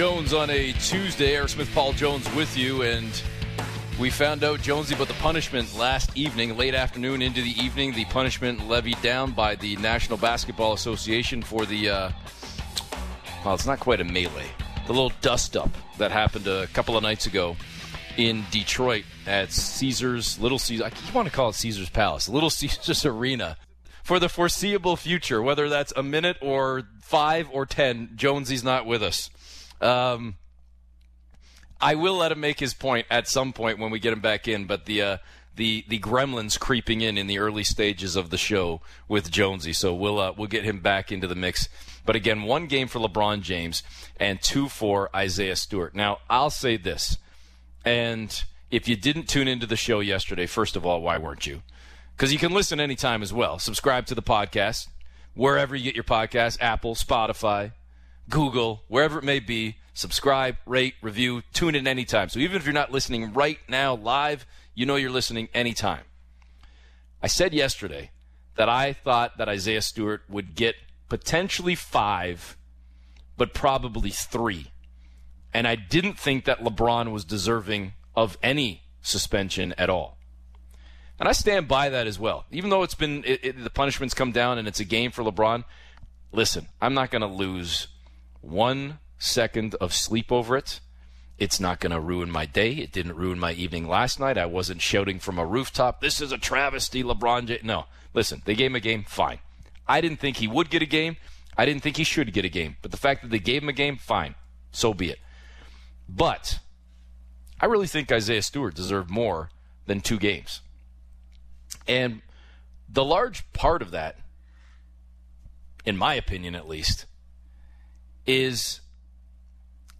Smith 0.00 0.12
Jones 0.14 0.32
on 0.32 0.48
a 0.48 0.72
Tuesday. 0.72 1.36
Eric 1.36 1.50
Smith 1.50 1.70
Paul 1.74 1.92
Jones 1.92 2.26
with 2.34 2.56
you, 2.56 2.80
and 2.80 3.22
we 4.00 4.08
found 4.08 4.42
out 4.42 4.62
Jonesy 4.62 4.94
about 4.94 5.08
the 5.08 5.14
punishment 5.14 5.76
last 5.76 6.16
evening, 6.16 6.56
late 6.56 6.74
afternoon 6.74 7.20
into 7.20 7.42
the 7.42 7.50
evening. 7.50 7.92
The 7.92 8.06
punishment 8.06 8.66
levied 8.66 9.02
down 9.02 9.32
by 9.32 9.56
the 9.56 9.76
National 9.76 10.16
Basketball 10.16 10.72
Association 10.72 11.42
for 11.42 11.66
the 11.66 11.90
uh, 11.90 12.10
well, 13.44 13.52
it's 13.52 13.66
not 13.66 13.78
quite 13.78 14.00
a 14.00 14.04
melee, 14.04 14.50
the 14.86 14.94
little 14.94 15.12
dust 15.20 15.54
up 15.54 15.68
that 15.98 16.10
happened 16.10 16.46
a 16.46 16.66
couple 16.68 16.96
of 16.96 17.02
nights 17.02 17.26
ago 17.26 17.54
in 18.16 18.42
Detroit 18.50 19.04
at 19.26 19.52
Caesars 19.52 20.38
Little 20.38 20.58
Caesars. 20.58 20.86
I 20.86 20.88
keep 20.88 21.14
want 21.14 21.28
to 21.28 21.34
call 21.34 21.50
it 21.50 21.56
Caesars 21.56 21.90
Palace, 21.90 22.26
Little 22.26 22.48
Caesars 22.60 23.04
Arena 23.04 23.58
for 24.02 24.18
the 24.18 24.30
foreseeable 24.30 24.96
future, 24.96 25.42
whether 25.42 25.68
that's 25.68 25.92
a 25.94 26.02
minute 26.02 26.38
or 26.40 26.84
five 27.02 27.50
or 27.52 27.66
ten. 27.66 28.12
Jonesy's 28.16 28.64
not 28.64 28.86
with 28.86 29.02
us. 29.02 29.28
Um, 29.80 30.36
I 31.80 31.94
will 31.94 32.16
let 32.16 32.32
him 32.32 32.40
make 32.40 32.60
his 32.60 32.74
point 32.74 33.06
at 33.10 33.26
some 33.26 33.52
point 33.52 33.78
when 33.78 33.90
we 33.90 33.98
get 33.98 34.12
him 34.12 34.20
back 34.20 34.46
in, 34.46 34.66
but 34.66 34.86
the 34.86 35.02
uh, 35.02 35.16
the 35.56 35.84
the 35.88 35.98
gremlins 35.98 36.58
creeping 36.58 37.00
in 37.00 37.16
in 37.16 37.26
the 37.26 37.38
early 37.38 37.64
stages 37.64 38.16
of 38.16 38.30
the 38.30 38.38
show 38.38 38.80
with 39.08 39.30
Jonesy, 39.30 39.72
so 39.72 39.94
we'll 39.94 40.18
uh, 40.18 40.32
we'll 40.36 40.46
get 40.48 40.64
him 40.64 40.80
back 40.80 41.10
into 41.10 41.26
the 41.26 41.34
mix. 41.34 41.68
But 42.04 42.16
again, 42.16 42.42
one 42.42 42.66
game 42.66 42.88
for 42.88 42.98
LeBron 42.98 43.42
James 43.42 43.82
and 44.18 44.40
two 44.42 44.68
for 44.68 45.14
Isaiah 45.14 45.56
Stewart. 45.56 45.94
Now 45.94 46.18
I'll 46.28 46.50
say 46.50 46.76
this, 46.76 47.16
and 47.84 48.42
if 48.70 48.88
you 48.88 48.96
didn't 48.96 49.28
tune 49.28 49.48
into 49.48 49.66
the 49.66 49.76
show 49.76 50.00
yesterday, 50.00 50.46
first 50.46 50.76
of 50.76 50.84
all, 50.84 51.02
why 51.02 51.18
weren't 51.18 51.46
you? 51.46 51.62
because 52.20 52.34
you 52.34 52.38
can 52.38 52.52
listen 52.52 52.78
anytime 52.78 53.22
as 53.22 53.32
well. 53.32 53.58
Subscribe 53.58 54.04
to 54.04 54.14
the 54.14 54.20
podcast 54.20 54.88
wherever 55.32 55.74
you 55.74 55.82
get 55.84 55.94
your 55.94 56.04
podcast 56.04 56.60
Apple, 56.60 56.94
Spotify, 56.94 57.72
Google, 58.30 58.84
wherever 58.88 59.18
it 59.18 59.24
may 59.24 59.40
be. 59.40 59.76
Subscribe, 59.92 60.56
rate, 60.64 60.94
review, 61.02 61.42
tune 61.52 61.74
in 61.74 61.86
anytime. 61.86 62.30
So 62.30 62.38
even 62.38 62.56
if 62.56 62.64
you're 62.64 62.72
not 62.72 62.92
listening 62.92 63.34
right 63.34 63.58
now 63.68 63.94
live, 63.94 64.46
you 64.74 64.86
know 64.86 64.96
you're 64.96 65.10
listening 65.10 65.48
anytime. 65.52 66.04
I 67.22 67.26
said 67.26 67.52
yesterday 67.52 68.10
that 68.56 68.68
I 68.68 68.94
thought 68.94 69.36
that 69.36 69.48
Isaiah 69.48 69.82
Stewart 69.82 70.22
would 70.28 70.54
get 70.54 70.76
potentially 71.08 71.74
five, 71.74 72.56
but 73.36 73.52
probably 73.52 74.10
three. 74.10 74.70
And 75.52 75.66
I 75.66 75.74
didn't 75.74 76.18
think 76.18 76.44
that 76.44 76.60
LeBron 76.60 77.10
was 77.10 77.24
deserving 77.24 77.92
of 78.14 78.38
any 78.42 78.84
suspension 79.02 79.74
at 79.76 79.90
all. 79.90 80.16
And 81.18 81.28
I 81.28 81.32
stand 81.32 81.68
by 81.68 81.90
that 81.90 82.06
as 82.06 82.18
well. 82.18 82.46
Even 82.50 82.70
though 82.70 82.82
it's 82.82 82.94
been 82.94 83.24
it, 83.26 83.44
it, 83.44 83.64
the 83.64 83.70
punishments 83.70 84.14
come 84.14 84.32
down 84.32 84.56
and 84.56 84.66
it's 84.66 84.80
a 84.80 84.84
game 84.84 85.10
for 85.10 85.22
LeBron. 85.22 85.64
Listen, 86.32 86.68
I'm 86.80 86.94
not 86.94 87.10
going 87.10 87.20
to 87.22 87.28
lose 87.28 87.88
one 88.40 88.98
second 89.18 89.74
of 89.76 89.94
sleep 89.94 90.30
over 90.32 90.56
it. 90.56 90.80
It's 91.38 91.60
not 91.60 91.80
going 91.80 91.92
to 91.92 92.00
ruin 92.00 92.30
my 92.30 92.44
day. 92.44 92.72
It 92.72 92.92
didn't 92.92 93.16
ruin 93.16 93.38
my 93.38 93.52
evening 93.52 93.88
last 93.88 94.20
night. 94.20 94.36
I 94.36 94.46
wasn't 94.46 94.82
shouting 94.82 95.18
from 95.18 95.38
a 95.38 95.46
rooftop, 95.46 96.00
"This 96.00 96.20
is 96.20 96.32
a 96.32 96.38
travesty, 96.38 97.02
LeBron." 97.02 97.46
J-. 97.46 97.60
No, 97.62 97.86
listen, 98.12 98.42
they 98.44 98.54
gave 98.54 98.70
him 98.70 98.76
a 98.76 98.80
game. 98.80 99.04
Fine. 99.04 99.38
I 99.88 100.00
didn't 100.00 100.20
think 100.20 100.36
he 100.36 100.48
would 100.48 100.70
get 100.70 100.82
a 100.82 100.86
game. 100.86 101.16
I 101.56 101.64
didn't 101.64 101.82
think 101.82 101.96
he 101.96 102.04
should 102.04 102.32
get 102.32 102.44
a 102.44 102.50
game. 102.50 102.76
But 102.82 102.90
the 102.90 102.96
fact 102.96 103.22
that 103.22 103.30
they 103.30 103.38
gave 103.38 103.62
him 103.62 103.68
a 103.68 103.72
game, 103.74 103.96
fine. 103.96 104.34
So 104.70 104.94
be 104.94 105.10
it. 105.10 105.18
But 106.08 106.60
I 107.60 107.66
really 107.66 107.86
think 107.86 108.10
Isaiah 108.12 108.42
Stewart 108.42 108.74
deserved 108.74 109.10
more 109.10 109.50
than 109.86 110.00
two 110.00 110.18
games. 110.18 110.60
And 111.88 112.22
the 112.88 113.04
large 113.04 113.50
part 113.52 113.82
of 113.82 113.90
that, 113.90 114.18
in 115.84 115.96
my 115.96 116.14
opinion 116.14 116.54
at 116.54 116.68
least, 116.68 117.06
is 118.30 118.80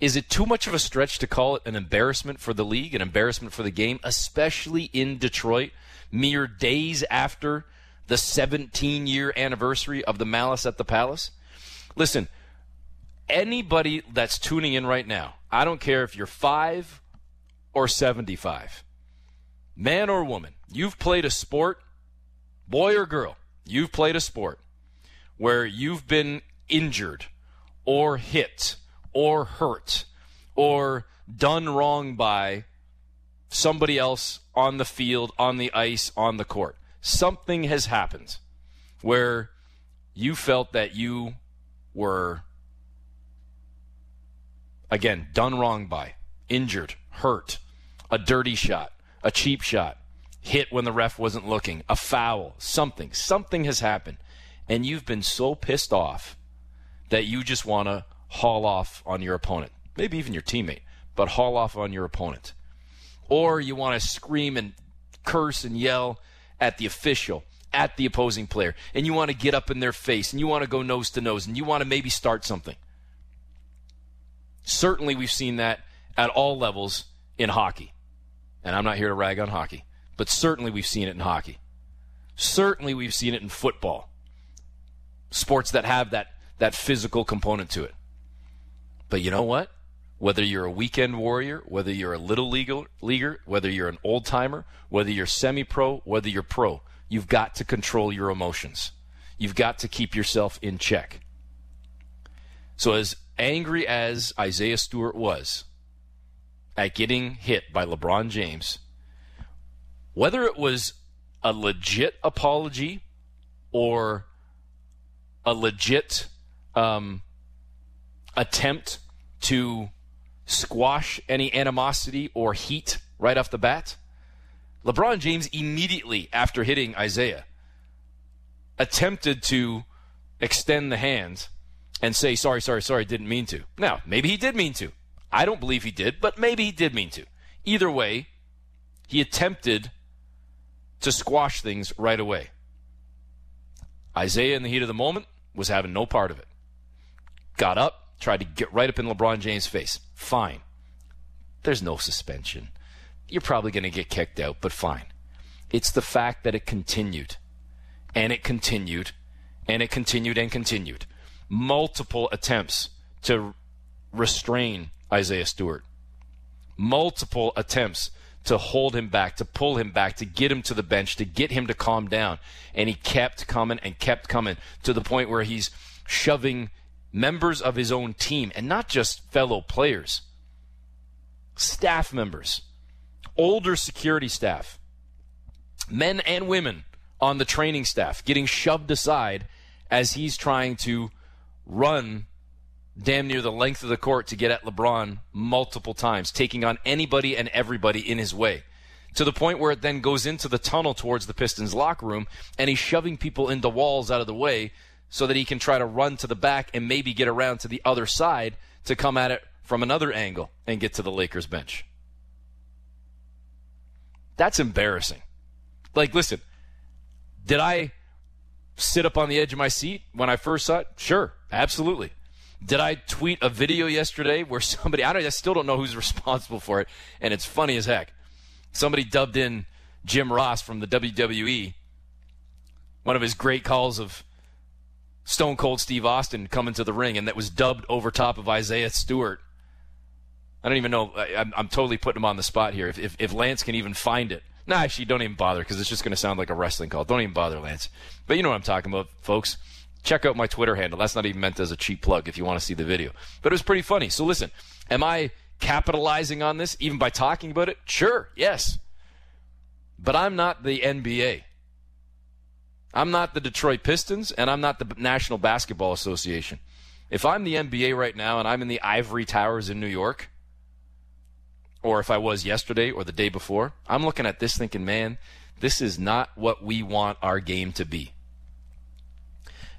is 0.00 0.16
it 0.16 0.30
too 0.30 0.46
much 0.46 0.66
of 0.66 0.72
a 0.72 0.78
stretch 0.78 1.18
to 1.18 1.26
call 1.26 1.56
it 1.56 1.62
an 1.66 1.76
embarrassment 1.76 2.40
for 2.40 2.54
the 2.54 2.64
league, 2.64 2.94
an 2.94 3.02
embarrassment 3.02 3.52
for 3.52 3.62
the 3.62 3.70
game, 3.70 4.00
especially 4.02 4.84
in 4.94 5.18
Detroit, 5.18 5.72
mere 6.10 6.46
days 6.46 7.04
after 7.10 7.66
the 8.06 8.16
17 8.16 9.06
year 9.06 9.34
anniversary 9.36 10.02
of 10.04 10.16
the 10.16 10.24
Malice 10.24 10.64
at 10.64 10.78
the 10.78 10.86
Palace? 10.86 11.32
Listen, 11.96 12.28
anybody 13.28 14.02
that's 14.10 14.38
tuning 14.38 14.72
in 14.72 14.86
right 14.86 15.06
now, 15.06 15.34
I 15.50 15.66
don't 15.66 15.80
care 15.80 16.02
if 16.02 16.16
you're 16.16 16.26
5 16.26 17.02
or 17.74 17.88
75, 17.88 18.84
man 19.76 20.08
or 20.08 20.24
woman, 20.24 20.54
you've 20.72 20.98
played 20.98 21.26
a 21.26 21.30
sport, 21.30 21.82
boy 22.66 22.96
or 22.96 23.06
girl, 23.06 23.36
you've 23.66 23.92
played 23.92 24.16
a 24.16 24.20
sport 24.20 24.60
where 25.36 25.66
you've 25.66 26.06
been 26.06 26.40
injured 26.68 27.26
or 27.90 28.18
hit 28.18 28.76
or 29.12 29.44
hurt 29.44 30.04
or 30.54 31.06
done 31.28 31.68
wrong 31.68 32.14
by 32.14 32.64
somebody 33.48 33.98
else 33.98 34.38
on 34.54 34.76
the 34.76 34.84
field, 34.84 35.32
on 35.36 35.58
the 35.58 35.72
ice, 35.74 36.12
on 36.16 36.36
the 36.36 36.44
court. 36.44 36.76
Something 37.00 37.64
has 37.64 37.86
happened 37.86 38.36
where 39.02 39.50
you 40.14 40.36
felt 40.36 40.72
that 40.72 40.94
you 40.94 41.34
were, 41.92 42.42
again, 44.88 45.26
done 45.32 45.58
wrong 45.58 45.86
by, 45.88 46.14
injured, 46.48 46.94
hurt, 47.10 47.58
a 48.08 48.18
dirty 48.18 48.54
shot, 48.54 48.92
a 49.24 49.32
cheap 49.32 49.62
shot, 49.62 49.98
hit 50.40 50.70
when 50.70 50.84
the 50.84 50.92
ref 50.92 51.18
wasn't 51.18 51.48
looking, 51.48 51.82
a 51.88 51.96
foul, 51.96 52.54
something. 52.56 53.12
Something 53.12 53.64
has 53.64 53.80
happened. 53.80 54.18
And 54.68 54.86
you've 54.86 55.06
been 55.06 55.22
so 55.22 55.56
pissed 55.56 55.92
off 55.92 56.36
that 57.10 57.26
you 57.26 57.44
just 57.44 57.64
want 57.64 57.86
to 57.86 58.04
haul 58.28 58.64
off 58.64 59.02
on 59.06 59.22
your 59.22 59.34
opponent. 59.34 59.72
Maybe 59.96 60.18
even 60.18 60.32
your 60.32 60.42
teammate, 60.42 60.80
but 61.14 61.28
haul 61.28 61.56
off 61.56 61.76
on 61.76 61.92
your 61.92 62.04
opponent. 62.04 62.54
Or 63.28 63.60
you 63.60 63.76
want 63.76 64.00
to 64.00 64.06
scream 64.06 64.56
and 64.56 64.72
curse 65.24 65.64
and 65.64 65.78
yell 65.78 66.18
at 66.60 66.78
the 66.78 66.86
official, 66.86 67.44
at 67.72 67.96
the 67.96 68.06
opposing 68.06 68.46
player, 68.46 68.74
and 68.94 69.06
you 69.06 69.12
want 69.12 69.30
to 69.30 69.36
get 69.36 69.54
up 69.54 69.70
in 69.70 69.80
their 69.80 69.92
face 69.92 70.32
and 70.32 70.40
you 70.40 70.46
want 70.46 70.62
to 70.62 70.70
go 70.70 70.82
nose 70.82 71.10
to 71.10 71.20
nose 71.20 71.46
and 71.46 71.56
you 71.56 71.64
want 71.64 71.82
to 71.82 71.88
maybe 71.88 72.10
start 72.10 72.44
something. 72.44 72.76
Certainly, 74.62 75.14
we've 75.16 75.30
seen 75.30 75.56
that 75.56 75.80
at 76.16 76.30
all 76.30 76.58
levels 76.58 77.06
in 77.38 77.48
hockey. 77.48 77.92
And 78.62 78.76
I'm 78.76 78.84
not 78.84 78.98
here 78.98 79.08
to 79.08 79.14
rag 79.14 79.38
on 79.38 79.48
hockey, 79.48 79.84
but 80.16 80.28
certainly 80.28 80.70
we've 80.70 80.86
seen 80.86 81.08
it 81.08 81.12
in 81.12 81.20
hockey. 81.20 81.58
Certainly 82.36 82.94
we've 82.94 83.14
seen 83.14 83.34
it 83.34 83.42
in 83.42 83.48
football. 83.48 84.10
Sports 85.30 85.70
that 85.70 85.84
have 85.84 86.10
that, 86.10 86.28
that 86.60 86.74
physical 86.74 87.24
component 87.24 87.70
to 87.70 87.82
it. 87.82 87.94
But 89.08 89.22
you 89.22 89.30
know 89.30 89.42
what? 89.42 89.72
Whether 90.18 90.44
you're 90.44 90.66
a 90.66 90.70
weekend 90.70 91.18
warrior, 91.18 91.62
whether 91.64 91.90
you're 91.90 92.12
a 92.12 92.18
little 92.18 92.50
leaguer, 92.50 93.40
whether 93.46 93.68
you're 93.68 93.88
an 93.88 93.98
old 94.04 94.26
timer, 94.26 94.66
whether 94.90 95.10
you're 95.10 95.26
semi 95.26 95.64
pro, 95.64 95.98
whether 96.04 96.28
you're 96.28 96.42
pro, 96.42 96.82
you've 97.08 97.26
got 97.28 97.54
to 97.56 97.64
control 97.64 98.12
your 98.12 98.30
emotions. 98.30 98.92
You've 99.38 99.54
got 99.54 99.78
to 99.80 99.88
keep 99.88 100.14
yourself 100.14 100.58
in 100.60 100.76
check. 100.76 101.20
So, 102.76 102.92
as 102.92 103.16
angry 103.38 103.86
as 103.86 104.34
Isaiah 104.38 104.76
Stewart 104.76 105.14
was, 105.14 105.64
at 106.76 106.94
getting 106.94 107.34
hit 107.34 107.72
by 107.72 107.86
LeBron 107.86 108.28
James, 108.28 108.78
whether 110.12 110.44
it 110.44 110.58
was 110.58 110.92
a 111.42 111.52
legit 111.52 112.16
apology 112.22 113.02
or 113.72 114.26
a 115.44 115.54
legit 115.54 116.26
um, 116.74 117.22
attempt 118.36 118.98
to 119.42 119.90
squash 120.46 121.20
any 121.28 121.52
animosity 121.54 122.30
or 122.34 122.54
heat 122.54 122.98
right 123.18 123.36
off 123.36 123.50
the 123.50 123.58
bat, 123.58 123.96
LeBron 124.84 125.18
James 125.18 125.46
immediately 125.48 126.28
after 126.32 126.64
hitting 126.64 126.94
Isaiah 126.96 127.44
attempted 128.78 129.42
to 129.42 129.84
extend 130.40 130.90
the 130.90 130.96
hand 130.96 131.48
and 132.02 132.16
say, 132.16 132.34
sorry, 132.34 132.62
sorry, 132.62 132.80
sorry, 132.80 133.04
didn't 133.04 133.28
mean 133.28 133.44
to. 133.46 133.62
Now, 133.78 134.00
maybe 134.06 134.30
he 134.30 134.38
did 134.38 134.56
mean 134.56 134.72
to. 134.74 134.92
I 135.30 135.44
don't 135.44 135.60
believe 135.60 135.84
he 135.84 135.90
did, 135.90 136.16
but 136.20 136.38
maybe 136.38 136.64
he 136.64 136.72
did 136.72 136.94
mean 136.94 137.10
to. 137.10 137.26
Either 137.64 137.90
way, 137.90 138.28
he 139.06 139.20
attempted 139.20 139.90
to 141.00 141.12
squash 141.12 141.60
things 141.60 141.92
right 141.98 142.18
away. 142.18 142.48
Isaiah, 144.16 144.56
in 144.56 144.62
the 144.62 144.68
heat 144.68 144.82
of 144.82 144.88
the 144.88 144.94
moment, 144.94 145.26
was 145.54 145.68
having 145.68 145.92
no 145.92 146.06
part 146.06 146.30
of 146.30 146.38
it. 146.38 146.46
Got 147.60 147.76
up, 147.76 148.14
tried 148.18 148.40
to 148.40 148.46
get 148.46 148.72
right 148.72 148.88
up 148.88 148.98
in 148.98 149.04
LeBron 149.04 149.40
James' 149.40 149.66
face. 149.66 150.00
Fine. 150.14 150.60
There's 151.62 151.82
no 151.82 151.98
suspension. 151.98 152.68
You're 153.28 153.42
probably 153.42 153.70
going 153.70 153.82
to 153.82 153.90
get 153.90 154.08
kicked 154.08 154.40
out, 154.40 154.62
but 154.62 154.72
fine. 154.72 155.04
It's 155.70 155.90
the 155.90 156.00
fact 156.00 156.42
that 156.44 156.54
it 156.54 156.64
continued, 156.64 157.36
and 158.14 158.32
it 158.32 158.42
continued, 158.42 159.10
and 159.68 159.82
it 159.82 159.90
continued 159.90 160.38
and 160.38 160.50
continued. 160.50 161.04
Multiple 161.50 162.30
attempts 162.32 162.88
to 163.24 163.52
restrain 164.10 164.90
Isaiah 165.12 165.44
Stewart. 165.44 165.84
Multiple 166.78 167.52
attempts 167.58 168.10
to 168.44 168.56
hold 168.56 168.96
him 168.96 169.10
back, 169.10 169.36
to 169.36 169.44
pull 169.44 169.76
him 169.76 169.90
back, 169.90 170.16
to 170.16 170.24
get 170.24 170.50
him 170.50 170.62
to 170.62 170.72
the 170.72 170.82
bench, 170.82 171.14
to 171.16 171.26
get 171.26 171.50
him 171.50 171.66
to 171.66 171.74
calm 171.74 172.08
down. 172.08 172.38
And 172.74 172.88
he 172.88 172.94
kept 172.94 173.46
coming 173.46 173.78
and 173.82 173.98
kept 173.98 174.30
coming 174.30 174.56
to 174.82 174.94
the 174.94 175.02
point 175.02 175.28
where 175.28 175.42
he's 175.42 175.70
shoving 176.06 176.70
members 177.12 177.60
of 177.60 177.76
his 177.76 177.90
own 177.90 178.14
team, 178.14 178.52
and 178.54 178.68
not 178.68 178.88
just 178.88 179.30
fellow 179.30 179.60
players, 179.60 180.22
staff 181.56 182.12
members, 182.12 182.62
older 183.36 183.76
security 183.76 184.28
staff, 184.28 184.78
men 185.90 186.20
and 186.20 186.46
women 186.48 186.84
on 187.20 187.38
the 187.38 187.44
training 187.44 187.84
staff 187.84 188.24
getting 188.24 188.46
shoved 188.46 188.90
aside 188.90 189.46
as 189.90 190.12
he's 190.12 190.36
trying 190.36 190.76
to 190.76 191.10
run 191.66 192.26
damn 193.00 193.26
near 193.26 193.42
the 193.42 193.52
length 193.52 193.82
of 193.82 193.88
the 193.88 193.96
court 193.96 194.26
to 194.26 194.36
get 194.36 194.50
at 194.50 194.64
LeBron 194.64 195.18
multiple 195.32 195.94
times, 195.94 196.30
taking 196.30 196.64
on 196.64 196.78
anybody 196.84 197.36
and 197.36 197.48
everybody 197.48 198.00
in 198.00 198.18
his 198.18 198.34
way. 198.34 198.62
To 199.14 199.24
the 199.24 199.32
point 199.32 199.58
where 199.58 199.72
it 199.72 199.82
then 199.82 200.00
goes 200.00 200.26
into 200.26 200.48
the 200.48 200.58
tunnel 200.58 200.94
towards 200.94 201.26
the 201.26 201.34
Pistons 201.34 201.74
locker 201.74 202.06
room, 202.06 202.26
and 202.58 202.68
he's 202.68 202.78
shoving 202.78 203.16
people 203.16 203.48
into 203.48 203.68
walls 203.68 204.10
out 204.10 204.20
of 204.20 204.26
the 204.26 204.34
way 204.34 204.72
so 205.10 205.26
that 205.26 205.36
he 205.36 205.44
can 205.44 205.58
try 205.58 205.76
to 205.76 205.84
run 205.84 206.16
to 206.16 206.26
the 206.26 206.36
back 206.36 206.70
and 206.72 206.88
maybe 206.88 207.12
get 207.12 207.28
around 207.28 207.58
to 207.58 207.68
the 207.68 207.82
other 207.84 208.06
side 208.06 208.56
to 208.84 208.96
come 208.96 209.16
at 209.16 209.32
it 209.32 209.42
from 209.64 209.82
another 209.82 210.12
angle 210.12 210.50
and 210.66 210.80
get 210.80 210.94
to 210.94 211.02
the 211.02 211.10
Lakers 211.10 211.46
bench. 211.46 211.84
That's 214.36 214.58
embarrassing. 214.58 215.20
Like, 215.94 216.14
listen, 216.14 216.40
did 217.44 217.60
I 217.60 217.92
sit 218.76 219.04
up 219.04 219.18
on 219.18 219.28
the 219.28 219.38
edge 219.38 219.52
of 219.52 219.58
my 219.58 219.68
seat 219.68 220.02
when 220.14 220.30
I 220.30 220.36
first 220.36 220.66
saw 220.66 220.78
it? 220.78 220.88
Sure, 220.96 221.34
absolutely. 221.52 222.12
Did 222.64 222.80
I 222.80 222.94
tweet 222.94 223.38
a 223.42 223.48
video 223.48 223.86
yesterday 223.86 224.44
where 224.44 224.60
somebody 224.62 225.02
I, 225.02 225.12
I 225.12 225.28
still 225.30 225.54
don't 225.54 225.66
know 225.66 225.76
who's 225.76 225.96
responsible 225.96 226.60
for 226.60 226.80
it, 226.80 226.88
and 227.20 227.34
it's 227.34 227.44
funny 227.44 227.76
as 227.76 227.86
heck. 227.86 228.12
Somebody 228.72 229.04
dubbed 229.04 229.36
in 229.36 229.66
Jim 230.04 230.32
Ross 230.32 230.62
from 230.62 230.80
the 230.80 230.86
WWE, 230.86 231.74
one 233.02 233.16
of 233.16 233.22
his 233.22 233.34
great 233.34 233.64
calls 233.64 233.98
of 233.98 234.24
Stone 235.30 235.56
Cold 235.56 235.80
Steve 235.80 236.04
Austin 236.04 236.48
coming 236.48 236.74
to 236.74 236.82
the 236.82 236.92
ring, 236.92 237.16
and 237.16 237.28
that 237.28 237.36
was 237.36 237.50
dubbed 237.50 237.86
over 237.88 238.10
top 238.10 238.36
of 238.36 238.48
Isaiah 238.48 238.90
Stewart. 238.90 239.40
I 240.64 240.68
don't 240.68 240.76
even 240.76 240.90
know. 240.90 241.12
I, 241.14 241.46
am 241.56 241.68
totally 241.68 241.98
putting 241.98 242.18
him 242.18 242.24
on 242.24 242.36
the 242.36 242.42
spot 242.42 242.74
here. 242.74 242.88
If, 242.88 242.98
if, 242.98 243.16
if 243.20 243.32
Lance 243.32 243.62
can 243.62 243.76
even 243.76 243.94
find 243.94 244.32
it, 244.32 244.42
nah, 244.66 244.78
actually, 244.78 245.04
don't 245.04 245.22
even 245.22 245.36
bother 245.36 245.60
because 245.60 245.78
it's 245.78 245.88
just 245.88 246.02
going 246.02 246.10
to 246.10 246.16
sound 246.16 246.40
like 246.40 246.50
a 246.50 246.54
wrestling 246.54 246.90
call. 246.90 247.04
Don't 247.04 247.20
even 247.20 247.32
bother, 247.32 247.60
Lance. 247.60 247.88
But 248.26 248.38
you 248.38 248.42
know 248.42 248.48
what 248.48 248.56
I'm 248.56 248.62
talking 248.62 248.92
about, 248.92 249.06
folks. 249.22 249.56
Check 250.02 250.26
out 250.26 250.34
my 250.34 250.48
Twitter 250.48 250.74
handle. 250.74 250.98
That's 250.98 251.14
not 251.14 251.26
even 251.26 251.40
meant 251.40 251.60
as 251.60 251.70
a 251.70 251.76
cheap 251.76 252.02
plug 252.02 252.26
if 252.26 252.36
you 252.36 252.44
want 252.44 252.58
to 252.58 252.66
see 252.66 252.74
the 252.74 252.84
video. 252.84 253.12
But 253.40 253.52
it 253.52 253.54
was 253.54 253.62
pretty 253.62 253.82
funny. 253.82 254.08
So 254.08 254.24
listen, 254.24 254.50
am 254.90 255.04
I 255.04 255.30
capitalizing 255.60 256.42
on 256.42 256.56
this 256.56 256.76
even 256.80 256.98
by 256.98 257.10
talking 257.10 257.52
about 257.52 257.68
it? 257.68 257.78
Sure, 257.84 258.30
yes. 258.34 258.80
But 259.96 260.16
I'm 260.16 260.34
not 260.34 260.64
the 260.64 260.80
NBA. 260.80 261.44
I'm 262.92 263.10
not 263.10 263.34
the 263.34 263.40
Detroit 263.40 263.82
Pistons, 263.82 264.32
and 264.32 264.50
I'm 264.50 264.60
not 264.60 264.78
the 264.78 264.94
National 264.96 265.38
Basketball 265.38 265.92
Association. 265.92 266.58
If 267.10 267.24
I'm 267.24 267.44
the 267.44 267.54
NBA 267.54 267.96
right 267.96 268.14
now 268.14 268.38
and 268.38 268.46
I'm 268.46 268.62
in 268.62 268.68
the 268.68 268.80
ivory 268.82 269.24
towers 269.24 269.70
in 269.70 269.80
New 269.80 269.86
York, 269.86 270.30
or 271.82 272.00
if 272.00 272.10
I 272.10 272.18
was 272.18 272.44
yesterday 272.44 272.90
or 272.90 273.04
the 273.04 273.12
day 273.12 273.28
before, 273.28 273.72
I'm 273.88 274.04
looking 274.04 274.26
at 274.26 274.38
this 274.38 274.56
thinking, 274.56 274.84
man, 274.84 275.18
this 275.60 275.80
is 275.80 275.98
not 275.98 276.30
what 276.34 276.64
we 276.64 276.82
want 276.82 277.18
our 277.22 277.40
game 277.40 277.72
to 277.72 277.84
be. 277.84 278.12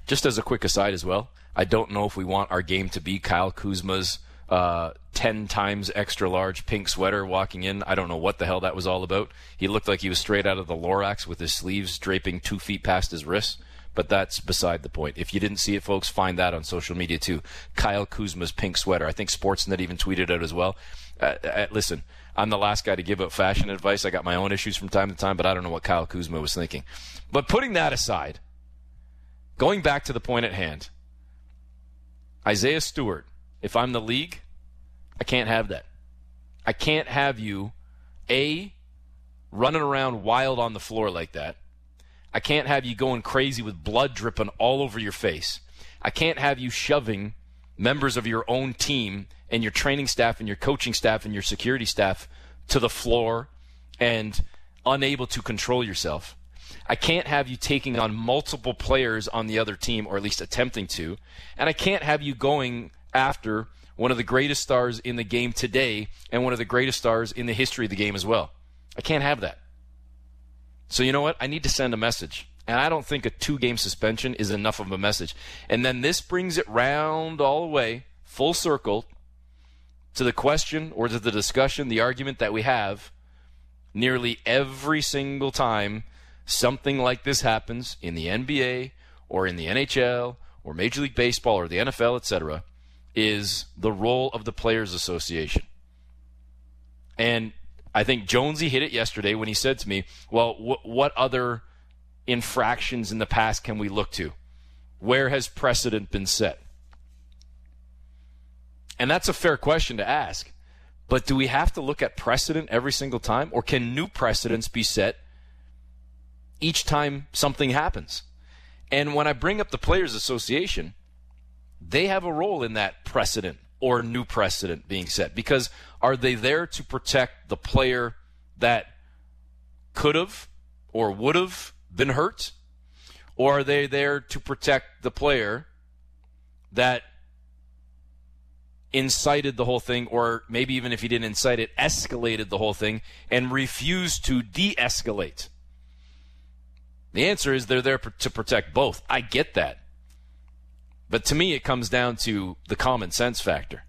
Just 0.06 0.26
as 0.26 0.36
a 0.36 0.42
quick 0.42 0.64
aside 0.64 0.94
as 0.94 1.04
well, 1.04 1.30
I 1.54 1.64
don't 1.64 1.90
know 1.90 2.06
if 2.06 2.16
we 2.16 2.24
want 2.24 2.50
our 2.50 2.62
game 2.62 2.88
to 2.90 3.00
be 3.00 3.18
Kyle 3.18 3.52
Kuzma's 3.52 4.18
uh, 4.48 4.92
10 5.14 5.46
times 5.48 5.90
extra 5.94 6.28
large 6.28 6.66
pink 6.66 6.88
sweater 6.88 7.24
walking 7.24 7.62
in. 7.62 7.82
I 7.84 7.94
don't 7.94 8.08
know 8.08 8.16
what 8.16 8.38
the 8.38 8.46
hell 8.46 8.60
that 8.60 8.76
was 8.76 8.86
all 8.86 9.02
about. 9.02 9.30
He 9.56 9.68
looked 9.68 9.88
like 9.88 10.00
he 10.00 10.08
was 10.08 10.18
straight 10.18 10.46
out 10.46 10.58
of 10.58 10.66
the 10.66 10.74
Lorax 10.74 11.26
with 11.26 11.40
his 11.40 11.54
sleeves 11.54 11.98
draping 11.98 12.40
two 12.40 12.58
feet 12.58 12.82
past 12.82 13.10
his 13.10 13.24
wrists. 13.24 13.58
But 13.94 14.08
that's 14.08 14.40
beside 14.40 14.82
the 14.82 14.88
point. 14.88 15.18
If 15.18 15.34
you 15.34 15.40
didn't 15.40 15.58
see 15.58 15.74
it, 15.74 15.82
folks, 15.82 16.08
find 16.08 16.38
that 16.38 16.54
on 16.54 16.64
social 16.64 16.96
media 16.96 17.18
too. 17.18 17.42
Kyle 17.76 18.06
Kuzma's 18.06 18.52
pink 18.52 18.78
sweater. 18.78 19.06
I 19.06 19.12
think 19.12 19.30
Sportsnet 19.30 19.80
even 19.80 19.98
tweeted 19.98 20.30
out 20.30 20.42
as 20.42 20.54
well. 20.54 20.76
Uh, 21.20 21.34
uh, 21.44 21.66
listen, 21.70 22.02
I'm 22.34 22.48
the 22.48 22.58
last 22.58 22.84
guy 22.84 22.96
to 22.96 23.02
give 23.02 23.20
out 23.20 23.32
fashion 23.32 23.68
advice. 23.68 24.06
I 24.06 24.10
got 24.10 24.24
my 24.24 24.34
own 24.34 24.50
issues 24.50 24.76
from 24.78 24.88
time 24.88 25.10
to 25.10 25.16
time, 25.16 25.36
but 25.36 25.44
I 25.44 25.52
don't 25.52 25.62
know 25.62 25.70
what 25.70 25.82
Kyle 25.82 26.06
Kuzma 26.06 26.40
was 26.40 26.54
thinking. 26.54 26.84
But 27.30 27.48
putting 27.48 27.74
that 27.74 27.92
aside, 27.92 28.40
going 29.58 29.82
back 29.82 30.04
to 30.04 30.12
the 30.14 30.20
point 30.20 30.46
at 30.46 30.54
hand, 30.54 30.88
Isaiah 32.46 32.80
Stewart, 32.80 33.26
if 33.62 33.76
I'm 33.76 33.92
the 33.92 34.00
league, 34.00 34.40
I 35.20 35.24
can't 35.24 35.48
have 35.48 35.68
that. 35.68 35.86
I 36.66 36.72
can't 36.72 37.08
have 37.08 37.38
you, 37.38 37.72
A, 38.28 38.74
running 39.50 39.82
around 39.82 40.22
wild 40.22 40.58
on 40.58 40.74
the 40.74 40.80
floor 40.80 41.10
like 41.10 41.32
that. 41.32 41.56
I 42.34 42.40
can't 42.40 42.66
have 42.66 42.84
you 42.84 42.94
going 42.94 43.22
crazy 43.22 43.62
with 43.62 43.84
blood 43.84 44.14
dripping 44.14 44.48
all 44.58 44.82
over 44.82 44.98
your 44.98 45.12
face. 45.12 45.60
I 46.00 46.10
can't 46.10 46.38
have 46.38 46.58
you 46.58 46.70
shoving 46.70 47.34
members 47.76 48.16
of 48.16 48.26
your 48.26 48.44
own 48.48 48.74
team 48.74 49.26
and 49.50 49.62
your 49.62 49.72
training 49.72 50.06
staff 50.06 50.40
and 50.40 50.48
your 50.48 50.56
coaching 50.56 50.94
staff 50.94 51.24
and 51.24 51.34
your 51.34 51.42
security 51.42 51.84
staff 51.84 52.28
to 52.68 52.80
the 52.80 52.88
floor 52.88 53.48
and 54.00 54.40
unable 54.86 55.26
to 55.26 55.42
control 55.42 55.84
yourself. 55.84 56.36
I 56.86 56.96
can't 56.96 57.26
have 57.26 57.48
you 57.48 57.56
taking 57.56 57.98
on 57.98 58.14
multiple 58.14 58.74
players 58.74 59.28
on 59.28 59.46
the 59.46 59.58
other 59.58 59.76
team, 59.76 60.06
or 60.06 60.16
at 60.16 60.22
least 60.22 60.40
attempting 60.40 60.86
to. 60.88 61.16
And 61.56 61.68
I 61.68 61.72
can't 61.72 62.02
have 62.02 62.22
you 62.22 62.34
going 62.34 62.90
after 63.14 63.68
one 63.96 64.10
of 64.10 64.16
the 64.16 64.22
greatest 64.22 64.62
stars 64.62 64.98
in 65.00 65.16
the 65.16 65.24
game 65.24 65.52
today 65.52 66.08
and 66.30 66.44
one 66.44 66.52
of 66.52 66.58
the 66.58 66.64
greatest 66.64 66.98
stars 66.98 67.32
in 67.32 67.46
the 67.46 67.52
history 67.52 67.86
of 67.86 67.90
the 67.90 67.96
game 67.96 68.14
as 68.14 68.26
well. 68.26 68.52
I 68.96 69.00
can't 69.00 69.22
have 69.22 69.40
that. 69.40 69.58
So, 70.88 71.02
you 71.02 71.12
know 71.12 71.20
what? 71.20 71.36
I 71.40 71.46
need 71.46 71.62
to 71.62 71.68
send 71.68 71.94
a 71.94 71.96
message. 71.98 72.48
And 72.66 72.78
I 72.78 72.88
don't 72.88 73.06
think 73.06 73.26
a 73.26 73.30
two 73.30 73.58
game 73.58 73.76
suspension 73.76 74.34
is 74.34 74.50
enough 74.50 74.80
of 74.80 74.92
a 74.92 74.98
message. 74.98 75.34
And 75.68 75.84
then 75.84 76.00
this 76.00 76.20
brings 76.20 76.58
it 76.58 76.68
round 76.68 77.40
all 77.40 77.62
the 77.62 77.72
way, 77.72 78.04
full 78.24 78.54
circle, 78.54 79.06
to 80.14 80.24
the 80.24 80.32
question 80.32 80.92
or 80.94 81.08
to 81.08 81.18
the 81.18 81.30
discussion, 81.30 81.88
the 81.88 82.00
argument 82.00 82.38
that 82.38 82.52
we 82.52 82.62
have 82.62 83.10
nearly 83.94 84.38
every 84.46 85.00
single 85.00 85.50
time 85.50 86.04
something 86.44 86.98
like 86.98 87.24
this 87.24 87.42
happens 87.42 87.96
in 88.02 88.14
the 88.14 88.26
NBA 88.26 88.92
or 89.28 89.46
in 89.46 89.56
the 89.56 89.66
NHL 89.66 90.36
or 90.64 90.74
Major 90.74 91.02
League 91.02 91.14
Baseball 91.14 91.56
or 91.56 91.68
the 91.68 91.78
NFL, 91.78 92.16
etc., 92.16 92.62
is 93.14 93.66
the 93.76 93.92
role 93.92 94.30
of 94.30 94.44
the 94.44 94.52
Players 94.52 94.94
Association. 94.94 95.62
And 97.18 97.52
I 97.94 98.04
think 98.04 98.26
Jonesy 98.26 98.68
hit 98.68 98.82
it 98.82 98.92
yesterday 98.92 99.34
when 99.34 99.48
he 99.48 99.54
said 99.54 99.78
to 99.80 99.88
me, 99.88 100.04
"Well, 100.30 100.54
wh- 100.54 100.86
what 100.86 101.14
other 101.16 101.62
infractions 102.26 103.12
in 103.12 103.18
the 103.18 103.26
past 103.26 103.64
can 103.64 103.78
we 103.78 103.88
look 103.88 104.10
to? 104.12 104.32
Where 104.98 105.28
has 105.28 105.48
precedent 105.48 106.10
been 106.10 106.26
set?" 106.26 106.62
And 108.98 109.10
that's 109.10 109.28
a 109.28 109.34
fair 109.34 109.56
question 109.56 109.96
to 109.98 110.08
ask. 110.08 110.52
But 111.08 111.26
do 111.26 111.36
we 111.36 111.48
have 111.48 111.72
to 111.74 111.82
look 111.82 112.00
at 112.00 112.16
precedent 112.16 112.70
every 112.70 112.92
single 112.92 113.20
time 113.20 113.50
or 113.52 113.62
can 113.62 113.94
new 113.94 114.08
precedents 114.08 114.68
be 114.68 114.82
set 114.82 115.18
each 116.60 116.84
time 116.84 117.26
something 117.32 117.70
happens? 117.70 118.22
And 118.90 119.14
when 119.14 119.26
I 119.26 119.32
bring 119.32 119.60
up 119.60 119.70
the 119.70 119.78
Players 119.78 120.14
Association, 120.14 120.94
they 121.88 122.06
have 122.06 122.24
a 122.24 122.32
role 122.32 122.62
in 122.62 122.74
that 122.74 123.04
precedent 123.04 123.58
or 123.80 124.02
new 124.02 124.24
precedent 124.24 124.88
being 124.88 125.06
set 125.06 125.34
because 125.34 125.70
are 126.00 126.16
they 126.16 126.34
there 126.34 126.66
to 126.66 126.84
protect 126.84 127.48
the 127.48 127.56
player 127.56 128.14
that 128.58 128.86
could 129.94 130.14
have 130.14 130.48
or 130.92 131.10
would 131.10 131.34
have 131.34 131.72
been 131.94 132.10
hurt? 132.10 132.52
Or 133.36 133.58
are 133.58 133.64
they 133.64 133.86
there 133.86 134.20
to 134.20 134.40
protect 134.40 135.02
the 135.02 135.10
player 135.10 135.66
that 136.70 137.02
incited 138.92 139.56
the 139.56 139.64
whole 139.64 139.80
thing, 139.80 140.06
or 140.08 140.44
maybe 140.48 140.74
even 140.74 140.92
if 140.92 141.00
he 141.00 141.08
didn't 141.08 141.24
incite 141.24 141.58
it, 141.58 141.74
escalated 141.76 142.50
the 142.50 142.58
whole 142.58 142.74
thing 142.74 143.00
and 143.30 143.50
refused 143.50 144.24
to 144.26 144.42
de 144.42 144.74
escalate? 144.76 145.48
The 147.12 147.24
answer 147.24 147.52
is 147.52 147.66
they're 147.66 147.82
there 147.82 147.98
to 147.98 148.30
protect 148.30 148.72
both. 148.72 149.02
I 149.08 149.20
get 149.22 149.54
that. 149.54 149.81
But 151.12 151.26
to 151.26 151.34
me, 151.34 151.52
it 151.52 151.62
comes 151.62 151.90
down 151.90 152.16
to 152.22 152.56
the 152.68 152.74
common 152.74 153.10
sense 153.10 153.38
factor. 153.38 153.84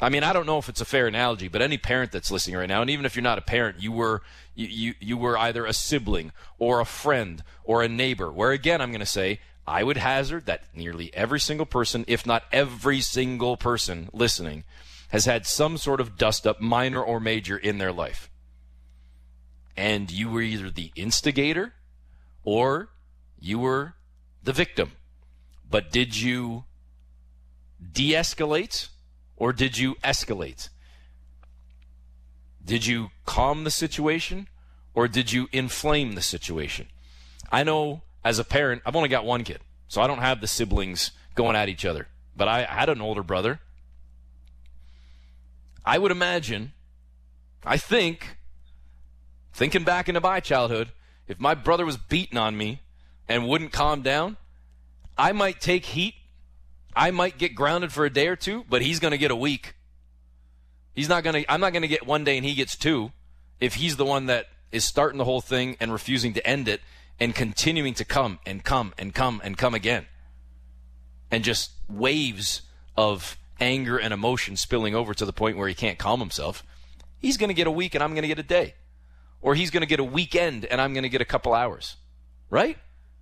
I 0.00 0.08
mean, 0.08 0.24
I 0.24 0.32
don't 0.32 0.46
know 0.46 0.56
if 0.56 0.70
it's 0.70 0.80
a 0.80 0.86
fair 0.86 1.06
analogy, 1.06 1.48
but 1.48 1.60
any 1.60 1.76
parent 1.76 2.12
that's 2.12 2.30
listening 2.30 2.56
right 2.56 2.66
now, 2.66 2.80
and 2.80 2.88
even 2.88 3.04
if 3.04 3.14
you're 3.14 3.22
not 3.22 3.36
a 3.36 3.42
parent, 3.42 3.82
you 3.82 3.92
were 3.92 4.22
you, 4.54 4.66
you, 4.66 4.94
you 4.98 5.16
were 5.18 5.36
either 5.36 5.66
a 5.66 5.74
sibling 5.74 6.32
or 6.58 6.80
a 6.80 6.86
friend 6.86 7.42
or 7.62 7.82
a 7.82 7.88
neighbor. 7.88 8.32
Where 8.32 8.52
again, 8.52 8.80
I'm 8.80 8.90
going 8.90 9.00
to 9.00 9.06
say 9.06 9.40
I 9.66 9.82
would 9.82 9.98
hazard 9.98 10.46
that 10.46 10.74
nearly 10.74 11.12
every 11.12 11.40
single 11.40 11.66
person, 11.66 12.06
if 12.08 12.24
not 12.24 12.44
every 12.50 13.02
single 13.02 13.58
person 13.58 14.08
listening, 14.14 14.64
has 15.10 15.26
had 15.26 15.44
some 15.44 15.76
sort 15.76 16.00
of 16.00 16.16
dust 16.16 16.46
up, 16.46 16.58
minor 16.58 17.02
or 17.02 17.20
major, 17.20 17.58
in 17.58 17.76
their 17.76 17.92
life. 17.92 18.30
And 19.76 20.10
you 20.10 20.30
were 20.30 20.40
either 20.40 20.70
the 20.70 20.90
instigator 20.96 21.74
or 22.44 22.88
you 23.38 23.58
were 23.58 23.92
the 24.42 24.54
victim. 24.54 24.92
But 25.68 25.90
did 25.90 26.16
you 26.16 26.64
de 27.92 28.12
escalate 28.12 28.88
or 29.36 29.52
did 29.52 29.78
you 29.78 29.96
escalate? 29.96 30.68
Did 32.64 32.86
you 32.86 33.10
calm 33.24 33.64
the 33.64 33.70
situation 33.70 34.48
or 34.94 35.08
did 35.08 35.32
you 35.32 35.48
inflame 35.52 36.12
the 36.12 36.22
situation? 36.22 36.88
I 37.52 37.62
know 37.62 38.02
as 38.24 38.38
a 38.38 38.44
parent, 38.44 38.82
I've 38.84 38.96
only 38.96 39.08
got 39.08 39.24
one 39.24 39.44
kid, 39.44 39.60
so 39.86 40.00
I 40.00 40.06
don't 40.06 40.18
have 40.18 40.40
the 40.40 40.48
siblings 40.48 41.12
going 41.34 41.54
at 41.54 41.68
each 41.68 41.84
other. 41.84 42.08
but 42.36 42.48
I 42.48 42.64
had 42.64 42.88
an 42.88 43.00
older 43.00 43.22
brother. 43.22 43.60
I 45.84 45.98
would 45.98 46.10
imagine, 46.10 46.72
I 47.64 47.78
think, 47.78 48.36
thinking 49.52 49.84
back 49.84 50.08
into 50.08 50.20
my 50.20 50.40
childhood, 50.40 50.90
if 51.26 51.40
my 51.40 51.54
brother 51.54 51.86
was 51.86 51.96
beating 51.96 52.36
on 52.36 52.56
me 52.56 52.82
and 53.28 53.48
wouldn't 53.48 53.72
calm 53.72 54.02
down, 54.02 54.36
I 55.18 55.32
might 55.32 55.60
take 55.60 55.86
heat. 55.86 56.14
I 56.94 57.10
might 57.10 57.38
get 57.38 57.54
grounded 57.54 57.92
for 57.92 58.04
a 58.04 58.10
day 58.10 58.28
or 58.28 58.36
two, 58.36 58.64
but 58.68 58.82
he's 58.82 59.00
going 59.00 59.12
to 59.12 59.18
get 59.18 59.30
a 59.30 59.36
week. 59.36 59.74
He's 60.94 61.08
not 61.08 61.24
going 61.24 61.42
to 61.42 61.52
I'm 61.52 61.60
not 61.60 61.72
going 61.72 61.82
to 61.82 61.88
get 61.88 62.06
one 62.06 62.24
day 62.24 62.36
and 62.36 62.44
he 62.44 62.54
gets 62.54 62.74
two 62.74 63.12
if 63.60 63.74
he's 63.74 63.96
the 63.96 64.04
one 64.04 64.26
that 64.26 64.46
is 64.72 64.84
starting 64.84 65.18
the 65.18 65.24
whole 65.24 65.40
thing 65.40 65.76
and 65.78 65.92
refusing 65.92 66.32
to 66.34 66.46
end 66.46 66.68
it 66.68 66.80
and 67.20 67.34
continuing 67.34 67.94
to 67.94 68.04
come 68.04 68.38
and 68.46 68.64
come 68.64 68.94
and 68.98 69.14
come 69.14 69.40
and 69.44 69.56
come 69.56 69.74
again. 69.74 70.06
And 71.30 71.44
just 71.44 71.72
waves 71.88 72.62
of 72.96 73.36
anger 73.60 73.98
and 73.98 74.12
emotion 74.12 74.56
spilling 74.56 74.94
over 74.94 75.14
to 75.14 75.24
the 75.24 75.32
point 75.32 75.56
where 75.56 75.68
he 75.68 75.74
can't 75.74 75.98
calm 75.98 76.20
himself. 76.20 76.62
He's 77.18 77.36
going 77.36 77.48
to 77.48 77.54
get 77.54 77.66
a 77.66 77.70
week 77.70 77.94
and 77.94 78.02
I'm 78.02 78.12
going 78.12 78.22
to 78.22 78.28
get 78.28 78.38
a 78.38 78.42
day. 78.42 78.74
Or 79.40 79.54
he's 79.54 79.70
going 79.70 79.82
to 79.82 79.86
get 79.86 80.00
a 80.00 80.04
weekend 80.04 80.64
and 80.64 80.80
I'm 80.80 80.92
going 80.92 81.02
to 81.02 81.08
get 81.08 81.20
a 81.20 81.26
couple 81.26 81.52
hours. 81.52 81.96
Right? 82.48 82.78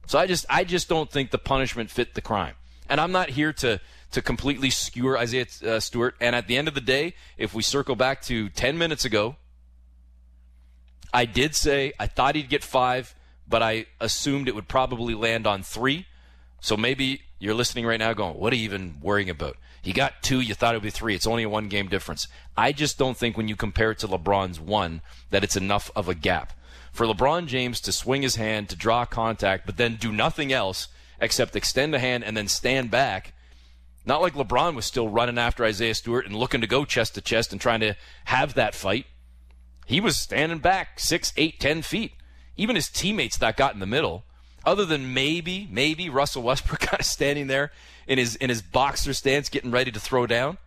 So 0.06 0.18
I 0.18 0.26
just 0.26 0.46
I 0.48 0.64
just 0.64 0.88
don't 0.88 1.10
think 1.10 1.30
the 1.30 1.38
punishment 1.38 1.90
fit 1.90 2.14
the 2.14 2.20
crime. 2.20 2.54
And 2.88 3.00
I'm 3.00 3.12
not 3.12 3.30
here 3.30 3.52
to 3.54 3.80
to 4.12 4.22
completely 4.22 4.70
skewer 4.70 5.18
Isaiah 5.18 5.46
uh, 5.66 5.80
Stewart. 5.80 6.14
And 6.20 6.36
at 6.36 6.46
the 6.46 6.56
end 6.56 6.68
of 6.68 6.74
the 6.74 6.80
day, 6.80 7.14
if 7.36 7.52
we 7.52 7.62
circle 7.62 7.96
back 7.96 8.22
to 8.22 8.48
10 8.48 8.78
minutes 8.78 9.04
ago, 9.04 9.36
I 11.12 11.24
did 11.24 11.54
say 11.54 11.92
I 11.98 12.06
thought 12.06 12.36
he'd 12.36 12.48
get 12.48 12.62
five, 12.62 13.14
but 13.48 13.62
I 13.62 13.86
assumed 14.00 14.46
it 14.46 14.54
would 14.54 14.68
probably 14.68 15.14
land 15.14 15.46
on 15.46 15.62
three. 15.62 16.06
So 16.60 16.76
maybe 16.76 17.22
you're 17.40 17.54
listening 17.54 17.86
right 17.86 17.98
now 17.98 18.12
going, 18.14 18.38
what 18.38 18.52
are 18.52 18.56
you 18.56 18.64
even 18.64 18.98
worrying 19.02 19.30
about? 19.30 19.56
He 19.82 19.92
got 19.92 20.22
two, 20.22 20.40
you 20.40 20.54
thought 20.54 20.74
it 20.74 20.78
would 20.78 20.84
be 20.84 20.90
three. 20.90 21.14
It's 21.14 21.26
only 21.26 21.42
a 21.42 21.48
one 21.48 21.68
game 21.68 21.88
difference. 21.88 22.26
I 22.56 22.72
just 22.72 22.96
don't 22.98 23.16
think 23.16 23.36
when 23.36 23.48
you 23.48 23.56
compare 23.56 23.90
it 23.90 23.98
to 23.98 24.08
LeBron's 24.08 24.58
one 24.58 25.02
that 25.30 25.44
it's 25.44 25.56
enough 25.56 25.90
of 25.94 26.08
a 26.08 26.14
gap. 26.14 26.52
For 26.94 27.04
LeBron 27.06 27.46
James 27.46 27.80
to 27.82 27.92
swing 27.92 28.22
his 28.22 28.36
hand, 28.36 28.70
to 28.70 28.76
draw 28.76 29.04
contact, 29.04 29.66
but 29.66 29.76
then 29.76 29.96
do 29.96 30.10
nothing 30.10 30.50
else 30.50 30.88
except 31.20 31.54
extend 31.54 31.94
a 31.94 31.98
hand 31.98 32.24
and 32.24 32.34
then 32.34 32.48
stand 32.48 32.90
back 32.90 33.34
not 34.06 34.20
like 34.20 34.34
LeBron 34.34 34.74
was 34.74 34.84
still 34.84 35.08
running 35.08 35.38
after 35.38 35.64
Isaiah 35.64 35.94
Stewart 35.94 36.26
and 36.26 36.36
looking 36.36 36.60
to 36.60 36.66
go 36.66 36.84
chest 36.84 37.14
to 37.14 37.20
chest 37.20 37.52
and 37.52 37.60
trying 37.60 37.80
to 37.80 37.96
have 38.26 38.54
that 38.54 38.74
fight. 38.74 39.06
He 39.86 40.00
was 40.00 40.16
standing 40.16 40.58
back 40.58 41.00
six, 41.00 41.32
eight, 41.36 41.58
ten 41.58 41.82
feet. 41.82 42.12
Even 42.56 42.76
his 42.76 42.88
teammates 42.88 43.38
that 43.38 43.56
got 43.56 43.74
in 43.74 43.80
the 43.80 43.86
middle, 43.86 44.24
other 44.64 44.84
than 44.84 45.12
maybe, 45.14 45.68
maybe 45.70 46.08
Russell 46.08 46.42
Westbrook 46.42 46.80
kind 46.80 47.00
of 47.00 47.06
standing 47.06 47.46
there 47.46 47.72
in 48.06 48.18
his 48.18 48.36
in 48.36 48.50
his 48.50 48.62
boxer 48.62 49.14
stance, 49.14 49.48
getting 49.48 49.70
ready 49.70 49.90
to 49.90 50.00
throw 50.00 50.26
down, 50.26 50.58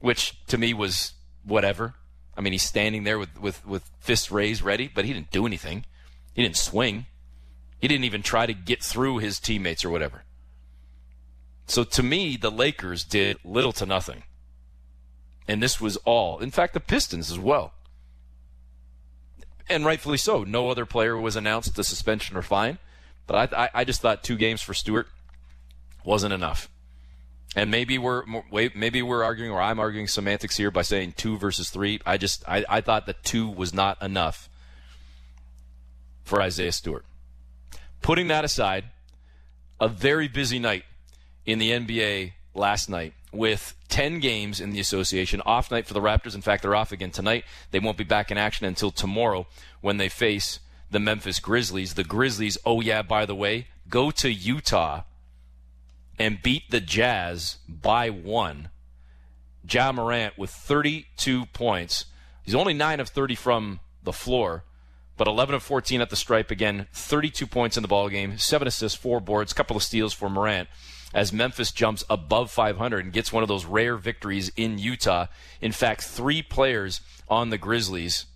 which 0.00 0.34
to 0.46 0.58
me 0.58 0.74
was 0.74 1.12
whatever. 1.44 1.94
I 2.36 2.40
mean, 2.40 2.52
he's 2.52 2.62
standing 2.62 3.04
there 3.04 3.18
with, 3.18 3.40
with, 3.40 3.66
with 3.66 3.90
fists 3.98 4.30
raised, 4.30 4.62
ready, 4.62 4.90
but 4.92 5.04
he 5.04 5.12
didn't 5.12 5.30
do 5.30 5.46
anything. 5.46 5.84
He 6.34 6.42
didn't 6.42 6.56
swing. 6.56 7.06
He 7.80 7.88
didn't 7.88 8.04
even 8.04 8.22
try 8.22 8.46
to 8.46 8.52
get 8.52 8.82
through 8.82 9.18
his 9.18 9.40
teammates 9.40 9.84
or 9.84 9.90
whatever. 9.90 10.24
So 11.66 11.82
to 11.82 12.02
me, 12.02 12.36
the 12.36 12.50
Lakers 12.50 13.04
did 13.04 13.38
little 13.44 13.72
to 13.72 13.86
nothing. 13.86 14.24
And 15.48 15.62
this 15.62 15.80
was 15.80 15.96
all. 15.98 16.38
In 16.38 16.50
fact, 16.50 16.74
the 16.74 16.80
Pistons 16.80 17.30
as 17.30 17.38
well. 17.38 17.72
And 19.68 19.84
rightfully 19.84 20.18
so. 20.18 20.44
No 20.44 20.70
other 20.70 20.86
player 20.86 21.16
was 21.16 21.36
announced 21.36 21.74
the 21.74 21.84
suspension 21.84 22.36
or 22.36 22.42
fine. 22.42 22.78
But 23.26 23.52
I, 23.54 23.64
I, 23.64 23.70
I 23.74 23.84
just 23.84 24.00
thought 24.00 24.22
two 24.22 24.36
games 24.36 24.62
for 24.62 24.74
Stewart 24.74 25.08
wasn't 26.04 26.32
enough. 26.32 26.68
And 27.56 27.70
maybe 27.70 27.96
we're 27.96 28.22
maybe 28.74 29.00
we're 29.00 29.24
arguing, 29.24 29.50
or 29.50 29.60
I'm 29.60 29.80
arguing 29.80 30.06
semantics 30.06 30.58
here 30.58 30.70
by 30.70 30.82
saying 30.82 31.14
two 31.16 31.38
versus 31.38 31.70
three. 31.70 32.00
I 32.04 32.18
just 32.18 32.46
I, 32.46 32.64
I 32.68 32.80
thought 32.82 33.06
that 33.06 33.24
two 33.24 33.48
was 33.48 33.72
not 33.72 34.00
enough 34.02 34.48
for 36.22 36.42
Isaiah 36.42 36.72
Stewart. 36.72 37.06
Putting 38.02 38.28
that 38.28 38.44
aside, 38.44 38.84
a 39.80 39.88
very 39.88 40.28
busy 40.28 40.58
night 40.58 40.84
in 41.46 41.58
the 41.58 41.70
NBA 41.70 42.32
last 42.54 42.90
night 42.90 43.14
with 43.32 43.74
10 43.88 44.20
games 44.20 44.60
in 44.60 44.70
the 44.70 44.80
association. 44.80 45.40
Off 45.46 45.70
night 45.70 45.86
for 45.86 45.94
the 45.94 46.00
Raptors. 46.00 46.34
In 46.34 46.42
fact, 46.42 46.62
they're 46.62 46.74
off 46.74 46.92
again 46.92 47.10
tonight. 47.10 47.44
They 47.70 47.78
won't 47.78 47.96
be 47.96 48.04
back 48.04 48.30
in 48.30 48.38
action 48.38 48.66
until 48.66 48.90
tomorrow 48.90 49.46
when 49.80 49.96
they 49.96 50.08
face 50.08 50.60
the 50.90 51.00
Memphis 51.00 51.38
Grizzlies. 51.38 51.94
The 51.94 52.04
Grizzlies, 52.04 52.58
oh, 52.64 52.80
yeah, 52.80 53.02
by 53.02 53.26
the 53.26 53.34
way, 53.34 53.68
go 53.88 54.10
to 54.10 54.30
Utah 54.30 55.02
and 56.18 56.42
beat 56.42 56.70
the 56.70 56.80
Jazz 56.80 57.58
by 57.68 58.10
one. 58.10 58.70
Ja 59.68 59.92
Morant 59.92 60.38
with 60.38 60.50
32 60.50 61.46
points. 61.46 62.06
He's 62.42 62.54
only 62.54 62.74
9 62.74 63.00
of 63.00 63.08
30 63.08 63.34
from 63.34 63.80
the 64.02 64.12
floor, 64.12 64.64
but 65.16 65.26
11 65.26 65.54
of 65.54 65.62
14 65.62 66.00
at 66.00 66.10
the 66.10 66.16
stripe 66.16 66.50
again. 66.50 66.86
32 66.92 67.46
points 67.46 67.76
in 67.76 67.82
the 67.82 67.88
ball 67.88 68.08
game, 68.08 68.38
7 68.38 68.68
assists, 68.68 68.98
4 68.98 69.20
boards, 69.20 69.52
couple 69.52 69.76
of 69.76 69.82
steals 69.82 70.12
for 70.12 70.30
Morant 70.30 70.68
as 71.16 71.32
Memphis 71.32 71.72
jumps 71.72 72.04
above 72.10 72.50
500 72.50 73.04
and 73.04 73.12
gets 73.12 73.32
one 73.32 73.42
of 73.42 73.48
those 73.48 73.64
rare 73.64 73.96
victories 73.96 74.50
in 74.54 74.78
Utah. 74.78 75.26
In 75.62 75.72
fact, 75.72 76.02
three 76.02 76.42
players 76.42 77.00
on 77.26 77.48
the 77.48 77.56
Grizzlies 77.56 78.26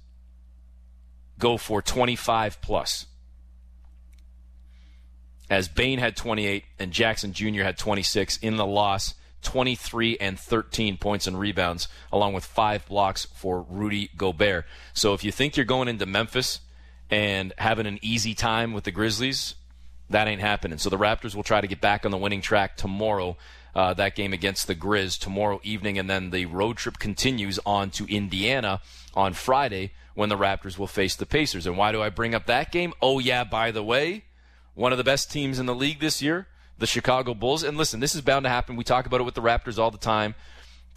go 1.38 1.58
for 1.58 1.82
25 1.82 2.60
plus. 2.62 3.06
As 5.50 5.68
Bane 5.68 5.98
had 5.98 6.16
28 6.16 6.64
and 6.78 6.92
Jackson 6.92 7.32
Jr. 7.32 7.64
had 7.64 7.76
26 7.76 8.36
in 8.38 8.56
the 8.56 8.64
loss, 8.64 9.14
23 9.42 10.16
and 10.18 10.38
13 10.38 10.96
points 10.96 11.26
and 11.26 11.38
rebounds, 11.38 11.88
along 12.12 12.34
with 12.34 12.44
five 12.44 12.86
blocks 12.86 13.26
for 13.34 13.66
Rudy 13.68 14.10
Gobert. 14.16 14.64
So 14.94 15.12
if 15.12 15.24
you 15.24 15.32
think 15.32 15.56
you're 15.56 15.66
going 15.66 15.88
into 15.88 16.06
Memphis 16.06 16.60
and 17.10 17.52
having 17.58 17.86
an 17.86 17.98
easy 18.00 18.32
time 18.32 18.72
with 18.72 18.84
the 18.84 18.92
Grizzlies, 18.92 19.56
that 20.08 20.28
ain't 20.28 20.40
happening. 20.40 20.78
So 20.78 20.88
the 20.88 20.98
Raptors 20.98 21.34
will 21.34 21.42
try 21.42 21.60
to 21.60 21.66
get 21.66 21.80
back 21.80 22.04
on 22.04 22.12
the 22.12 22.16
winning 22.16 22.42
track 22.42 22.76
tomorrow. 22.76 23.36
Uh, 23.74 23.94
that 23.94 24.16
game 24.16 24.32
against 24.32 24.66
the 24.66 24.74
Grizz 24.74 25.18
tomorrow 25.18 25.60
evening, 25.62 25.96
and 25.96 26.10
then 26.10 26.30
the 26.30 26.46
road 26.46 26.76
trip 26.76 26.98
continues 26.98 27.60
on 27.64 27.90
to 27.90 28.04
Indiana 28.06 28.80
on 29.14 29.32
Friday 29.32 29.92
when 30.14 30.28
the 30.28 30.36
Raptors 30.36 30.76
will 30.76 30.88
face 30.88 31.14
the 31.14 31.24
Pacers. 31.24 31.66
And 31.66 31.76
why 31.78 31.92
do 31.92 32.02
I 32.02 32.10
bring 32.10 32.34
up 32.34 32.46
that 32.46 32.72
game? 32.72 32.92
Oh 33.00 33.20
yeah, 33.20 33.44
by 33.44 33.70
the 33.70 33.84
way, 33.84 34.24
one 34.74 34.92
of 34.92 34.98
the 34.98 35.04
best 35.04 35.30
teams 35.30 35.58
in 35.58 35.66
the 35.66 35.74
league 35.74 36.00
this 36.00 36.22
year, 36.22 36.46
the 36.78 36.86
Chicago 36.86 37.34
Bulls. 37.34 37.62
And 37.62 37.76
listen, 37.76 38.00
this 38.00 38.14
is 38.14 38.20
bound 38.20 38.44
to 38.44 38.48
happen. 38.48 38.76
We 38.76 38.84
talk 38.84 39.06
about 39.06 39.20
it 39.20 39.24
with 39.24 39.34
the 39.34 39.42
Raptors 39.42 39.78
all 39.78 39.90
the 39.90 39.98
time. 39.98 40.34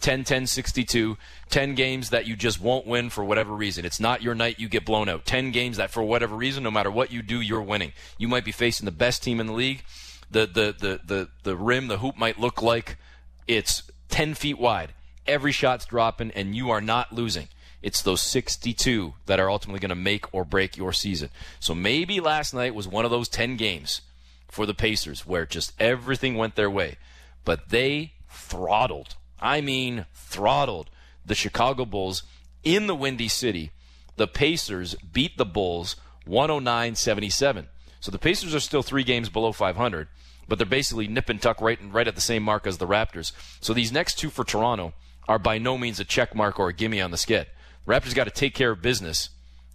10 0.00 0.24
10 0.24 0.46
62 0.46 1.16
10 1.48 1.74
games 1.74 2.10
that 2.10 2.26
you 2.26 2.36
just 2.36 2.60
won't 2.60 2.86
win 2.86 3.10
for 3.10 3.24
whatever 3.24 3.54
reason. 3.54 3.84
It's 3.84 4.00
not 4.00 4.22
your 4.22 4.34
night 4.34 4.58
you 4.58 4.68
get 4.68 4.84
blown 4.84 5.08
out. 5.08 5.24
10 5.24 5.50
games 5.52 5.76
that 5.76 5.90
for 5.90 6.02
whatever 6.02 6.34
reason 6.34 6.62
no 6.62 6.70
matter 6.70 6.90
what 6.90 7.12
you 7.12 7.22
do 7.22 7.40
you're 7.40 7.62
winning. 7.62 7.92
You 8.18 8.28
might 8.28 8.44
be 8.44 8.52
facing 8.52 8.84
the 8.84 8.92
best 8.92 9.22
team 9.22 9.40
in 9.40 9.46
the 9.46 9.52
league. 9.52 9.82
The 10.30 10.46
the 10.46 10.74
the 10.78 11.00
the, 11.04 11.28
the 11.44 11.56
rim 11.56 11.86
the 11.86 11.98
hoop 11.98 12.18
might 12.18 12.40
look 12.40 12.60
like 12.60 12.98
it's 13.46 13.84
10 14.08 14.34
feet 14.34 14.58
wide. 14.58 14.92
Every 15.26 15.52
shot's 15.52 15.86
dropping 15.86 16.32
and 16.32 16.54
you 16.54 16.70
are 16.70 16.80
not 16.80 17.12
losing 17.12 17.48
it's 17.84 18.02
those 18.02 18.22
62 18.22 19.14
that 19.26 19.38
are 19.38 19.50
ultimately 19.50 19.80
going 19.80 19.90
to 19.90 19.94
make 19.94 20.32
or 20.32 20.44
break 20.44 20.76
your 20.76 20.92
season 20.92 21.28
so 21.60 21.74
maybe 21.74 22.20
last 22.20 22.52
night 22.54 22.74
was 22.74 22.88
one 22.88 23.04
of 23.04 23.10
those 23.10 23.28
10 23.28 23.56
games 23.56 24.00
for 24.48 24.66
the 24.66 24.74
Pacers 24.74 25.26
where 25.26 25.46
just 25.46 25.72
everything 25.78 26.36
went 26.36 26.56
their 26.56 26.70
way 26.70 26.96
but 27.44 27.68
they 27.68 28.12
throttled 28.28 29.16
I 29.40 29.60
mean 29.60 30.06
throttled 30.14 30.90
the 31.24 31.34
Chicago 31.34 31.84
Bulls 31.84 32.22
in 32.62 32.86
the 32.86 32.94
Windy 32.94 33.28
City. 33.28 33.70
The 34.16 34.26
Pacers 34.26 34.94
beat 35.12 35.36
the 35.36 35.44
Bulls 35.44 35.96
109 36.26 36.94
77. 36.94 37.68
So 38.00 38.10
the 38.10 38.18
Pacers 38.18 38.54
are 38.54 38.60
still 38.60 38.82
three 38.82 39.04
games 39.04 39.28
below 39.28 39.52
500, 39.52 40.08
but 40.48 40.58
they're 40.58 40.66
basically 40.66 41.08
nip 41.08 41.28
and 41.28 41.40
tuck 41.40 41.60
right, 41.60 41.78
right 41.90 42.08
at 42.08 42.14
the 42.14 42.20
same 42.20 42.42
mark 42.42 42.66
as 42.66 42.78
the 42.78 42.86
Raptors. 42.86 43.32
So 43.60 43.72
these 43.72 43.92
next 43.92 44.18
two 44.18 44.30
for 44.30 44.44
Toronto 44.44 44.92
are 45.26 45.38
by 45.38 45.58
no 45.58 45.78
means 45.78 46.00
a 46.00 46.04
check 46.04 46.34
mark 46.34 46.58
or 46.58 46.68
a 46.68 46.74
gimme 46.74 47.00
on 47.00 47.10
the 47.10 47.16
skid. 47.16 47.46
Raptors 47.86 48.14
got 48.14 48.24
to 48.24 48.30
take 48.30 48.54
care 48.54 48.70
of 48.70 48.80
business 48.80 49.30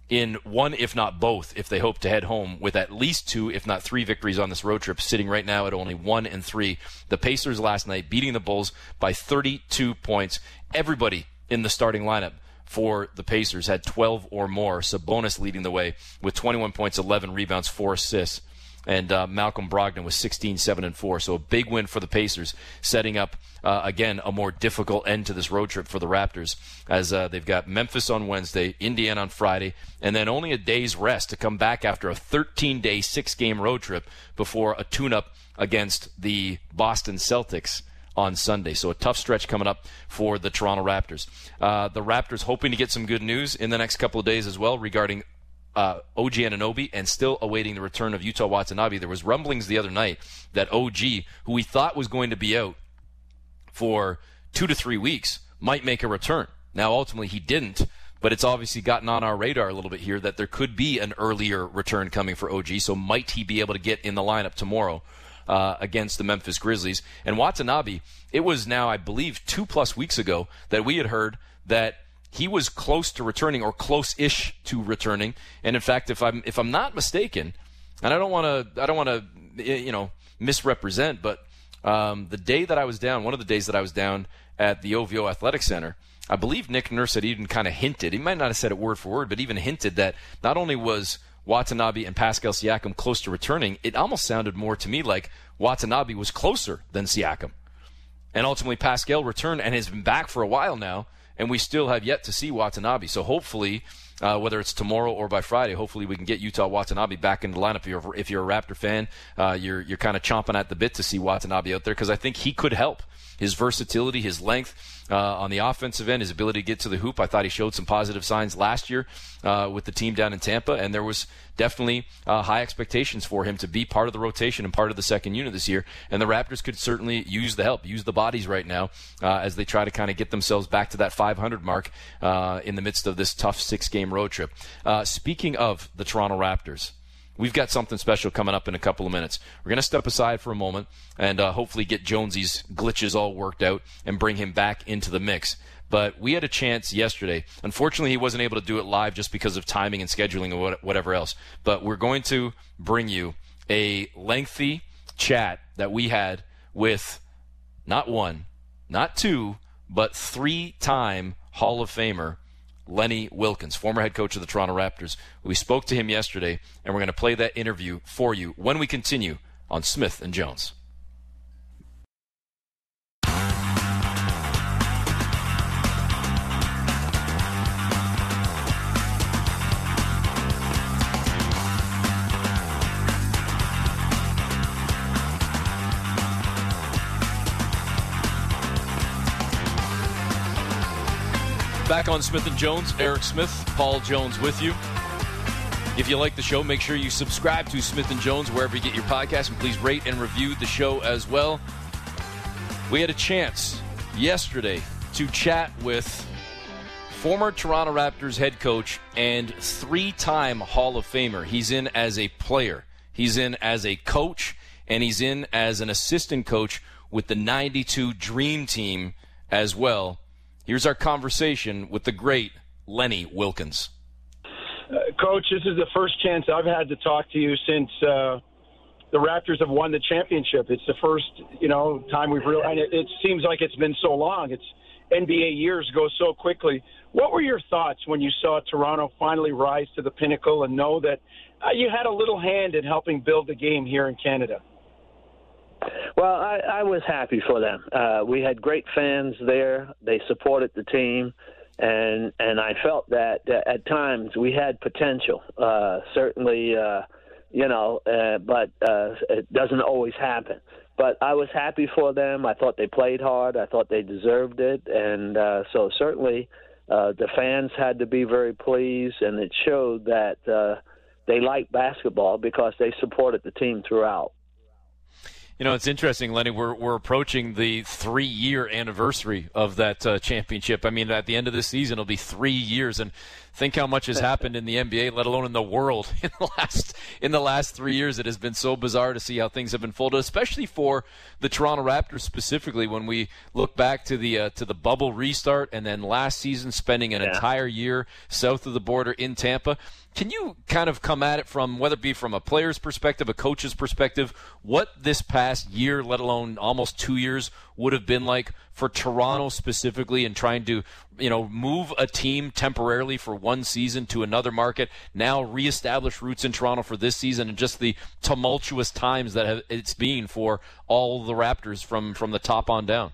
in 0.08 0.34
one, 0.42 0.74
if 0.74 0.96
not 0.96 1.20
both, 1.20 1.56
if 1.56 1.68
they 1.68 1.78
hope 1.78 1.98
to 1.98 2.08
head 2.08 2.24
home 2.24 2.58
with 2.58 2.74
at 2.74 2.90
least 2.90 3.28
two, 3.28 3.48
if 3.48 3.66
not 3.66 3.82
three 3.82 4.02
victories 4.02 4.40
on 4.40 4.50
this 4.50 4.64
road 4.64 4.82
trip, 4.82 5.00
sitting 5.00 5.28
right 5.28 5.46
now 5.46 5.66
at 5.66 5.72
only 5.72 5.94
one 5.94 6.26
and 6.26 6.44
three. 6.44 6.78
The 7.08 7.16
Pacers 7.16 7.60
last 7.60 7.86
night 7.86 8.10
beating 8.10 8.32
the 8.32 8.40
Bulls 8.40 8.72
by 8.98 9.12
32 9.12 9.94
points. 9.94 10.40
Everybody 10.74 11.26
in 11.48 11.62
the 11.62 11.68
starting 11.68 12.02
lineup 12.02 12.32
for 12.64 13.08
the 13.14 13.22
Pacers 13.22 13.68
had 13.68 13.84
12 13.84 14.26
or 14.32 14.48
more. 14.48 14.80
Sabonis 14.80 15.38
leading 15.38 15.62
the 15.62 15.70
way 15.70 15.94
with 16.20 16.34
21 16.34 16.72
points, 16.72 16.98
11 16.98 17.32
rebounds, 17.32 17.68
4 17.68 17.94
assists 17.94 18.40
and 18.86 19.12
uh, 19.12 19.26
Malcolm 19.26 19.68
Brogdon 19.68 20.04
was 20.04 20.14
16, 20.14 20.58
7, 20.58 20.84
and 20.84 20.96
4. 20.96 21.20
So 21.20 21.34
a 21.34 21.38
big 21.38 21.70
win 21.70 21.86
for 21.86 22.00
the 22.00 22.06
Pacers, 22.06 22.54
setting 22.80 23.18
up, 23.18 23.36
uh, 23.62 23.82
again, 23.84 24.20
a 24.24 24.32
more 24.32 24.50
difficult 24.50 25.06
end 25.06 25.26
to 25.26 25.32
this 25.32 25.50
road 25.50 25.70
trip 25.70 25.86
for 25.86 25.98
the 25.98 26.06
Raptors 26.06 26.56
as 26.88 27.12
uh, 27.12 27.28
they've 27.28 27.44
got 27.44 27.68
Memphis 27.68 28.08
on 28.10 28.26
Wednesday, 28.26 28.74
Indiana 28.80 29.20
on 29.20 29.28
Friday, 29.28 29.74
and 30.00 30.16
then 30.16 30.28
only 30.28 30.52
a 30.52 30.58
day's 30.58 30.96
rest 30.96 31.30
to 31.30 31.36
come 31.36 31.58
back 31.58 31.84
after 31.84 32.08
a 32.08 32.14
13 32.14 32.80
day, 32.80 33.00
six 33.00 33.34
game 33.34 33.60
road 33.60 33.82
trip 33.82 34.08
before 34.36 34.74
a 34.78 34.84
tune 34.84 35.12
up 35.12 35.34
against 35.58 36.08
the 36.20 36.58
Boston 36.72 37.16
Celtics 37.16 37.82
on 38.16 38.34
Sunday. 38.34 38.74
So 38.74 38.90
a 38.90 38.94
tough 38.94 39.16
stretch 39.16 39.46
coming 39.46 39.68
up 39.68 39.84
for 40.08 40.38
the 40.38 40.50
Toronto 40.50 40.84
Raptors. 40.84 41.26
Uh, 41.60 41.88
the 41.88 42.02
Raptors 42.02 42.42
hoping 42.42 42.70
to 42.70 42.76
get 42.76 42.90
some 42.90 43.06
good 43.06 43.22
news 43.22 43.54
in 43.54 43.70
the 43.70 43.78
next 43.78 43.96
couple 43.96 44.18
of 44.18 44.26
days 44.26 44.46
as 44.46 44.58
well 44.58 44.78
regarding 44.78 45.22
uh, 45.76 46.00
OG 46.16 46.32
Anunoby 46.32 46.90
and 46.92 47.08
still 47.08 47.38
awaiting 47.40 47.74
the 47.74 47.80
return 47.80 48.14
of 48.14 48.22
Yuta 48.22 48.48
Watanabe. 48.48 48.98
There 48.98 49.08
was 49.08 49.24
rumblings 49.24 49.66
the 49.66 49.78
other 49.78 49.90
night 49.90 50.18
that 50.52 50.72
OG, 50.72 50.98
who 51.44 51.52
we 51.52 51.62
thought 51.62 51.96
was 51.96 52.08
going 52.08 52.30
to 52.30 52.36
be 52.36 52.56
out 52.56 52.74
for 53.72 54.18
two 54.52 54.66
to 54.66 54.74
three 54.74 54.98
weeks, 54.98 55.40
might 55.60 55.84
make 55.84 56.02
a 56.02 56.08
return. 56.08 56.48
Now, 56.74 56.92
ultimately, 56.92 57.28
he 57.28 57.40
didn't, 57.40 57.86
but 58.20 58.32
it's 58.32 58.44
obviously 58.44 58.80
gotten 58.80 59.08
on 59.08 59.24
our 59.24 59.36
radar 59.36 59.68
a 59.68 59.72
little 59.72 59.90
bit 59.90 60.00
here 60.00 60.20
that 60.20 60.36
there 60.36 60.46
could 60.46 60.76
be 60.76 60.98
an 60.98 61.14
earlier 61.18 61.66
return 61.66 62.10
coming 62.10 62.34
for 62.34 62.50
OG. 62.50 62.80
So, 62.80 62.94
might 62.94 63.32
he 63.32 63.44
be 63.44 63.60
able 63.60 63.74
to 63.74 63.80
get 63.80 64.00
in 64.00 64.14
the 64.14 64.22
lineup 64.22 64.54
tomorrow? 64.54 65.02
Uh, 65.48 65.76
against 65.80 66.16
the 66.16 66.22
Memphis 66.22 66.58
Grizzlies. 66.58 67.02
And 67.24 67.36
Watanabe, 67.36 68.02
it 68.30 68.40
was 68.40 68.68
now, 68.68 68.88
I 68.88 68.98
believe, 68.98 69.44
two 69.46 69.66
plus 69.66 69.96
weeks 69.96 70.16
ago 70.16 70.46
that 70.68 70.84
we 70.84 70.98
had 70.98 71.06
heard 71.06 71.38
that 71.66 71.96
he 72.30 72.46
was 72.46 72.68
close 72.68 73.10
to 73.12 73.24
returning 73.24 73.62
or 73.62 73.72
close-ish 73.72 74.54
to 74.64 74.82
returning. 74.82 75.34
And 75.64 75.74
in 75.74 75.82
fact, 75.82 76.10
if 76.10 76.22
I'm 76.22 76.42
if 76.46 76.58
I'm 76.58 76.70
not 76.70 76.94
mistaken, 76.94 77.54
and 78.02 78.14
I 78.14 78.18
don't 78.18 78.30
want 78.30 78.74
to 78.74 78.82
I 78.82 78.86
don't 78.86 78.96
want 78.96 79.08
to 79.08 79.62
you 79.62 79.92
know 79.92 80.10
misrepresent, 80.38 81.20
but 81.22 81.44
um, 81.84 82.28
the 82.30 82.36
day 82.36 82.64
that 82.64 82.78
I 82.78 82.84
was 82.84 82.98
down, 82.98 83.24
one 83.24 83.34
of 83.34 83.40
the 83.40 83.46
days 83.46 83.66
that 83.66 83.74
I 83.74 83.80
was 83.80 83.92
down 83.92 84.26
at 84.58 84.82
the 84.82 84.94
OVO 84.94 85.28
Athletic 85.28 85.62
Center, 85.62 85.96
I 86.28 86.36
believe 86.36 86.70
Nick 86.70 86.92
Nurse 86.92 87.14
had 87.14 87.24
even 87.24 87.46
kind 87.46 87.66
of 87.66 87.74
hinted. 87.74 88.12
He 88.12 88.18
might 88.18 88.38
not 88.38 88.48
have 88.48 88.56
said 88.56 88.70
it 88.70 88.78
word 88.78 88.98
for 88.98 89.08
word, 89.08 89.28
but 89.28 89.40
even 89.40 89.56
hinted 89.56 89.96
that 89.96 90.14
not 90.42 90.56
only 90.56 90.76
was 90.76 91.18
Watanabe 91.44 92.04
and 92.04 92.14
Pascal 92.14 92.52
Siakam 92.52 92.94
close 92.94 93.20
to 93.22 93.30
returning, 93.30 93.78
it 93.82 93.96
almost 93.96 94.24
sounded 94.24 94.54
more 94.54 94.76
to 94.76 94.88
me 94.88 95.02
like 95.02 95.30
Watanabe 95.58 96.14
was 96.14 96.30
closer 96.30 96.82
than 96.92 97.06
Siakam. 97.06 97.50
And 98.32 98.46
ultimately, 98.46 98.76
Pascal 98.76 99.24
returned 99.24 99.60
and 99.60 99.74
has 99.74 99.88
been 99.88 100.02
back 100.02 100.28
for 100.28 100.42
a 100.42 100.46
while 100.46 100.76
now 100.76 101.06
and 101.40 101.48
we 101.48 101.56
still 101.56 101.88
have 101.88 102.04
yet 102.04 102.22
to 102.24 102.32
see 102.32 102.50
Watanabe. 102.50 103.06
So 103.06 103.22
hopefully, 103.22 103.82
uh, 104.20 104.38
whether 104.38 104.60
it's 104.60 104.74
tomorrow 104.74 105.10
or 105.10 105.26
by 105.26 105.40
Friday, 105.40 105.72
hopefully 105.72 106.04
we 106.04 106.14
can 106.14 106.26
get 106.26 106.38
Yuta 106.42 106.68
Watanabe 106.68 107.16
back 107.16 107.44
in 107.44 107.52
the 107.52 107.56
lineup. 107.56 107.76
If 107.76 107.86
you're, 107.86 108.14
if 108.14 108.30
you're 108.30 108.48
a 108.48 108.54
Raptor 108.54 108.76
fan, 108.76 109.08
uh, 109.38 109.56
you're 109.58 109.80
you're 109.80 109.96
kind 109.96 110.18
of 110.18 110.22
chomping 110.22 110.54
at 110.54 110.68
the 110.68 110.76
bit 110.76 110.92
to 110.94 111.02
see 111.02 111.18
Watanabe 111.18 111.74
out 111.74 111.84
there 111.84 111.94
because 111.94 112.10
I 112.10 112.16
think 112.16 112.36
he 112.36 112.52
could 112.52 112.74
help. 112.74 113.02
His 113.40 113.54
versatility, 113.54 114.20
his 114.20 114.40
length 114.40 114.74
uh, 115.10 115.38
on 115.38 115.50
the 115.50 115.58
offensive 115.58 116.08
end, 116.08 116.20
his 116.20 116.30
ability 116.30 116.60
to 116.60 116.66
get 116.66 116.78
to 116.80 116.88
the 116.88 116.98
hoop. 116.98 117.18
I 117.18 117.26
thought 117.26 117.44
he 117.44 117.48
showed 117.48 117.74
some 117.74 117.86
positive 117.86 118.24
signs 118.24 118.56
last 118.56 118.90
year 118.90 119.06
uh, 119.42 119.68
with 119.72 119.86
the 119.86 119.92
team 119.92 120.14
down 120.14 120.32
in 120.32 120.38
Tampa, 120.38 120.74
and 120.74 120.94
there 120.94 121.02
was 121.02 121.26
definitely 121.56 122.06
uh, 122.26 122.42
high 122.42 122.62
expectations 122.62 123.24
for 123.24 123.44
him 123.44 123.56
to 123.56 123.66
be 123.66 123.84
part 123.84 124.06
of 124.06 124.12
the 124.12 124.18
rotation 124.18 124.64
and 124.64 124.72
part 124.72 124.90
of 124.90 124.96
the 124.96 125.02
second 125.02 125.34
unit 125.34 125.52
this 125.52 125.68
year. 125.68 125.84
And 126.10 126.22
the 126.22 126.26
Raptors 126.26 126.62
could 126.62 126.78
certainly 126.78 127.22
use 127.28 127.56
the 127.56 127.64
help, 127.64 127.84
use 127.84 128.04
the 128.04 128.12
bodies 128.12 128.46
right 128.46 128.66
now 128.66 128.90
uh, 129.22 129.38
as 129.38 129.56
they 129.56 129.64
try 129.64 129.84
to 129.84 129.90
kind 129.90 130.10
of 130.10 130.16
get 130.16 130.30
themselves 130.30 130.66
back 130.66 130.90
to 130.90 130.96
that 130.98 131.12
500 131.12 131.64
mark 131.64 131.90
uh, 132.22 132.60
in 132.64 132.76
the 132.76 132.82
midst 132.82 133.06
of 133.06 133.16
this 133.16 133.34
tough 133.34 133.60
six 133.60 133.88
game 133.88 134.14
road 134.14 134.30
trip. 134.30 134.50
Uh, 134.84 135.04
speaking 135.04 135.56
of 135.56 135.90
the 135.96 136.04
Toronto 136.04 136.38
Raptors, 136.38 136.92
we've 137.40 137.52
got 137.54 137.70
something 137.70 137.96
special 137.96 138.30
coming 138.30 138.54
up 138.54 138.68
in 138.68 138.74
a 138.74 138.78
couple 138.78 139.06
of 139.06 139.12
minutes. 139.12 139.40
We're 139.64 139.70
going 139.70 139.76
to 139.76 139.82
step 139.82 140.06
aside 140.06 140.40
for 140.42 140.52
a 140.52 140.56
moment 140.56 140.88
and 141.18 141.40
uh, 141.40 141.52
hopefully 141.52 141.86
get 141.86 142.04
Jonesy's 142.04 142.62
glitches 142.72 143.14
all 143.14 143.34
worked 143.34 143.62
out 143.62 143.82
and 144.04 144.18
bring 144.18 144.36
him 144.36 144.52
back 144.52 144.86
into 144.86 145.10
the 145.10 145.18
mix. 145.18 145.56
But 145.88 146.20
we 146.20 146.34
had 146.34 146.44
a 146.44 146.48
chance 146.48 146.92
yesterday. 146.92 147.44
Unfortunately, 147.64 148.10
he 148.10 148.16
wasn't 148.16 148.42
able 148.42 148.60
to 148.60 148.66
do 148.66 148.78
it 148.78 148.84
live 148.84 149.14
just 149.14 149.32
because 149.32 149.56
of 149.56 149.64
timing 149.64 150.02
and 150.02 150.10
scheduling 150.10 150.54
or 150.54 150.76
whatever 150.82 151.14
else. 151.14 151.34
But 151.64 151.82
we're 151.82 151.96
going 151.96 152.22
to 152.24 152.52
bring 152.78 153.08
you 153.08 153.34
a 153.68 154.08
lengthy 154.14 154.82
chat 155.16 155.60
that 155.76 155.90
we 155.90 156.10
had 156.10 156.44
with 156.74 157.20
not 157.86 158.08
one, 158.08 158.44
not 158.88 159.16
two, 159.16 159.56
but 159.88 160.14
three 160.14 160.76
time 160.78 161.34
Hall 161.52 161.80
of 161.80 161.90
Famer 161.90 162.36
Lenny 162.86 163.28
Wilkens, 163.30 163.76
former 163.76 164.02
head 164.02 164.14
coach 164.14 164.34
of 164.36 164.40
the 164.40 164.46
Toronto 164.46 164.76
Raptors. 164.76 165.16
We 165.42 165.54
spoke 165.54 165.84
to 165.86 165.94
him 165.94 166.08
yesterday, 166.08 166.60
and 166.84 166.94
we're 166.94 167.00
going 167.00 167.06
to 167.08 167.12
play 167.12 167.34
that 167.34 167.56
interview 167.56 168.00
for 168.04 168.34
you 168.34 168.54
when 168.56 168.78
we 168.78 168.86
continue 168.86 169.38
on 169.70 169.82
Smith 169.82 170.20
and 170.20 170.34
Jones. 170.34 170.72
Back 191.90 192.06
on 192.06 192.22
Smith 192.22 192.46
and 192.46 192.56
Jones, 192.56 192.94
Eric 193.00 193.24
Smith, 193.24 193.64
Paul 193.70 193.98
Jones 193.98 194.38
with 194.38 194.62
you. 194.62 194.70
If 195.98 196.06
you 196.08 196.16
like 196.16 196.36
the 196.36 196.40
show, 196.40 196.62
make 196.62 196.80
sure 196.80 196.94
you 196.94 197.10
subscribe 197.10 197.68
to 197.70 197.82
Smith 197.82 198.12
and 198.12 198.20
Jones 198.20 198.48
wherever 198.52 198.76
you 198.76 198.82
get 198.82 198.94
your 198.94 199.02
podcast, 199.06 199.48
and 199.48 199.58
please 199.58 199.76
rate 199.78 200.06
and 200.06 200.16
review 200.20 200.54
the 200.54 200.66
show 200.66 201.00
as 201.00 201.28
well. 201.28 201.60
We 202.92 203.00
had 203.00 203.10
a 203.10 203.14
chance 203.14 203.82
yesterday 204.16 204.80
to 205.14 205.26
chat 205.26 205.72
with 205.82 206.06
former 207.10 207.50
Toronto 207.50 207.92
Raptors 207.92 208.38
head 208.38 208.60
coach 208.60 209.00
and 209.16 209.52
three-time 209.52 210.60
Hall 210.60 210.96
of 210.96 211.04
Famer. 211.04 211.44
He's 211.44 211.72
in 211.72 211.88
as 211.88 212.20
a 212.20 212.28
player, 212.28 212.84
he's 213.12 213.36
in 213.36 213.56
as 213.56 213.84
a 213.84 213.96
coach, 213.96 214.56
and 214.86 215.02
he's 215.02 215.20
in 215.20 215.44
as 215.52 215.80
an 215.80 215.90
assistant 215.90 216.46
coach 216.46 216.80
with 217.10 217.26
the 217.26 217.34
92 217.34 218.14
Dream 218.14 218.64
Team 218.66 219.14
as 219.50 219.74
well. 219.74 220.20
Here's 220.64 220.86
our 220.86 220.94
conversation 220.94 221.88
with 221.88 222.04
the 222.04 222.12
great 222.12 222.52
Lenny 222.86 223.24
Wilkens. 223.24 223.88
Uh, 224.44 224.96
Coach, 225.20 225.46
this 225.50 225.62
is 225.64 225.76
the 225.76 225.86
first 225.94 226.20
chance 226.22 226.44
I've 226.52 226.64
had 226.64 226.88
to 226.88 226.96
talk 226.96 227.30
to 227.32 227.38
you 227.38 227.54
since 227.66 227.90
uh, 228.02 228.38
the 229.12 229.18
Raptors 229.18 229.60
have 229.60 229.68
won 229.68 229.92
the 229.92 230.00
championship. 230.08 230.66
It's 230.68 230.82
the 230.86 230.94
first, 231.00 231.30
you 231.60 231.68
know, 231.68 232.04
time 232.10 232.30
we've 232.30 232.44
really. 232.44 232.62
It, 232.78 232.92
it 232.92 233.06
seems 233.24 233.42
like 233.42 233.60
it's 233.60 233.74
been 233.76 233.94
so 234.02 234.14
long. 234.14 234.50
It's 234.50 234.62
NBA 235.12 235.58
years 235.58 235.90
go 235.94 236.08
so 236.18 236.34
quickly. 236.34 236.82
What 237.12 237.32
were 237.32 237.40
your 237.40 237.60
thoughts 237.70 238.00
when 238.06 238.20
you 238.20 238.30
saw 238.40 238.60
Toronto 238.70 239.10
finally 239.18 239.52
rise 239.52 239.86
to 239.96 240.02
the 240.02 240.10
pinnacle 240.10 240.64
and 240.64 240.76
know 240.76 241.00
that 241.00 241.20
uh, 241.64 241.70
you 241.74 241.88
had 241.90 242.06
a 242.06 242.12
little 242.12 242.40
hand 242.40 242.74
in 242.74 242.84
helping 242.84 243.20
build 243.20 243.48
the 243.48 243.54
game 243.54 243.84
here 243.86 244.08
in 244.08 244.16
Canada? 244.22 244.60
Well, 246.16 246.34
I, 246.34 246.60
I 246.72 246.82
was 246.82 247.02
happy 247.06 247.42
for 247.46 247.60
them. 247.60 247.84
Uh, 247.92 248.22
we 248.26 248.40
had 248.40 248.60
great 248.60 248.84
fans 248.94 249.34
there. 249.46 249.94
They 250.02 250.20
supported 250.28 250.70
the 250.74 250.84
team, 250.84 251.32
and 251.78 252.32
and 252.38 252.60
I 252.60 252.74
felt 252.82 253.08
that, 253.10 253.42
that 253.46 253.66
at 253.66 253.86
times 253.86 254.36
we 254.36 254.52
had 254.52 254.80
potential. 254.80 255.42
Uh, 255.56 256.00
certainly, 256.14 256.76
uh, 256.76 257.02
you 257.50 257.68
know, 257.68 258.00
uh, 258.06 258.38
but 258.38 258.70
uh, 258.86 259.14
it 259.28 259.52
doesn't 259.52 259.80
always 259.80 260.14
happen. 260.18 260.60
But 260.96 261.16
I 261.22 261.32
was 261.34 261.48
happy 261.54 261.88
for 261.94 262.12
them. 262.12 262.44
I 262.44 262.52
thought 262.54 262.76
they 262.76 262.86
played 262.86 263.22
hard. 263.22 263.56
I 263.56 263.64
thought 263.66 263.88
they 263.88 264.02
deserved 264.02 264.60
it, 264.60 264.82
and 264.86 265.36
uh, 265.36 265.62
so 265.72 265.88
certainly 265.98 266.48
uh, 266.90 267.12
the 267.12 267.28
fans 267.34 267.70
had 267.78 268.00
to 268.00 268.06
be 268.06 268.24
very 268.24 268.52
pleased, 268.52 269.22
and 269.22 269.38
it 269.38 269.52
showed 269.64 270.04
that 270.06 270.36
uh, 270.46 270.80
they 271.26 271.40
liked 271.40 271.72
basketball 271.72 272.36
because 272.36 272.74
they 272.78 272.92
supported 273.00 273.42
the 273.44 273.52
team 273.52 273.82
throughout. 273.88 274.32
You 275.60 275.64
know, 275.64 275.74
it's 275.74 275.86
interesting, 275.86 276.32
Lenny. 276.32 276.48
We're 276.48 276.72
we're 276.72 276.94
approaching 276.94 277.52
the 277.52 277.82
three 277.82 278.24
year 278.24 278.66
anniversary 278.66 279.50
of 279.54 279.76
that 279.76 280.06
uh, 280.06 280.18
championship. 280.18 280.86
I 280.86 280.90
mean, 280.90 281.10
at 281.10 281.26
the 281.26 281.36
end 281.36 281.48
of 281.48 281.52
the 281.52 281.62
season, 281.62 281.96
it'll 281.96 282.06
be 282.06 282.16
three 282.16 282.50
years, 282.50 282.98
and 282.98 283.12
think 283.52 283.76
how 283.76 283.86
much 283.86 284.06
has 284.06 284.20
happened 284.20 284.56
in 284.56 284.64
the 284.64 284.76
NBA, 284.76 285.12
let 285.12 285.26
alone 285.26 285.44
in 285.44 285.52
the 285.52 285.60
world, 285.60 286.14
in 286.22 286.30
the 286.40 286.48
last 286.56 286.96
in 287.20 287.30
the 287.30 287.40
last 287.40 287.74
three 287.74 287.94
years. 287.94 288.18
It 288.18 288.24
has 288.24 288.38
been 288.38 288.54
so 288.54 288.74
bizarre 288.74 289.12
to 289.12 289.20
see 289.20 289.36
how 289.36 289.50
things 289.50 289.72
have 289.72 289.84
unfolded, 289.84 290.18
especially 290.20 290.64
for 290.64 291.04
the 291.40 291.50
Toronto 291.50 291.84
Raptors 291.84 292.22
specifically. 292.22 292.86
When 292.86 293.04
we 293.04 293.28
look 293.52 293.76
back 293.76 294.06
to 294.06 294.16
the 294.16 294.38
uh, 294.38 294.50
to 294.54 294.64
the 294.64 294.72
bubble 294.72 295.12
restart, 295.12 295.68
and 295.74 295.84
then 295.84 296.00
last 296.00 296.38
season 296.38 296.72
spending 296.72 297.12
an 297.12 297.20
yeah. 297.20 297.34
entire 297.34 297.66
year 297.66 298.06
south 298.30 298.64
of 298.64 298.72
the 298.72 298.80
border 298.80 299.12
in 299.12 299.34
Tampa. 299.34 299.76
Can 300.14 300.30
you 300.30 300.56
kind 300.66 300.90
of 300.90 301.00
come 301.00 301.22
at 301.22 301.38
it 301.38 301.46
from 301.46 301.78
whether 301.78 301.94
it 301.94 302.02
be 302.02 302.12
from 302.12 302.34
a 302.34 302.40
player's 302.40 302.78
perspective, 302.78 303.28
a 303.28 303.34
coach's 303.34 303.74
perspective, 303.74 304.34
what 304.62 304.88
this 305.00 305.22
past 305.22 305.70
year, 305.70 306.02
let 306.02 306.20
alone 306.20 306.58
almost 306.58 306.98
two 306.98 307.16
years, 307.16 307.50
would 307.76 307.92
have 307.92 308.06
been 308.06 308.26
like 308.26 308.52
for 308.72 308.88
Toronto 308.88 309.48
specifically 309.48 310.24
and 310.24 310.36
trying 310.36 310.64
to, 310.64 310.82
you 311.18 311.30
know, 311.30 311.48
move 311.48 311.94
a 311.96 312.06
team 312.06 312.50
temporarily 312.50 313.16
for 313.16 313.34
one 313.34 313.64
season 313.64 314.04
to 314.06 314.22
another 314.22 314.50
market, 314.50 314.90
now 315.14 315.42
reestablish 315.42 316.20
roots 316.20 316.44
in 316.44 316.52
Toronto 316.52 316.82
for 316.82 316.96
this 316.96 317.16
season 317.16 317.48
and 317.48 317.56
just 317.56 317.78
the 317.78 317.94
tumultuous 318.20 318.90
times 318.90 319.32
that 319.34 319.64
it's 319.70 319.94
been 319.94 320.26
for 320.26 320.60
all 320.86 321.24
the 321.24 321.32
Raptors 321.34 321.84
from 321.84 322.14
from 322.14 322.32
the 322.32 322.38
top 322.38 322.68
on 322.68 322.84
down? 322.84 323.12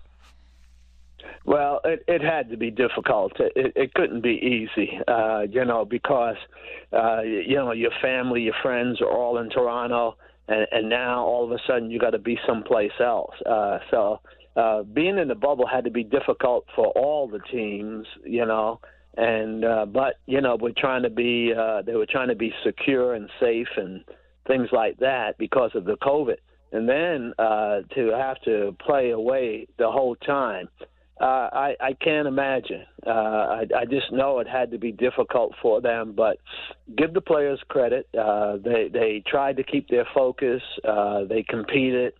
Well, 1.45 1.81
it, 1.85 2.05
it 2.09 2.23
had 2.23 2.51
to 2.51 2.57
be 2.57 2.71
difficult. 2.71 3.33
It, 3.39 3.73
it 3.77 3.95
couldn't 3.95 4.23
be 4.23 4.35
easy, 4.35 4.99
uh, 5.07 5.43
you 5.49 5.65
know, 5.65 5.85
because 5.85 6.37
uh, 6.93 7.23
you 7.23 7.57
know 7.57 7.73
your 7.73 7.93
family, 8.03 8.43
your 8.43 8.55
friends 8.63 9.01
are 9.01 9.11
all 9.11 9.39
in 9.39 9.51
Toronto, 9.51 10.17
and, 10.49 10.67
and 10.73 10.89
now 10.89 11.25
all 11.25 11.45
of 11.45 11.53
a 11.53 11.59
sudden 11.67 11.91
you 11.91 11.99
got 11.99 12.11
to 12.11 12.19
be 12.19 12.39
someplace 12.47 12.93
else. 13.01 13.35
Uh, 13.45 13.79
so 13.91 14.21
uh, 14.57 14.83
being 14.83 15.19
in 15.19 15.29
the 15.29 15.35
bubble 15.35 15.67
had 15.67 15.85
to 15.85 15.91
be 15.91 16.03
difficult 16.03 16.67
for 16.75 16.87
all 16.89 17.29
the 17.29 17.41
teams, 17.51 18.07
you 18.25 18.45
know. 18.45 18.81
And 19.17 19.65
uh, 19.65 19.87
but 19.87 20.17
you 20.27 20.41
know 20.41 20.57
we're 20.61 20.73
trying 20.77 21.05
to 21.05 21.11
be 21.11 21.53
uh, 21.57 21.83
they 21.83 21.95
were 21.95 22.07
trying 22.07 22.29
to 22.29 22.35
be 22.35 22.53
secure 22.65 23.15
and 23.15 23.31
safe 23.41 23.69
and 23.77 24.05
things 24.47 24.69
like 24.73 24.99
that 24.99 25.39
because 25.39 25.71
of 25.75 25.85
the 25.85 25.97
COVID. 25.97 26.37
And 26.73 26.89
then 26.89 27.33
uh, 27.39 27.81
to 27.95 28.13
have 28.15 28.41
to 28.43 28.77
play 28.85 29.11
away 29.11 29.69
the 29.79 29.91
whole 29.91 30.17
time, 30.17 30.69
uh, 31.21 31.49
I, 31.53 31.77
I 31.81 31.93
can't 31.95 32.29
imagine. 32.29 32.85
Uh, 33.07 33.11
I, 33.11 33.65
I 33.77 33.85
just 33.85 34.13
know 34.13 34.41
it 34.41 34.49
had 34.49 34.71
to 34.73 34.79
be 34.79 34.93
difficult 34.93 35.53
for 35.63 35.81
them, 35.81 36.13
but 36.17 36.39
give 36.97 37.15
the 37.15 37.21
players 37.21 37.61
credit. 37.69 38.09
Uh, 38.19 38.59
they 38.63 38.91
they 38.93 39.23
tried 39.27 39.57
to 39.57 39.63
keep 39.63 39.89
their 39.89 40.07
focus. 40.15 40.63
Uh, 40.87 41.25
they 41.25 41.43
competed 41.43 42.13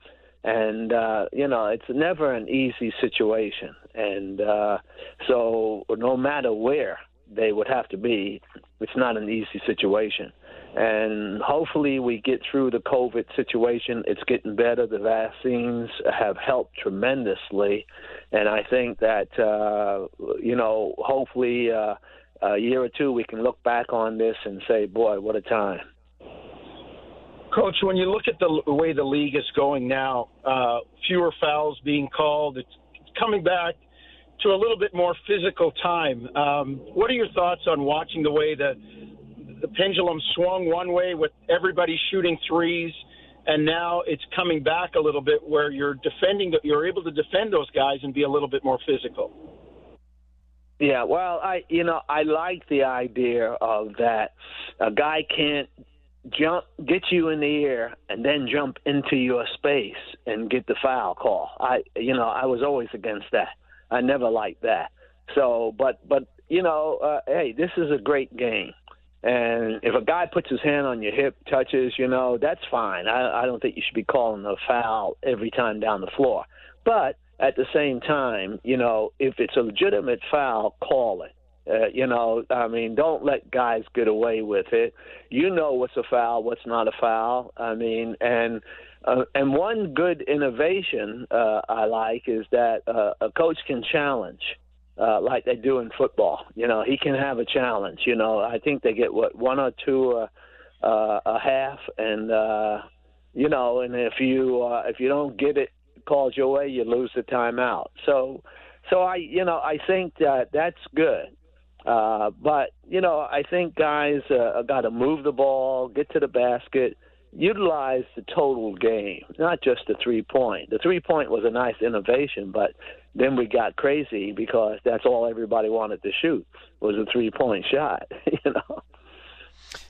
and 0.47 0.93
uh, 0.93 1.27
you 1.33 1.49
know 1.49 1.67
it's 1.67 1.85
never 1.89 2.33
an 2.33 2.49
easy 2.49 2.93
situation, 3.01 3.75
and 3.95 4.41
uh, 4.41 4.79
so 5.27 5.85
no 5.91 6.17
matter 6.17 6.53
where 6.53 6.99
they 7.35 7.53
would 7.53 7.67
have 7.67 7.89
to 7.89 7.97
be, 7.97 8.41
it's 8.81 8.97
not 8.97 9.17
an 9.17 9.29
easy 9.29 9.61
situation. 9.67 10.33
And 10.79 11.41
hopefully 11.43 11.99
we 11.99 12.21
get 12.21 12.41
through 12.51 12.71
the 12.71 12.79
COVID 12.79 13.25
situation. 13.35 14.05
It's 14.07 14.23
getting 14.29 14.55
better. 14.55 14.87
The 14.87 14.99
vaccines 14.99 15.89
have 16.19 16.37
helped 16.37 16.77
tremendously, 16.77 17.87
and 18.33 18.49
I 18.49 18.61
think 18.69 18.99
that 19.01 19.29
uh, 19.39 20.07
you 20.41 20.57
know 20.57 20.95
hopefully 20.99 21.71
uh, 21.71 21.95
a 22.43 22.59
year 22.59 22.83
or 22.83 22.89
two 22.89 23.13
we 23.13 23.25
can 23.25 23.43
look 23.43 23.63
back 23.63 23.93
on 23.93 24.19
this 24.19 24.37
and 24.45 24.63
say, 24.69 24.87
boy, 24.87 25.21
what 25.21 25.37
a 25.37 25.41
time. 25.43 25.81
Coach, 27.55 27.77
when 27.83 27.97
you 27.97 28.11
look 28.11 28.25
at 28.29 28.39
the 28.39 28.73
way 28.73 28.93
the 28.93 29.05
league 29.05 29.35
is 29.35 29.51
going 29.55 29.89
now, 29.89 30.29
uh, 30.45 30.81
fewer 31.07 31.33
fouls 31.41 31.81
being 31.85 32.09
called, 32.15 32.59
it's 32.59 32.69
coming 33.19 33.43
back 33.43 33.75
to 34.43 34.49
a 34.51 34.57
little 34.57 34.79
bit 34.79 34.93
more 34.95 35.15
physical 35.27 35.73
time. 35.83 36.27
Um, 36.37 36.77
what 36.93 37.11
are 37.11 37.15
your 37.15 37.29
thoughts 37.35 37.63
on 37.67 37.83
watching 37.83 38.23
the 38.23 38.31
way 38.31 38.55
the 38.55 38.75
the 39.63 39.69
pendulum 39.69 40.21
swung 40.35 40.67
one 40.67 40.93
way 40.93 41.15
with 41.15 41.31
everybody 41.49 41.99
shooting 42.11 42.37
threes, 42.47 42.93
and 43.47 43.65
now 43.65 44.03
it's 44.07 44.25
coming 44.35 44.63
back 44.63 44.95
a 44.95 45.01
little 45.01 45.21
bit 45.21 45.47
where 45.47 45.71
you're 45.71 45.95
defending, 45.95 46.53
you're 46.63 46.87
able 46.87 47.03
to 47.05 47.11
defend 47.11 47.53
those 47.53 47.71
guys 47.71 47.99
and 48.03 48.13
be 48.13 48.23
a 48.23 48.29
little 48.29 48.49
bit 48.49 48.65
more 48.65 48.79
physical. 48.87 49.33
Yeah, 50.79 51.05
well, 51.05 51.41
I 51.43 51.65
you 51.69 51.85
know 51.85 52.01
I 52.09 52.23
like 52.23 52.69
the 52.69 52.85
idea 52.85 53.53
of 53.61 53.97
that 53.99 54.35
a 54.79 54.91
guy 54.91 55.25
can't 55.35 55.69
jump, 56.31 56.65
get 56.87 57.05
you 57.11 57.29
in 57.29 57.41
the 57.41 57.65
air, 57.65 57.95
and 58.09 58.25
then 58.25 58.49
jump 58.51 58.79
into 58.85 59.17
your 59.17 59.45
space 59.55 59.95
and 60.27 60.51
get 60.51 60.67
the 60.67 60.77
foul 60.83 61.15
call. 61.15 61.51
I, 61.61 61.83
you 61.97 62.15
know, 62.15 62.29
I 62.29 62.47
was 62.47 62.63
always 62.63 62.89
against 62.93 63.27
that. 63.33 63.49
I 63.91 64.01
never 64.01 64.29
liked 64.29 64.63
that. 64.63 64.91
So, 65.35 65.75
but, 65.79 66.07
but, 66.09 66.25
you 66.49 66.63
know, 66.63 66.99
uh, 67.03 67.21
hey, 67.27 67.55
this 67.57 67.71
is 67.77 67.91
a 67.91 67.99
great 67.99 68.37
game. 68.37 68.73
And 69.27 69.81
if 69.83 69.93
a 70.01 70.05
guy 70.05 70.27
puts 70.33 70.49
his 70.49 70.61
hand 70.63 70.87
on 70.87 71.03
your 71.03 71.13
hip, 71.13 71.37
touches, 71.51 71.95
you 71.99 72.07
know, 72.07 72.39
that's 72.41 72.61
fine. 72.71 73.09
I, 73.09 73.43
I 73.43 73.47
don't 73.47 73.61
think 73.61 73.77
you 73.77 73.83
should 73.85 73.97
be 73.97 74.05
calling 74.05 74.45
a 74.45 74.55
foul 74.69 75.17
every 75.25 75.51
time 75.51 75.81
down 75.81 76.01
the 76.01 76.11
floor. 76.17 76.45
But 76.85 77.19
at 77.41 77.57
the 77.57 77.65
same 77.75 77.99
time, 78.01 78.61
you 78.63 78.77
know, 78.77 79.11
if 79.19 79.35
it's 79.39 79.57
a 79.57 79.63
legitimate 79.63 80.21
foul, 80.31 80.77
call 80.81 81.23
it. 81.23 81.33
Uh, 81.69 81.89
you 81.93 82.07
know, 82.07 82.45
I 82.51 82.69
mean, 82.69 82.95
don't 82.95 83.25
let 83.25 83.51
guys 83.51 83.83
get 83.97 84.07
away 84.07 84.43
with 84.43 84.67
it. 84.71 84.95
You 85.29 85.51
know 85.51 85.73
what's 85.73 85.97
a 85.97 86.05
foul, 86.09 86.45
what's 86.45 86.65
not 86.65 86.87
a 86.87 86.93
foul. 87.01 87.53
I 87.57 87.75
mean, 87.75 88.15
and 88.21 88.63
uh, 89.05 89.25
and 89.35 89.53
one 89.53 89.93
good 89.93 90.23
innovation 90.23 91.27
uh, 91.33 91.63
I 91.69 91.87
like 91.87 92.25
is 92.29 92.47
that 92.53 92.83
uh, 92.87 93.15
a 93.21 93.33
coach 93.33 93.59
can 93.67 93.83
challenge, 93.91 94.43
uh, 94.99 95.21
like 95.21 95.45
they 95.45 95.57
do 95.57 95.79
in 95.79 95.91
football. 95.97 96.47
You 96.55 96.67
know, 96.67 96.83
he 96.87 96.97
can 96.97 97.15
have 97.15 97.39
a 97.39 97.45
challenge. 97.45 98.01
You 98.07 98.17
know, 98.17 98.41
I 98.41 98.59
think 98.59 98.83
they 98.83 98.93
get 98.93 99.13
what 99.13 99.35
one 99.37 99.59
or 99.59 99.73
two 99.85 100.13
uh, 100.13 100.87
uh, 100.87 101.21
a 101.27 101.39
half, 101.39 101.79
and 101.99 102.31
uh, 102.31 102.83
you 103.35 103.49
know, 103.49 103.81
and 103.81 103.95
if 103.95 104.15
you 104.21 104.63
uh, 104.63 104.83
if 104.87 105.01
you 105.01 105.09
don't 105.09 105.37
get 105.37 105.57
it 105.57 105.71
called 106.07 106.37
your 106.37 106.53
way, 106.53 106.69
you 106.69 106.85
lose 106.85 107.11
the 107.15 107.23
timeout. 107.23 107.87
So. 108.05 108.43
So 108.89 109.01
I, 109.01 109.17
you 109.17 109.45
know, 109.45 109.57
I 109.57 109.79
think 109.85 110.15
that 110.21 110.51
that's 110.53 110.79
good. 110.95 111.37
Uh, 111.85 112.31
but 112.31 112.71
you 112.89 113.01
know, 113.01 113.19
I 113.21 113.43
think 113.49 113.75
guys 113.75 114.21
uh, 114.31 114.63
got 114.63 114.83
to 114.83 114.91
move 114.91 115.25
the 115.25 115.33
ball, 115.33 115.89
get 115.89 116.11
to 116.13 116.21
the 116.21 116.29
basket, 116.29 116.97
utilize 117.33 118.05
the 118.17 118.23
total 118.23 118.75
game, 118.75 119.23
not 119.39 119.63
just 119.63 119.83
the 119.87 119.95
three 120.03 120.23
point. 120.23 120.71
The 120.71 120.79
three 120.79 121.01
point 121.01 121.31
was 121.31 121.45
a 121.45 121.51
nice 121.51 121.77
innovation, 121.81 122.51
but 122.53 122.73
then 123.17 123.37
we 123.37 123.47
got 123.47 123.77
crazy 123.77 124.33
because 124.33 124.79
that's 124.85 125.05
all 125.07 125.27
everybody 125.27 125.69
wanted 125.69 126.03
to 126.03 126.13
shoot 126.21 126.47
was 126.81 126.97
a 126.97 127.11
three 127.11 127.31
point 127.31 127.65
shot. 127.71 128.11
You 128.45 128.53
know 128.53 128.83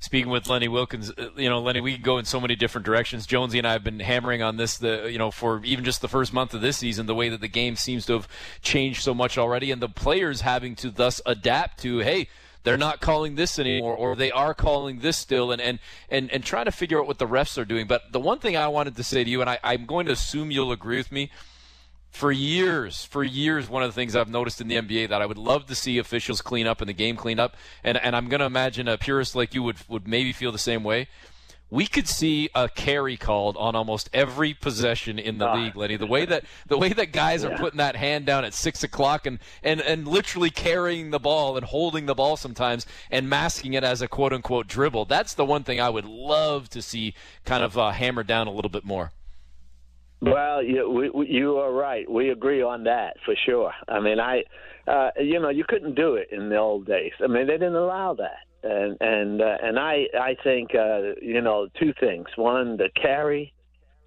speaking 0.01 0.31
with 0.31 0.49
Lenny 0.49 0.69
Wilkens, 0.69 1.11
uh, 1.19 1.31
you 1.37 1.49
know, 1.49 1.61
Lenny, 1.61 1.81
we 1.81 1.93
could 1.93 2.03
go 2.03 2.19
in 2.19 2.25
so 2.25 2.41
many 2.41 2.57
different 2.57 2.85
directions. 2.85 3.27
Jonesy 3.27 3.59
and 3.59 3.67
I 3.67 3.73
have 3.73 3.85
been 3.85 4.01
hammering 4.01 4.43
on 4.43 4.57
this, 4.57 4.79
the 4.79 5.09
you 5.11 5.19
know, 5.19 5.31
for 5.31 5.62
even 5.65 5.85
just 5.85 6.01
the 6.01 6.09
first 6.09 6.33
month 6.33 6.55
of 6.55 6.61
this 6.61 6.79
season, 6.79 7.07
the 7.07 7.15
way 7.15 7.29
that 7.29 7.41
the 7.41 7.49
game 7.49 7.77
seems 7.77 8.07
to 8.07 8.15
have 8.15 8.29
changed 8.62 9.03
so 9.03 9.15
much 9.15 9.37
already, 9.37 9.71
and 9.71 9.83
the 9.83 9.89
players 9.89 10.43
having 10.43 10.75
to 10.77 10.91
thus 10.91 11.21
adapt 11.27 11.81
to, 11.81 11.99
hey, 11.99 12.29
they're 12.62 12.77
not 12.77 13.01
calling 13.01 13.35
this 13.35 13.59
anymore, 13.59 13.95
or 13.97 14.17
they 14.17 14.31
are 14.33 14.55
calling 14.55 15.01
this 15.01 15.17
still, 15.17 15.53
and 15.53 15.61
and 15.61 15.79
and, 16.09 16.31
and 16.31 16.45
trying 16.45 16.65
to 16.67 16.73
figure 16.73 17.01
out 17.01 17.07
what 17.07 17.19
the 17.19 17.27
refs 17.27 17.59
are 17.59 17.65
doing. 17.65 17.87
But 17.87 18.12
the 18.12 18.21
one 18.21 18.39
thing 18.39 18.57
I 18.57 18.69
wanted 18.69 18.97
to 18.97 19.05
say 19.05 19.25
to 19.25 19.31
you, 19.31 19.41
and 19.41 19.51
I, 19.51 19.59
I'm 19.62 19.87
going 19.87 20.07
to 20.07 20.12
assume 20.12 20.51
you'll 20.51 20.73
agree 20.73 20.97
with 20.97 21.12
me 21.12 21.31
for 22.11 22.33
years, 22.33 23.05
for 23.05 23.23
years, 23.23 23.69
one 23.69 23.83
of 23.83 23.90
the 23.90 23.92
things 23.92 24.16
I've 24.16 24.31
noticed 24.31 24.61
in 24.61 24.69
the 24.69 24.77
NBA 24.77 25.11
that 25.11 25.21
I 25.21 25.27
would 25.27 25.37
love 25.38 25.66
to 25.66 25.75
see 25.75 25.99
officials 25.99 26.40
clean 26.40 26.66
up 26.66 26.81
and 26.81 26.88
the 26.88 26.95
game 26.95 27.16
clean 27.16 27.38
up, 27.38 27.57
and, 27.85 27.99
and 27.99 28.16
I'm 28.16 28.29
going 28.29 28.40
to 28.40 28.47
imagine 28.47 28.88
a 28.88 28.97
purist 28.97 29.37
like 29.37 29.55
you 29.55 29.62
would, 29.62 29.77
would 29.88 30.09
maybe 30.09 30.33
feel 30.33 30.51
the 30.51 30.59
same 30.59 30.83
way. 30.83 31.09
We 31.69 31.87
could 31.88 32.07
see 32.07 32.49
a 32.55 32.69
carry 32.69 33.16
called 33.16 33.57
on 33.57 33.75
almost 33.75 34.09
every 34.12 34.55
possession 34.55 35.19
in 35.19 35.38
the 35.38 35.53
league, 35.53 35.75
Lenny. 35.75 35.97
The 35.97 36.07
way 36.07 36.25
that 36.25 36.45
the 36.69 36.79
way 36.79 36.92
that 36.92 37.11
guys 37.11 37.42
yeah. 37.42 37.51
are 37.51 37.59
putting 37.59 37.79
that 37.79 37.97
hand 37.97 38.25
down 38.25 38.45
at 38.45 38.55
six 38.55 38.85
o'clock 38.85 39.27
and, 39.27 39.40
and, 39.64 39.81
and 39.81 40.07
literally 40.07 40.51
carrying 40.51 41.11
the 41.11 41.19
ball 41.19 41.57
and 41.57 41.66
holding 41.66 42.07
the 42.07 42.14
ball 42.14 42.37
sometimes 42.37 42.87
and 43.11 43.29
masking 43.29 43.75
it 43.75 43.83
as 43.83 44.01
a 44.01 44.07
quote 44.07 44.33
unquote 44.33 44.69
dribble. 44.69 45.07
That's 45.07 45.35
the 45.35 45.45
one 45.45 45.64
thing 45.64 45.81
I 45.81 45.90
would 45.90 46.05
love 46.05 46.71
to 46.71 46.81
see 46.81 47.14
kind 47.45 47.64
of 47.64 47.77
uh, 47.77 47.90
hammered 47.90 48.29
down 48.29 48.47
a 48.47 48.53
little 48.53 48.71
bit 48.71 48.85
more. 48.85 49.11
Well, 50.20 50.62
you 50.62 51.11
we, 51.14 51.29
you 51.29 51.57
are 51.57 51.72
right. 51.72 52.11
We 52.11 52.31
agree 52.31 52.62
on 52.62 52.85
that 52.85 53.16
for 53.24 53.35
sure. 53.44 53.72
I 53.88 54.00
mean, 54.00 54.18
I, 54.18 54.42
uh, 54.88 55.11
you 55.18 55.38
know, 55.40 55.50
you 55.50 55.64
couldn't 55.68 55.94
do 55.94 56.14
it 56.14 56.29
in 56.33 56.48
the 56.48 56.57
old 56.57 56.87
days. 56.87 57.12
I 57.22 57.26
mean, 57.26 57.46
they 57.46 57.55
didn't 57.55 57.76
allow 57.76 58.14
that, 58.14 58.68
and 58.68 58.96
and 59.00 59.42
uh, 59.42 59.57
and 59.62 59.79
I 59.79 60.07
I 60.18 60.37
think 60.42 60.70
uh, 60.74 61.14
you 61.20 61.42
know 61.42 61.68
two 61.79 61.92
things. 62.00 62.26
One, 62.37 62.79
the 62.79 62.88
carry, 63.00 63.52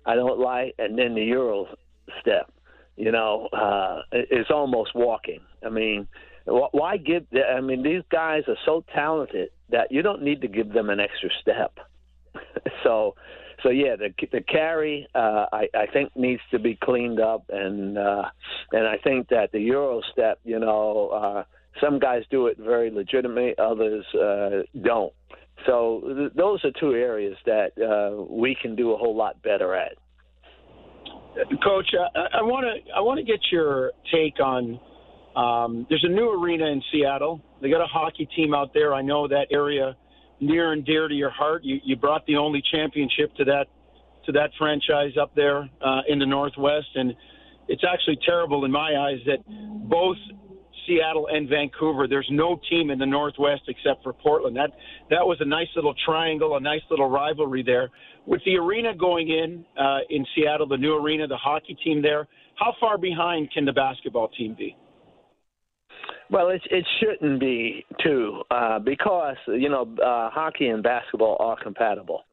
I 0.06 0.16
don't 0.16 0.40
like, 0.40 0.74
and 0.80 0.98
then 0.98 1.14
the 1.14 1.24
Euro 1.26 1.68
step. 2.22 2.52
You 2.96 3.12
know, 3.12 3.48
uh, 3.54 4.02
it's 4.12 4.50
almost 4.50 4.96
walking. 4.96 5.40
I 5.64 5.70
mean, 5.70 6.08
why 6.46 6.98
give? 6.98 7.28
I 7.56 7.62
mean, 7.62 7.84
these 7.84 8.02
guys 8.12 8.44
are 8.48 8.58
so 8.66 8.84
talented 8.96 9.50
that 9.70 9.92
you 9.92 10.02
don't 10.02 10.24
need 10.24 10.42
to 10.42 10.48
give 10.48 10.74
them 10.74 10.90
an 10.90 11.00
extra 11.00 11.30
step. 11.40 11.78
so 12.84 13.14
so 13.64 13.70
yeah, 13.70 13.96
the 13.96 14.14
the 14.32 14.42
carry 14.42 15.08
uh, 15.14 15.46
I, 15.52 15.68
I 15.74 15.86
think 15.92 16.16
needs 16.16 16.42
to 16.52 16.60
be 16.60 16.78
cleaned 16.82 17.20
up, 17.20 17.46
and 17.50 17.98
uh, 17.98 18.24
and 18.72 18.88
I 18.88 18.98
think 19.04 19.30
that 19.30 19.52
the 19.52 19.60
Euro 19.60 20.02
step, 20.12 20.40
you 20.44 20.60
know, 20.60 21.10
uh, 21.10 21.44
some 21.82 22.00
guys 22.00 22.24
do 22.32 22.48
it 22.48 22.58
very 22.58 22.90
legitimately, 22.92 23.56
others 23.58 24.06
uh, 24.16 24.64
don't. 24.84 25.14
So 25.66 26.02
th- 26.06 26.32
those 26.36 26.64
are 26.64 26.72
two 26.80 26.94
areas 26.94 27.36
that 27.46 27.72
uh, 27.78 28.24
we 28.24 28.56
can 28.62 28.76
do 28.76 28.94
a 28.94 28.98
whole 28.98 29.16
lot 29.16 29.42
better 29.42 29.76
at. 29.76 29.94
Coach, 31.64 31.88
I 32.16 32.42
want 32.42 32.66
to 32.66 32.94
I 32.94 33.02
want 33.02 33.18
to 33.20 33.24
get 33.24 33.40
your 33.52 33.92
take 34.12 34.40
on. 34.40 34.80
Um, 35.36 35.86
there's 35.90 36.04
a 36.04 36.12
new 36.12 36.32
arena 36.32 36.66
in 36.66 36.82
Seattle. 36.92 37.42
They 37.62 37.70
got 37.70 37.82
a 37.82 37.88
hockey 37.88 38.28
team 38.36 38.54
out 38.54 38.74
there. 38.74 38.94
I 38.94 39.02
know 39.02 39.28
that 39.28 39.48
area 39.52 39.96
near 40.40 40.74
and 40.74 40.86
dear 40.86 41.08
to 41.08 41.14
your 41.14 41.30
heart. 41.30 41.64
You 41.64 41.80
you 41.84 41.96
brought 41.96 42.26
the 42.26 42.38
only 42.38 42.62
championship 42.72 43.36
to 43.36 43.46
that 43.46 43.68
to 44.26 44.32
that 44.34 44.52
franchise 44.58 45.14
up 45.20 45.34
there 45.36 45.70
uh, 45.82 46.02
in 46.08 46.20
the 46.20 46.26
Northwest, 46.26 46.88
and 46.96 47.14
it's 47.68 47.84
actually 47.90 48.20
terrible 48.26 48.66
in 48.66 48.72
my 48.72 48.96
eyes 48.98 49.20
that 49.26 49.40
both 49.90 50.18
Seattle 50.90 51.28
and 51.32 51.48
Vancouver. 51.48 52.08
There's 52.08 52.28
no 52.32 52.60
team 52.70 52.90
in 52.90 53.00
the 53.00 53.06
Northwest 53.06 53.64
except 53.68 54.04
for 54.04 54.14
Portland. 54.14 54.56
That 54.56 54.72
that 55.10 55.26
was 55.26 55.38
a 55.40 55.46
nice 55.46 55.68
little 55.76 55.94
triangle, 56.06 56.58
a 56.58 56.60
nice 56.60 56.82
little 56.90 57.10
rivalry 57.10 57.64
there. 57.64 57.90
With 58.26 58.42
the 58.46 58.58
arena 58.58 58.96
going 58.96 59.30
in 59.30 59.66
uh, 59.80 60.00
in 60.10 60.26
Seattle, 60.36 60.68
the 60.68 60.78
new 60.78 60.96
arena, 60.96 61.28
the 61.28 61.38
hockey 61.38 61.78
team 61.84 62.02
there. 62.02 62.28
How 62.56 62.74
far 62.80 62.98
behind 62.98 63.52
can 63.52 63.64
the 63.64 63.72
basketball 63.72 64.28
team 64.30 64.54
be? 64.58 64.76
Well, 66.32 66.50
it 66.50 66.62
it 66.70 66.86
shouldn't 67.00 67.40
be 67.40 67.86
too, 68.04 68.44
uh, 68.52 68.80
because 68.80 69.38
you 69.48 69.70
know 69.70 69.84
uh, 70.04 70.30
hockey 70.30 70.68
and 70.68 70.84
basketball 70.84 71.38
are 71.40 71.58
compatible, 71.62 72.24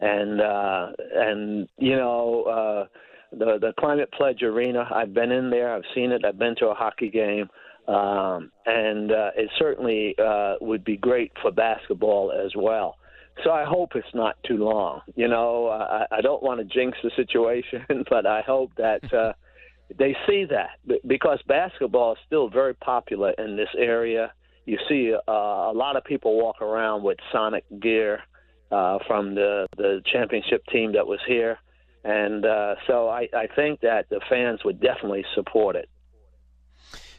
and 0.00 0.40
uh, 0.40 0.88
and 1.14 1.68
you 1.78 1.96
know 1.96 2.88
the 3.32 3.58
the 3.60 3.72
Climate 3.78 4.10
Pledge 4.12 4.42
Arena. 4.42 4.88
I've 4.94 5.14
been 5.14 5.30
in 5.30 5.50
there. 5.50 5.74
I've 5.74 5.84
seen 5.94 6.12
it. 6.12 6.24
I've 6.24 6.38
been 6.38 6.54
to 6.56 6.68
a 6.68 6.74
hockey 6.74 7.10
game, 7.10 7.48
um, 7.86 8.50
and 8.66 9.12
uh, 9.12 9.30
it 9.36 9.50
certainly 9.58 10.14
uh, 10.22 10.54
would 10.60 10.84
be 10.84 10.96
great 10.96 11.32
for 11.42 11.50
basketball 11.50 12.32
as 12.32 12.52
well. 12.56 12.96
So 13.44 13.50
I 13.50 13.64
hope 13.64 13.90
it's 13.94 14.14
not 14.14 14.36
too 14.46 14.56
long. 14.56 15.02
You 15.14 15.28
know, 15.28 15.68
I, 15.68 16.06
I 16.10 16.20
don't 16.20 16.42
want 16.42 16.60
to 16.60 16.64
jinx 16.64 16.98
the 17.02 17.10
situation, 17.14 17.84
but 18.10 18.26
I 18.26 18.42
hope 18.42 18.72
that 18.76 19.12
uh, 19.12 19.32
they 19.96 20.16
see 20.26 20.44
that 20.50 20.78
because 21.06 21.40
basketball 21.46 22.12
is 22.12 22.18
still 22.26 22.48
very 22.48 22.74
popular 22.74 23.30
in 23.38 23.56
this 23.56 23.68
area. 23.76 24.32
You 24.66 24.78
see 24.88 25.14
uh, 25.14 25.32
a 25.32 25.72
lot 25.74 25.96
of 25.96 26.04
people 26.04 26.36
walk 26.36 26.60
around 26.60 27.02
with 27.02 27.18
Sonic 27.32 27.64
gear 27.80 28.20
uh, 28.70 28.98
from 29.06 29.34
the 29.34 29.66
the 29.76 30.02
championship 30.12 30.62
team 30.66 30.92
that 30.92 31.06
was 31.06 31.20
here, 31.26 31.58
and 32.04 32.44
uh, 32.44 32.74
so 32.86 33.08
I, 33.08 33.28
I 33.34 33.46
think 33.56 33.80
that 33.80 34.08
the 34.10 34.20
fans 34.28 34.60
would 34.64 34.80
definitely 34.80 35.24
support 35.34 35.76
it 35.76 35.88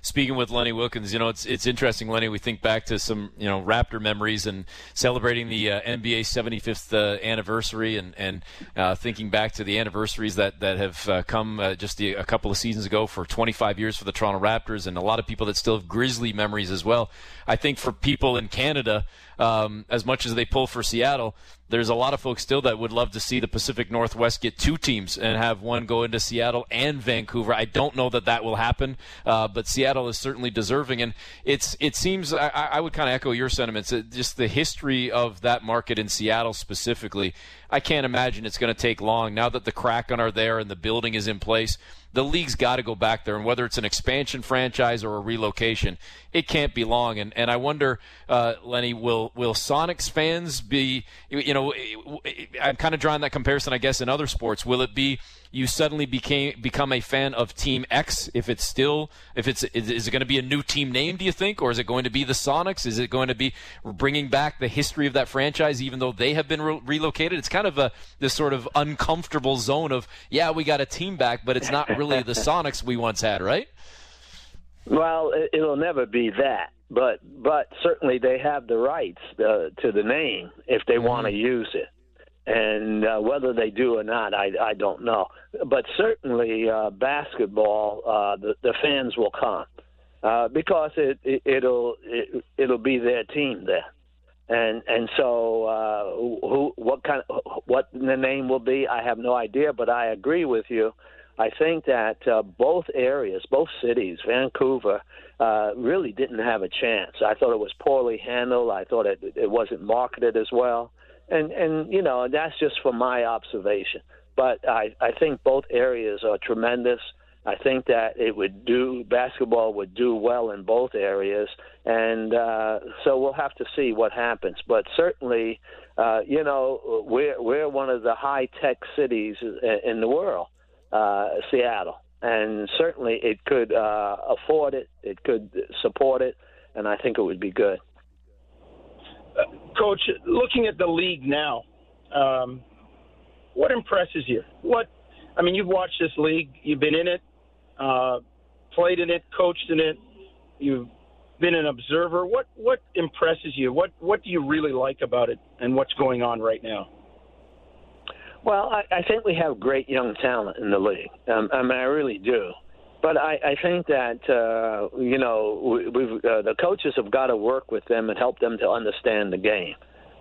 speaking 0.01 0.35
with 0.35 0.49
Lenny 0.49 0.71
Wilkens, 0.71 1.13
you 1.13 1.19
know, 1.19 1.29
it's 1.29 1.45
it's 1.45 1.65
interesting, 1.65 2.07
Lenny. 2.07 2.29
We 2.29 2.39
think 2.39 2.61
back 2.61 2.85
to 2.85 2.99
some 2.99 3.31
you 3.37 3.47
know 3.47 3.61
Raptor 3.61 4.01
memories 4.01 4.45
and 4.45 4.65
celebrating 4.93 5.49
the 5.49 5.71
uh, 5.71 5.81
NBA 5.81 6.21
75th 6.21 6.93
uh, 6.93 7.21
anniversary, 7.23 7.97
and 7.97 8.13
and 8.17 8.43
uh, 8.75 8.95
thinking 8.95 9.29
back 9.29 9.53
to 9.53 9.63
the 9.63 9.79
anniversaries 9.79 10.35
that 10.35 10.59
that 10.59 10.77
have 10.77 11.09
uh, 11.09 11.23
come 11.23 11.59
uh, 11.59 11.75
just 11.75 11.97
the, 11.97 12.13
a 12.13 12.23
couple 12.23 12.51
of 12.51 12.57
seasons 12.57 12.85
ago 12.85 13.07
for 13.07 13.25
25 13.25 13.79
years 13.79 13.97
for 13.97 14.05
the 14.05 14.11
Toronto 14.11 14.39
Raptors, 14.39 14.87
and 14.87 14.97
a 14.97 15.01
lot 15.01 15.19
of 15.19 15.27
people 15.27 15.45
that 15.47 15.57
still 15.57 15.77
have 15.77 15.87
Grizzly 15.87 16.33
memories 16.33 16.71
as 16.71 16.83
well. 16.85 17.09
I 17.47 17.55
think 17.55 17.77
for 17.77 17.91
people 17.91 18.37
in 18.37 18.47
Canada, 18.47 19.05
um, 19.39 19.85
as 19.89 20.05
much 20.05 20.25
as 20.25 20.35
they 20.35 20.45
pull 20.45 20.67
for 20.67 20.83
Seattle, 20.83 21.35
there's 21.69 21.89
a 21.89 21.95
lot 21.95 22.13
of 22.13 22.19
folks 22.19 22.41
still 22.41 22.61
that 22.63 22.79
would 22.79 22.91
love 22.91 23.11
to 23.11 23.19
see 23.19 23.39
the 23.39 23.47
Pacific 23.47 23.91
Northwest 23.91 24.41
get 24.41 24.57
two 24.57 24.75
teams 24.75 25.17
and 25.17 25.37
have 25.37 25.61
one 25.61 25.85
go 25.85 26.03
into 26.03 26.19
Seattle 26.19 26.65
and 26.71 27.01
Vancouver. 27.01 27.53
I 27.53 27.65
don't 27.65 27.95
know 27.95 28.09
that 28.09 28.25
that 28.25 28.43
will 28.43 28.55
happen, 28.55 28.97
uh, 29.25 29.47
but 29.47 29.67
Seattle 29.67 30.07
is 30.07 30.17
certainly 30.17 30.49
deserving, 30.49 31.01
and 31.01 31.13
it's 31.45 31.77
it 31.79 31.95
seems 31.95 32.33
I, 32.33 32.49
I 32.49 32.79
would 32.79 32.93
kind 32.93 33.07
of 33.07 33.13
echo 33.13 33.31
your 33.31 33.49
sentiments. 33.49 33.93
Just 34.09 34.37
the 34.37 34.47
history 34.47 35.11
of 35.11 35.41
that 35.41 35.63
market 35.63 35.99
in 35.99 36.09
Seattle 36.09 36.53
specifically, 36.53 37.33
I 37.69 37.79
can't 37.79 38.05
imagine 38.05 38.45
it's 38.45 38.57
going 38.57 38.73
to 38.73 38.79
take 38.79 39.01
long 39.01 39.33
now 39.33 39.49
that 39.49 39.65
the 39.65 39.71
Kraken 39.71 40.19
are 40.19 40.31
there 40.31 40.59
and 40.59 40.69
the 40.69 40.75
building 40.75 41.13
is 41.13 41.27
in 41.27 41.39
place 41.39 41.77
the 42.11 42.23
league's 42.23 42.55
got 42.55 42.77
to 42.77 42.83
go 42.83 42.95
back 42.95 43.23
there, 43.25 43.35
and 43.35 43.45
whether 43.45 43.65
it's 43.65 43.77
an 43.77 43.85
expansion 43.85 44.41
franchise 44.41 45.03
or 45.03 45.15
a 45.15 45.19
relocation, 45.19 45.97
it 46.33 46.47
can't 46.47 46.73
be 46.73 46.83
long. 46.83 47.19
And 47.19 47.33
and 47.37 47.51
I 47.51 47.57
wonder, 47.57 47.99
uh, 48.27 48.55
Lenny, 48.63 48.93
will 48.93 49.31
will 49.35 49.53
Sonics 49.53 50.09
fans 50.09 50.61
be? 50.61 51.05
You 51.29 51.53
know, 51.53 51.73
I'm 52.61 52.77
kind 52.77 52.95
of 52.95 52.99
drawing 52.99 53.21
that 53.21 53.31
comparison, 53.31 53.73
I 53.73 53.77
guess, 53.77 54.01
in 54.01 54.09
other 54.09 54.25
sports. 54.25 54.65
Will 54.65 54.81
it 54.81 54.95
be 54.95 55.19
you 55.51 55.65
suddenly 55.65 56.05
became 56.05 56.59
become 56.61 56.91
a 56.91 56.99
fan 56.99 57.33
of 57.33 57.55
Team 57.55 57.85
X 57.89 58.29
if 58.33 58.49
it's 58.49 58.63
still 58.63 59.09
if 59.35 59.47
it's 59.47 59.63
is, 59.65 59.89
is 59.89 60.07
it 60.07 60.11
going 60.11 60.19
to 60.19 60.25
be 60.25 60.37
a 60.37 60.43
new 60.43 60.61
team 60.61 60.91
name 60.91 61.17
do 61.17 61.25
you 61.25 61.31
think? 61.31 61.61
Or 61.61 61.71
is 61.71 61.79
it 61.79 61.85
going 61.85 62.03
to 62.03 62.09
be 62.09 62.23
the 62.23 62.33
Sonics? 62.33 62.85
Is 62.85 62.99
it 62.99 63.09
going 63.09 63.29
to 63.29 63.35
be 63.35 63.53
bringing 63.83 64.27
back 64.27 64.59
the 64.59 64.67
history 64.67 65.07
of 65.07 65.13
that 65.13 65.27
franchise 65.27 65.81
even 65.81 65.99
though 65.99 66.11
they 66.11 66.33
have 66.33 66.47
been 66.47 66.61
re- 66.61 66.81
relocated? 66.85 67.39
It's 67.39 67.49
kind 67.49 67.67
of 67.67 67.77
a 67.77 67.91
this 68.19 68.33
sort 68.33 68.53
of 68.53 68.67
uncomfortable 68.75 69.57
zone 69.57 69.91
of 69.91 70.07
yeah 70.29 70.51
we 70.51 70.63
got 70.63 70.81
a 70.81 70.85
team 70.85 71.17
back 71.17 71.45
but 71.45 71.57
it's 71.57 71.71
not 71.71 71.89
really 71.89 72.21
the 72.21 72.33
Sonics 72.39 72.83
we 72.83 72.95
once 72.95 73.21
had 73.21 73.41
right? 73.41 73.67
Well 74.85 75.31
it'll 75.51 75.77
never 75.77 76.05
be 76.05 76.29
that 76.29 76.71
but 76.91 77.19
but 77.41 77.71
certainly 77.81 78.19
they 78.19 78.37
have 78.39 78.67
the 78.67 78.77
rights 78.77 79.21
uh, 79.39 79.69
to 79.81 79.91
the 79.91 80.03
name 80.03 80.51
if 80.67 80.83
they 80.85 80.95
mm-hmm. 80.95 81.05
want 81.05 81.27
to 81.27 81.33
use 81.33 81.69
it 81.73 81.87
and 82.45 83.05
uh, 83.05 83.19
whether 83.19 83.53
they 83.53 83.69
do 83.69 83.97
or 83.97 84.03
not, 84.03 84.33
I, 84.33 84.51
I 84.61 84.73
don't 84.73 85.03
know. 85.03 85.27
But 85.65 85.85
certainly, 85.97 86.69
uh, 86.69 86.89
basketball, 86.89 88.01
uh, 88.05 88.37
the, 88.37 88.55
the 88.63 88.73
fans 88.81 89.15
will 89.17 89.31
come 89.31 89.65
uh, 90.23 90.47
because 90.47 90.91
it, 90.97 91.19
it 91.23 91.41
it'll 91.45 91.95
it, 92.03 92.43
it'll 92.57 92.77
be 92.77 92.97
their 92.97 93.23
team 93.23 93.65
there, 93.65 93.85
and 94.49 94.81
and 94.87 95.09
so 95.15 95.65
uh, 95.65 96.03
who 96.15 96.73
what 96.75 97.03
kind 97.03 97.23
of, 97.29 97.41
what 97.65 97.89
the 97.93 98.17
name 98.17 98.49
will 98.49 98.59
be, 98.59 98.87
I 98.87 99.03
have 99.03 99.17
no 99.17 99.33
idea. 99.33 99.71
But 99.73 99.89
I 99.89 100.07
agree 100.07 100.45
with 100.45 100.65
you. 100.69 100.93
I 101.37 101.49
think 101.57 101.85
that 101.85 102.27
uh, 102.27 102.41
both 102.41 102.85
areas, 102.93 103.41
both 103.49 103.69
cities, 103.81 104.17
Vancouver, 104.27 105.01
uh, 105.39 105.71
really 105.77 106.11
didn't 106.11 106.39
have 106.39 106.63
a 106.63 106.67
chance. 106.67 107.15
I 107.25 107.33
thought 107.33 107.53
it 107.53 107.59
was 107.59 107.71
poorly 107.79 108.17
handled. 108.17 108.71
I 108.71 108.83
thought 108.83 109.05
it, 109.05 109.19
it 109.37 109.49
wasn't 109.49 109.81
marketed 109.81 110.35
as 110.35 110.47
well 110.51 110.91
and 111.31 111.51
and 111.51 111.91
you 111.91 112.01
know 112.01 112.27
that's 112.31 112.57
just 112.59 112.75
from 112.81 112.97
my 112.97 113.25
observation. 113.25 114.01
But 114.35 114.67
I 114.67 114.95
I 115.01 115.11
think 115.11 115.43
both 115.43 115.65
areas 115.69 116.21
are 116.23 116.37
tremendous. 116.41 116.99
I 117.45 117.55
think 117.55 117.85
that 117.85 118.17
it 118.17 118.35
would 118.35 118.65
do 118.65 119.03
basketball 119.09 119.73
would 119.75 119.95
do 119.95 120.13
well 120.13 120.51
in 120.51 120.63
both 120.63 120.93
areas, 120.93 121.47
and 121.85 122.33
uh, 122.33 122.79
so 123.03 123.17
we'll 123.17 123.33
have 123.33 123.55
to 123.55 123.65
see 123.75 123.93
what 123.93 124.11
happens. 124.11 124.57
But 124.67 124.85
certainly, 124.95 125.59
uh, 125.97 126.21
you 126.27 126.43
know, 126.43 127.03
we're 127.07 127.41
we're 127.41 127.69
one 127.69 127.89
of 127.89 128.03
the 128.03 128.13
high 128.13 128.49
tech 128.61 128.77
cities 128.95 129.37
in 129.41 130.01
the 130.01 130.07
world, 130.07 130.47
uh, 130.91 131.29
Seattle, 131.49 131.97
and 132.21 132.69
certainly 132.77 133.19
it 133.23 133.43
could 133.45 133.73
uh, 133.73 134.17
afford 134.27 134.73
it, 134.73 134.89
it 135.01 135.23
could 135.23 135.49
support 135.81 136.21
it, 136.21 136.35
and 136.75 136.87
I 136.87 136.97
think 136.97 137.17
it 137.17 137.21
would 137.21 137.39
be 137.39 137.51
good. 137.51 137.79
Coach, 139.77 140.01
looking 140.25 140.67
at 140.67 140.77
the 140.77 140.85
league 140.85 141.23
now, 141.23 141.63
um, 142.13 142.61
what 143.53 143.71
impresses 143.71 144.23
you? 144.27 144.41
What 144.61 144.87
I 145.37 145.41
mean, 145.41 145.55
you've 145.55 145.67
watched 145.67 145.95
this 145.99 146.11
league, 146.17 146.49
you've 146.63 146.79
been 146.79 146.95
in 146.95 147.07
it, 147.07 147.21
uh, 147.79 148.19
played 148.73 148.99
in 148.99 149.09
it, 149.09 149.23
coached 149.37 149.65
in 149.69 149.79
it, 149.79 149.97
you've 150.59 150.87
been 151.39 151.55
an 151.55 151.65
observer. 151.65 152.25
What 152.25 152.47
what 152.55 152.79
impresses 152.95 153.53
you? 153.55 153.71
What 153.71 153.91
what 153.99 154.23
do 154.23 154.29
you 154.29 154.45
really 154.45 154.73
like 154.73 154.99
about 155.01 155.29
it, 155.29 155.39
and 155.59 155.75
what's 155.75 155.93
going 155.93 156.21
on 156.21 156.41
right 156.41 156.61
now? 156.61 156.89
Well, 158.43 158.69
I, 158.69 158.83
I 158.95 159.01
think 159.03 159.25
we 159.25 159.35
have 159.41 159.59
great 159.59 159.89
young 159.89 160.13
talent 160.21 160.57
in 160.57 160.71
the 160.71 160.79
league. 160.79 161.09
Um, 161.27 161.49
I 161.51 161.61
mean, 161.61 161.71
I 161.71 161.83
really 161.83 162.17
do. 162.17 162.51
But 163.01 163.17
I, 163.17 163.39
I 163.43 163.55
think 163.61 163.87
that 163.87 164.19
uh, 164.29 164.95
you 164.97 165.17
know 165.17 165.79
we, 165.93 166.03
uh, 166.05 166.41
the 166.41 166.55
coaches 166.59 166.93
have 166.97 167.11
got 167.11 167.27
to 167.27 167.37
work 167.37 167.71
with 167.71 167.85
them 167.85 168.09
and 168.09 168.17
help 168.17 168.39
them 168.39 168.57
to 168.59 168.69
understand 168.69 169.31
the 169.31 169.37
game. 169.37 169.75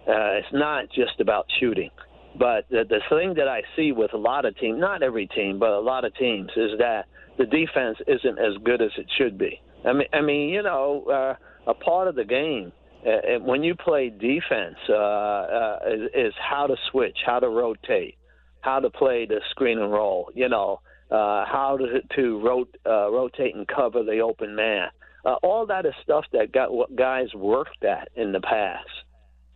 Uh, 0.09 0.39
it's 0.39 0.53
not 0.53 0.85
just 0.95 1.21
about 1.21 1.47
shooting, 1.61 1.91
but 2.39 2.67
the, 2.71 2.85
the 2.89 3.01
thing 3.11 3.35
that 3.35 3.49
I 3.49 3.63
see 3.77 3.93
with 3.93 4.15
a 4.15 4.17
lot 4.17 4.45
of 4.45 4.57
teams, 4.59 4.81
not 4.81 5.03
every 5.03 5.27
team, 5.27 5.59
but 5.59 5.71
a 5.71 5.81
lot 5.81 6.05
of 6.05 6.15
teams, 6.15 6.51
is 6.57 6.79
that 6.79 7.07
the 7.37 7.47
defense 7.47 7.99
isn't 8.07 8.39
as 8.39 8.57
good 8.65 8.81
as 8.81 8.91
it 8.97 9.07
should 9.19 9.37
be. 9.37 9.61
I 9.85 9.93
mean, 9.93 10.09
I 10.13 10.21
mean, 10.21 10.49
you 10.49 10.63
know, 10.63 11.05
uh, 11.11 11.71
a 11.71 11.75
part 11.75 12.09
of 12.09 12.15
the 12.15 12.25
game 12.25 12.73
uh, 13.07 13.39
when 13.41 13.63
you 13.63 13.75
play 13.75 14.11
defense 14.11 14.77
uh, 14.89 14.95
uh, 14.95 15.79
is, 15.87 16.11
is 16.15 16.35
how 16.39 16.67
to 16.67 16.77
switch, 16.91 17.17
how 17.25 17.39
to 17.39 17.49
rotate, 17.49 18.17
how 18.61 18.81
to 18.81 18.91
play 18.91 19.27
the 19.27 19.41
screen 19.51 19.79
and 19.79 19.93
roll. 19.93 20.31
You 20.35 20.49
know, 20.49 20.81
uh, 21.11 21.45
how 21.47 21.79
to, 21.79 22.01
to 22.17 22.41
rot, 22.41 22.69
uh, 22.87 23.11
rotate 23.11 23.55
and 23.55 23.67
cover 23.67 24.03
the 24.03 24.19
open 24.21 24.55
man. 24.55 24.89
Uh, 25.25 25.35
all 25.43 25.67
that 25.67 25.87
is 25.87 25.93
stuff 26.03 26.25
that 26.33 26.53
got 26.53 26.73
what 26.73 26.95
guys 26.95 27.33
worked 27.35 27.85
at 27.85 28.09
in 28.15 28.33
the 28.33 28.41
past. 28.41 28.89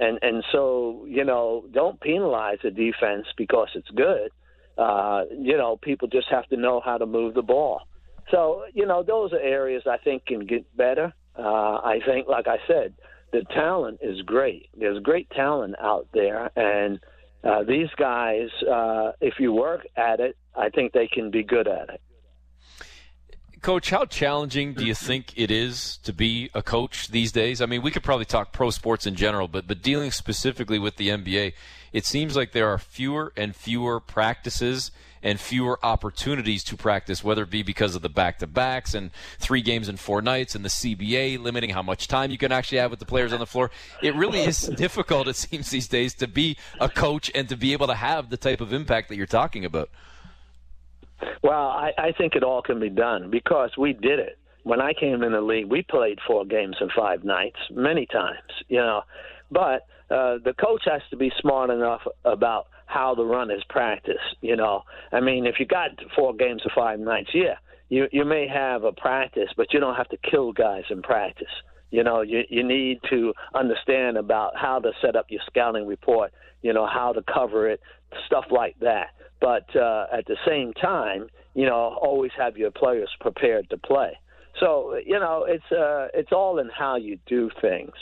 And 0.01 0.19
and 0.23 0.43
so 0.51 1.05
you 1.09 1.25
know, 1.25 1.65
don't 1.73 2.01
penalize 2.01 2.59
the 2.63 2.71
defense 2.71 3.27
because 3.37 3.69
it's 3.75 3.91
good. 3.91 4.31
Uh, 4.77 5.25
you 5.31 5.57
know, 5.57 5.77
people 5.77 6.09
just 6.09 6.29
have 6.31 6.47
to 6.49 6.57
know 6.57 6.81
how 6.85 6.99
to 6.99 7.07
move 7.07 7.35
the 7.35 7.43
ball. 7.43 7.83
So 8.31 8.65
you 8.73 8.87
know, 8.87 9.03
those 9.03 9.33
are 9.33 9.41
areas 9.41 9.83
I 9.87 9.99
think 9.99 10.27
can 10.27 10.47
get 10.47 10.77
better. 10.77 11.13
Uh, 11.39 11.43
I 11.43 12.01
think, 12.05 12.29
like 12.29 12.47
I 12.47 12.57
said, 12.67 12.95
the 13.33 13.43
talent 13.55 14.01
is 14.03 14.21
great. 14.23 14.69
There's 14.77 15.03
great 15.03 15.31
talent 15.31 15.77
out 15.81 16.09
there, 16.13 16.51
and 16.57 16.99
uh, 17.45 17.63
these 17.65 17.89
guys, 17.97 18.49
uh, 18.71 19.13
if 19.21 19.35
you 19.39 19.53
work 19.53 19.87
at 19.97 20.21
it, 20.21 20.37
I 20.57 20.69
think 20.69 20.93
they 20.93 21.09
can 21.09 21.31
be 21.31 21.43
good 21.43 21.67
at 21.67 21.89
it. 21.91 22.01
Coach, 23.63 23.91
how 23.91 24.05
challenging 24.05 24.75
do 24.75 24.85
you 24.85 24.95
think 24.95 25.33
it 25.37 25.51
is 25.51 25.99
to 25.99 26.13
be 26.13 26.51
a 26.53 26.63
coach 26.63 27.09
these 27.09 27.31
days? 27.31 27.63
I 27.63 27.67
mean, 27.67 27.81
we 27.81 27.93
could 27.93 28.03
probably 28.03 28.25
talk 28.25 28.53
pro 28.53 28.71
sports 28.71 29.07
in 29.07 29.15
general, 29.15 29.47
but 29.47 29.69
but 29.69 29.83
dealing 29.83 30.11
specifically 30.11 30.81
with 30.81 30.97
the 30.97 31.11
NBA, 31.11 31.53
it 31.93 32.07
seems 32.07 32.37
like 32.37 32.53
there 32.53 32.69
are 32.69 32.79
fewer 32.79 33.33
and 33.37 33.55
fewer 33.55 34.01
practices 34.01 34.91
and 35.23 35.39
fewer 35.39 35.79
opportunities 35.85 36.65
to 36.65 36.77
practice, 36.77 37.23
whether 37.23 37.45
it 37.45 37.51
be 37.51 37.63
because 37.63 37.95
of 37.95 38.03
the 38.03 38.09
back 38.09 38.39
to 38.39 38.47
backs 38.47 38.93
and 38.93 39.11
three 39.39 39.63
games 39.63 39.89
in 39.89 39.97
four 39.97 40.21
nights 40.21 40.55
and 40.55 40.65
the 40.65 40.69
CBA 40.69 41.39
limiting 41.39 41.71
how 41.71 41.83
much 41.83 42.09
time 42.09 42.31
you 42.31 42.39
can 42.39 42.51
actually 42.51 42.79
have 42.79 42.91
with 42.91 42.99
the 42.99 43.07
players 43.07 43.33
on 43.33 43.39
the 43.39 43.47
floor. 43.47 43.71
It 44.03 44.15
really 44.17 44.41
is 44.41 44.61
difficult, 44.77 45.29
it 45.29 45.37
seems, 45.37 45.71
these 45.71 45.89
days 45.89 46.15
to 46.15 46.27
be 46.27 46.57
a 46.81 46.89
coach 46.89 47.31
and 47.35 47.49
to 47.49 47.57
be 47.57 47.73
able 47.73 47.87
to 47.87 47.95
have 47.95 48.31
the 48.31 48.37
type 48.37 48.61
of 48.61 48.73
impact 48.73 49.09
that 49.11 49.17
you're 49.17 49.27
talking 49.27 49.65
about. 49.65 49.91
Well, 51.43 51.69
I, 51.69 51.93
I 51.99 52.13
think 52.13 52.35
it 52.35 52.43
all 52.43 52.63
can 52.63 52.81
be 52.81 52.91
done 52.91 53.31
because 53.31 53.71
we 53.79 53.93
did 53.93 54.19
it. 54.19 54.39
When 54.65 54.81
I 54.81 54.93
came 54.93 55.23
in 55.23 55.33
the 55.33 55.41
league, 55.41 55.67
we 55.67 55.83
played 55.83 56.19
four 56.27 56.45
games 56.45 56.77
in 56.81 56.89
five 56.97 57.25
nights 57.25 57.59
many 57.71 58.07
times, 58.07 58.39
you 58.69 58.79
know. 58.79 59.03
But 59.51 59.87
uh, 60.13 60.39
the 60.45 60.53
coach 60.53 60.83
has 60.85 61.01
to 61.11 61.17
be 61.17 61.33
smart 61.41 61.71
enough 61.71 62.03
about 62.25 62.67
how 62.87 63.15
the 63.15 63.25
run 63.25 63.49
his 63.49 63.65
practice. 63.69 64.23
You 64.43 64.57
know, 64.57 64.83
I 65.11 65.21
mean, 65.21 65.47
if 65.47 65.57
you 65.59 65.67
got 65.67 65.91
four 66.15 66.35
games 66.35 66.63
or 66.65 66.71
five 66.75 67.01
nights, 67.01 67.31
yeah, 67.33 67.55
you 67.89 68.07
you 68.13 68.25
may 68.25 68.47
have 68.47 68.85
a 68.85 68.93
practice, 68.93 69.49
but 69.57 69.73
you 69.73 69.81
don't 69.81 69.95
have 69.95 70.09
to 70.11 70.19
kill 70.19 70.53
guys 70.53 70.85
in 70.91 71.01
practice. 71.03 71.55
You 71.91 72.05
know, 72.05 72.21
you 72.21 72.43
you 72.51 72.63
need 72.63 72.99
to 73.09 73.33
understand 73.55 74.19
about 74.19 74.53
how 74.57 74.81
to 74.81 74.93
set 75.01 75.17
up 75.17 75.27
your 75.31 75.41
scouting 75.47 75.87
report. 75.87 76.33
You 76.61 76.73
know, 76.75 76.87
how 76.87 77.13
to 77.13 77.23
cover 77.23 77.69
it, 77.69 77.81
stuff 78.27 78.45
like 78.51 78.77
that. 78.81 79.09
But 79.41 79.75
uh, 79.75 80.07
at 80.13 80.27
the 80.27 80.37
same 80.47 80.75
time, 80.75 81.29
you 81.55 81.67
know, 81.67 81.99
always 82.01 82.31
have 82.37 82.57
your 82.57 82.71
players 82.71 83.11
prepared 83.21 83.71
to 83.71 83.79
play. 83.79 84.19
So 84.61 85.01
you 85.05 85.19
know, 85.19 85.47
it's 85.49 85.73
uh, 85.73 86.09
it's 86.13 86.33
all 86.33 86.59
in 86.59 86.69
how 86.69 86.97
you 86.97 87.19
do 87.27 87.51
things 87.63 87.95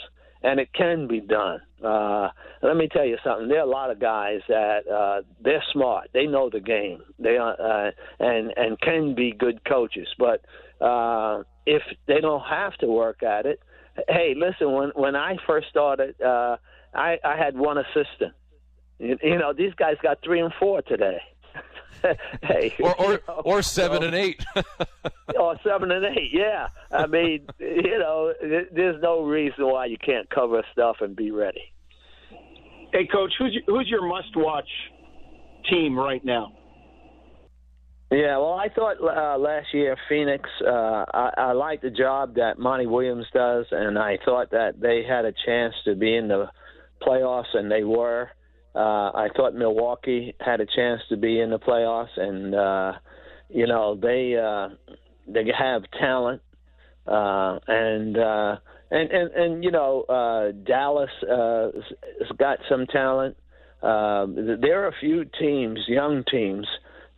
and 0.43 0.59
it 0.59 0.73
can 0.73 1.07
be 1.07 1.19
done. 1.19 1.59
Uh, 1.83 2.29
let 2.61 2.77
me 2.77 2.87
tell 2.91 3.05
you 3.05 3.17
something. 3.23 3.47
There 3.47 3.59
are 3.59 3.67
a 3.67 3.69
lot 3.69 3.91
of 3.91 3.99
guys 3.99 4.41
that 4.47 4.87
uh, 4.87 5.21
they're 5.43 5.63
smart. 5.71 6.09
They 6.13 6.25
know 6.25 6.49
the 6.49 6.59
game. 6.59 7.01
They 7.19 7.37
are, 7.37 7.87
uh, 7.87 7.91
and 8.19 8.53
and 8.55 8.79
can 8.79 9.15
be 9.15 9.31
good 9.31 9.63
coaches. 9.65 10.07
But 10.17 10.41
uh, 10.83 11.43
if 11.65 11.81
they 12.07 12.21
don't 12.21 12.43
have 12.43 12.75
to 12.77 12.87
work 12.87 13.23
at 13.23 13.45
it, 13.45 13.59
hey, 14.07 14.33
listen. 14.35 14.71
When 14.73 14.91
when 14.95 15.15
I 15.15 15.37
first 15.47 15.69
started, 15.69 16.19
uh, 16.21 16.57
I, 16.93 17.17
I 17.23 17.37
had 17.37 17.57
one 17.57 17.77
assistant. 17.77 18.33
You, 18.99 19.17
you 19.23 19.37
know, 19.37 19.53
these 19.53 19.73
guys 19.75 19.95
got 20.03 20.19
three 20.23 20.39
and 20.39 20.53
four 20.59 20.81
today. 20.81 21.19
hey, 22.43 22.75
or 22.79 22.99
or, 22.99 23.21
know, 23.27 23.41
or 23.43 23.61
seven 23.61 24.01
so, 24.01 24.07
and 24.07 24.15
eight. 24.15 24.43
or 25.39 25.55
seven 25.63 25.91
and 25.91 26.05
eight, 26.05 26.31
yeah. 26.31 26.67
I 26.91 27.07
mean, 27.07 27.47
you 27.59 27.99
know, 27.99 28.33
there's 28.41 29.01
no 29.01 29.23
reason 29.23 29.65
why 29.67 29.85
you 29.85 29.97
can't 29.97 30.29
cover 30.29 30.63
stuff 30.71 30.97
and 31.01 31.15
be 31.15 31.31
ready. 31.31 31.73
Hey, 32.91 33.07
coach, 33.07 33.33
who's 33.37 33.53
your, 33.53 33.63
who's 33.67 33.87
your 33.87 34.05
must-watch 34.05 34.67
team 35.69 35.97
right 35.97 36.23
now? 36.25 36.53
Yeah, 38.11 38.37
well, 38.39 38.53
I 38.55 38.67
thought 38.67 38.97
uh, 38.99 39.37
last 39.37 39.67
year 39.73 39.95
Phoenix. 40.09 40.49
Uh, 40.61 41.05
I, 41.13 41.31
I 41.37 41.51
like 41.53 41.81
the 41.81 41.89
job 41.89 42.35
that 42.35 42.59
Monty 42.59 42.85
Williams 42.85 43.25
does, 43.33 43.67
and 43.71 43.97
I 43.97 44.17
thought 44.25 44.51
that 44.51 44.81
they 44.81 45.03
had 45.07 45.23
a 45.23 45.31
chance 45.45 45.73
to 45.85 45.95
be 45.95 46.17
in 46.17 46.27
the 46.27 46.49
playoffs, 47.01 47.53
and 47.55 47.71
they 47.71 47.85
were. 47.85 48.29
Uh, 48.73 49.11
I 49.13 49.27
thought 49.35 49.53
Milwaukee 49.53 50.33
had 50.39 50.61
a 50.61 50.65
chance 50.65 51.01
to 51.09 51.17
be 51.17 51.39
in 51.39 51.49
the 51.49 51.59
playoffs, 51.59 52.17
and 52.17 52.55
uh, 52.55 52.93
you 53.49 53.67
know 53.67 53.95
they 53.95 54.35
uh, 54.37 54.69
they 55.27 55.51
have 55.57 55.83
talent, 55.99 56.41
uh, 57.05 57.59
and 57.67 58.17
uh, 58.17 58.55
and 58.89 59.11
and 59.11 59.31
and 59.31 59.63
you 59.63 59.71
know 59.71 60.03
uh, 60.03 60.51
Dallas 60.65 61.09
uh, 61.23 61.69
has 62.19 62.37
got 62.37 62.59
some 62.69 62.85
talent. 62.87 63.35
Uh, 63.83 64.27
there 64.61 64.83
are 64.83 64.87
a 64.87 64.99
few 64.99 65.25
teams, 65.39 65.79
young 65.87 66.23
teams, 66.29 66.67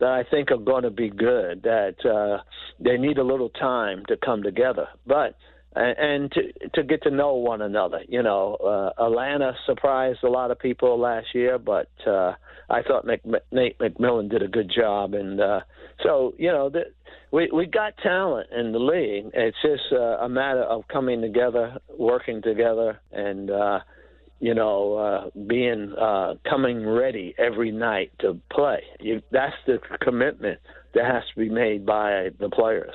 that 0.00 0.08
I 0.08 0.24
think 0.28 0.50
are 0.50 0.56
going 0.56 0.82
to 0.82 0.90
be 0.90 1.10
good. 1.10 1.62
That 1.62 2.04
uh, 2.04 2.42
they 2.80 2.96
need 2.96 3.18
a 3.18 3.24
little 3.24 3.50
time 3.50 4.02
to 4.08 4.16
come 4.16 4.42
together, 4.42 4.88
but 5.06 5.36
and 5.74 6.30
to 6.32 6.68
to 6.74 6.82
get 6.82 7.02
to 7.02 7.10
know 7.10 7.34
one 7.34 7.62
another. 7.62 8.00
You 8.08 8.22
know, 8.22 8.54
uh, 8.54 9.02
Atlanta 9.04 9.54
surprised 9.66 10.22
a 10.22 10.28
lot 10.28 10.50
of 10.50 10.58
people 10.58 10.98
last 10.98 11.34
year, 11.34 11.58
but 11.58 11.88
uh, 12.06 12.34
I 12.70 12.82
thought 12.82 13.06
Mc, 13.06 13.22
Nate 13.50 13.78
McMillan 13.78 14.30
did 14.30 14.42
a 14.42 14.48
good 14.48 14.70
job, 14.74 15.14
and 15.14 15.40
uh, 15.40 15.60
so 16.02 16.34
you 16.38 16.50
know 16.52 16.70
the, 16.70 16.84
we 17.32 17.50
we 17.52 17.66
got 17.66 17.96
talent 17.98 18.50
in 18.56 18.72
the 18.72 18.78
league. 18.78 19.30
It's 19.34 19.56
just 19.62 19.92
uh, 19.92 20.18
a 20.24 20.28
matter 20.28 20.62
of 20.62 20.86
coming 20.88 21.20
together, 21.20 21.78
working 21.98 22.42
together, 22.42 23.00
and 23.10 23.50
uh, 23.50 23.80
you 24.38 24.54
know 24.54 24.94
uh, 24.94 25.30
being 25.46 25.92
uh, 26.00 26.34
coming 26.48 26.86
ready 26.86 27.34
every 27.36 27.72
night 27.72 28.12
to 28.20 28.38
play. 28.50 28.84
You, 29.00 29.22
that's 29.32 29.56
the 29.66 29.78
commitment 30.00 30.60
that 30.94 31.04
has 31.04 31.24
to 31.34 31.40
be 31.40 31.48
made 31.48 31.84
by 31.84 32.30
the 32.38 32.48
players. 32.48 32.94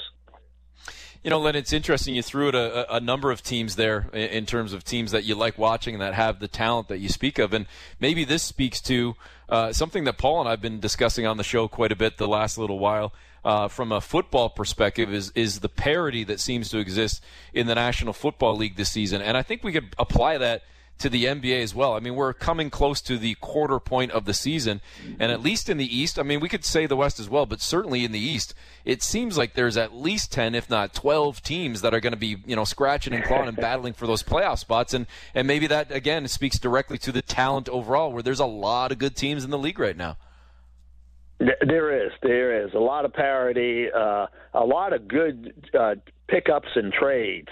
You 1.23 1.29
know, 1.29 1.39
Len, 1.39 1.55
it's 1.55 1.73
interesting. 1.73 2.15
You 2.15 2.21
threw 2.21 2.47
at 2.47 2.55
a, 2.55 2.95
a, 2.95 2.99
number 3.01 3.29
of 3.29 3.43
teams 3.43 3.75
there 3.75 4.09
in 4.13 4.45
terms 4.45 4.71
of 4.71 4.85
teams 4.85 5.11
that 5.11 5.25
you 5.25 5.35
like 5.35 5.57
watching 5.57 5.95
and 5.95 6.01
that 6.01 6.13
have 6.13 6.39
the 6.39 6.47
talent 6.47 6.87
that 6.87 6.99
you 6.99 7.09
speak 7.09 7.39
of. 7.39 7.53
And 7.53 7.65
maybe 7.99 8.23
this 8.23 8.41
speaks 8.41 8.79
to 8.81 9.15
uh, 9.49 9.73
something 9.73 10.05
that 10.05 10.17
Paul 10.17 10.39
and 10.39 10.47
I 10.47 10.51
have 10.51 10.61
been 10.61 10.79
discussing 10.79 11.25
on 11.25 11.35
the 11.35 11.43
show 11.43 11.67
quite 11.67 11.91
a 11.91 11.95
bit 11.95 12.17
the 12.17 12.27
last 12.27 12.57
little 12.57 12.79
while. 12.79 13.13
Uh, 13.43 13.69
from 13.69 13.91
a 13.93 14.01
football 14.01 14.49
perspective, 14.49 15.13
is 15.13 15.31
is 15.33 15.61
the 15.61 15.69
parity 15.69 16.25
that 16.25 16.41
seems 16.41 16.67
to 16.67 16.77
exist 16.77 17.23
in 17.53 17.67
the 17.67 17.75
National 17.75 18.11
Football 18.11 18.57
League 18.57 18.75
this 18.75 18.89
season, 18.89 19.21
and 19.21 19.37
I 19.37 19.43
think 19.43 19.63
we 19.63 19.71
could 19.71 19.95
apply 19.97 20.37
that 20.39 20.63
to 20.99 21.09
the 21.09 21.25
NBA 21.25 21.61
as 21.61 21.73
well. 21.73 21.93
I 21.93 21.99
mean, 21.99 22.15
we're 22.15 22.33
coming 22.33 22.69
close 22.69 23.01
to 23.01 23.17
the 23.17 23.35
quarter 23.35 23.79
point 23.79 24.11
of 24.11 24.25
the 24.25 24.33
season, 24.33 24.81
and 25.19 25.31
at 25.31 25.41
least 25.41 25.69
in 25.69 25.77
the 25.77 25.97
East, 25.97 26.19
I 26.19 26.23
mean, 26.23 26.39
we 26.39 26.49
could 26.49 26.65
say 26.65 26.85
the 26.85 26.95
West 26.95 27.19
as 27.19 27.29
well, 27.29 27.45
but 27.45 27.61
certainly 27.61 28.03
in 28.03 28.11
the 28.11 28.19
East, 28.19 28.53
it 28.85 29.01
seems 29.01 29.37
like 29.37 29.53
there's 29.53 29.77
at 29.77 29.95
least 29.95 30.31
10, 30.31 30.55
if 30.55 30.69
not 30.69 30.93
12 30.93 31.41
teams 31.41 31.81
that 31.81 31.93
are 31.93 31.99
going 31.99 32.13
to 32.13 32.17
be, 32.17 32.37
you 32.45 32.55
know, 32.55 32.65
scratching 32.65 33.13
and 33.13 33.23
clawing 33.23 33.47
and 33.47 33.57
battling 33.57 33.93
for 33.93 34.07
those 34.07 34.23
playoff 34.23 34.59
spots. 34.59 34.93
And, 34.93 35.07
and 35.33 35.47
maybe 35.47 35.67
that, 35.67 35.91
again, 35.91 36.27
speaks 36.27 36.59
directly 36.59 36.97
to 36.99 37.11
the 37.11 37.21
talent 37.21 37.69
overall, 37.69 38.11
where 38.11 38.23
there's 38.23 38.39
a 38.39 38.45
lot 38.45 38.91
of 38.91 38.99
good 38.99 39.15
teams 39.15 39.43
in 39.43 39.51
the 39.51 39.57
league 39.57 39.79
right 39.79 39.97
now. 39.97 40.17
There 41.39 42.05
is, 42.05 42.11
there 42.21 42.65
is 42.65 42.73
a 42.73 42.79
lot 42.79 43.05
of 43.05 43.13
parity, 43.13 43.87
uh, 43.89 44.27
a 44.53 44.65
lot 44.65 44.91
of 44.91 45.07
good 45.07 45.69
uh, 45.77 45.95
pickups 46.27 46.67
and 46.75 46.91
trades 46.91 47.49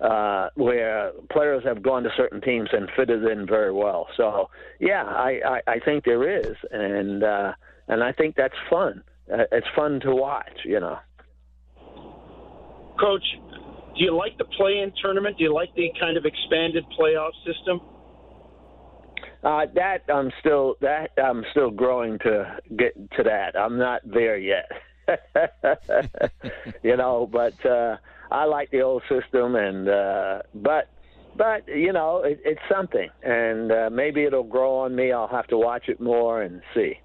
uh, 0.00 0.48
where 0.54 1.12
players 1.30 1.62
have 1.64 1.82
gone 1.82 2.02
to 2.02 2.10
certain 2.16 2.40
teams 2.40 2.68
and 2.72 2.88
fitted 2.96 3.24
in 3.24 3.46
very 3.46 3.72
well. 3.72 4.08
So 4.16 4.48
yeah, 4.78 5.04
I, 5.04 5.40
I, 5.46 5.72
I 5.72 5.78
think 5.84 6.04
there 6.04 6.38
is, 6.38 6.56
and 6.70 7.22
uh, 7.22 7.52
and 7.88 8.02
I 8.02 8.12
think 8.12 8.36
that's 8.36 8.54
fun. 8.68 9.02
Uh, 9.32 9.44
it's 9.52 9.66
fun 9.76 10.00
to 10.00 10.14
watch, 10.14 10.64
you 10.64 10.80
know. 10.80 10.98
Coach, 12.98 13.24
do 13.96 14.04
you 14.04 14.16
like 14.16 14.36
the 14.38 14.44
play-in 14.44 14.92
tournament? 15.02 15.38
Do 15.38 15.44
you 15.44 15.54
like 15.54 15.74
the 15.74 15.90
kind 15.98 16.16
of 16.16 16.24
expanded 16.24 16.84
playoff 16.98 17.32
system? 17.46 17.80
Uh, 19.42 19.66
that 19.74 20.02
I'm 20.12 20.30
still 20.40 20.74
that 20.80 21.10
I'm 21.22 21.44
still 21.50 21.70
growing 21.70 22.18
to 22.20 22.58
get 22.76 22.94
to 23.12 23.22
that. 23.22 23.58
I'm 23.58 23.78
not 23.78 24.02
there 24.04 24.36
yet. 24.36 24.70
you 26.82 26.96
know, 26.96 27.28
but 27.30 27.66
uh, 27.66 27.96
I 28.30 28.44
like 28.44 28.70
the 28.70 28.82
old 28.82 29.02
system, 29.08 29.56
and 29.56 29.88
uh, 29.88 30.42
but 30.54 30.88
but 31.36 31.66
you 31.68 31.92
know 31.92 32.22
it, 32.22 32.40
it's 32.44 32.60
something, 32.70 33.08
and 33.22 33.72
uh, 33.72 33.90
maybe 33.90 34.24
it'll 34.24 34.44
grow 34.44 34.78
on 34.78 34.94
me. 34.94 35.12
I'll 35.12 35.28
have 35.28 35.46
to 35.48 35.58
watch 35.58 35.88
it 35.88 36.00
more 36.00 36.42
and 36.42 36.62
see. 36.74 37.00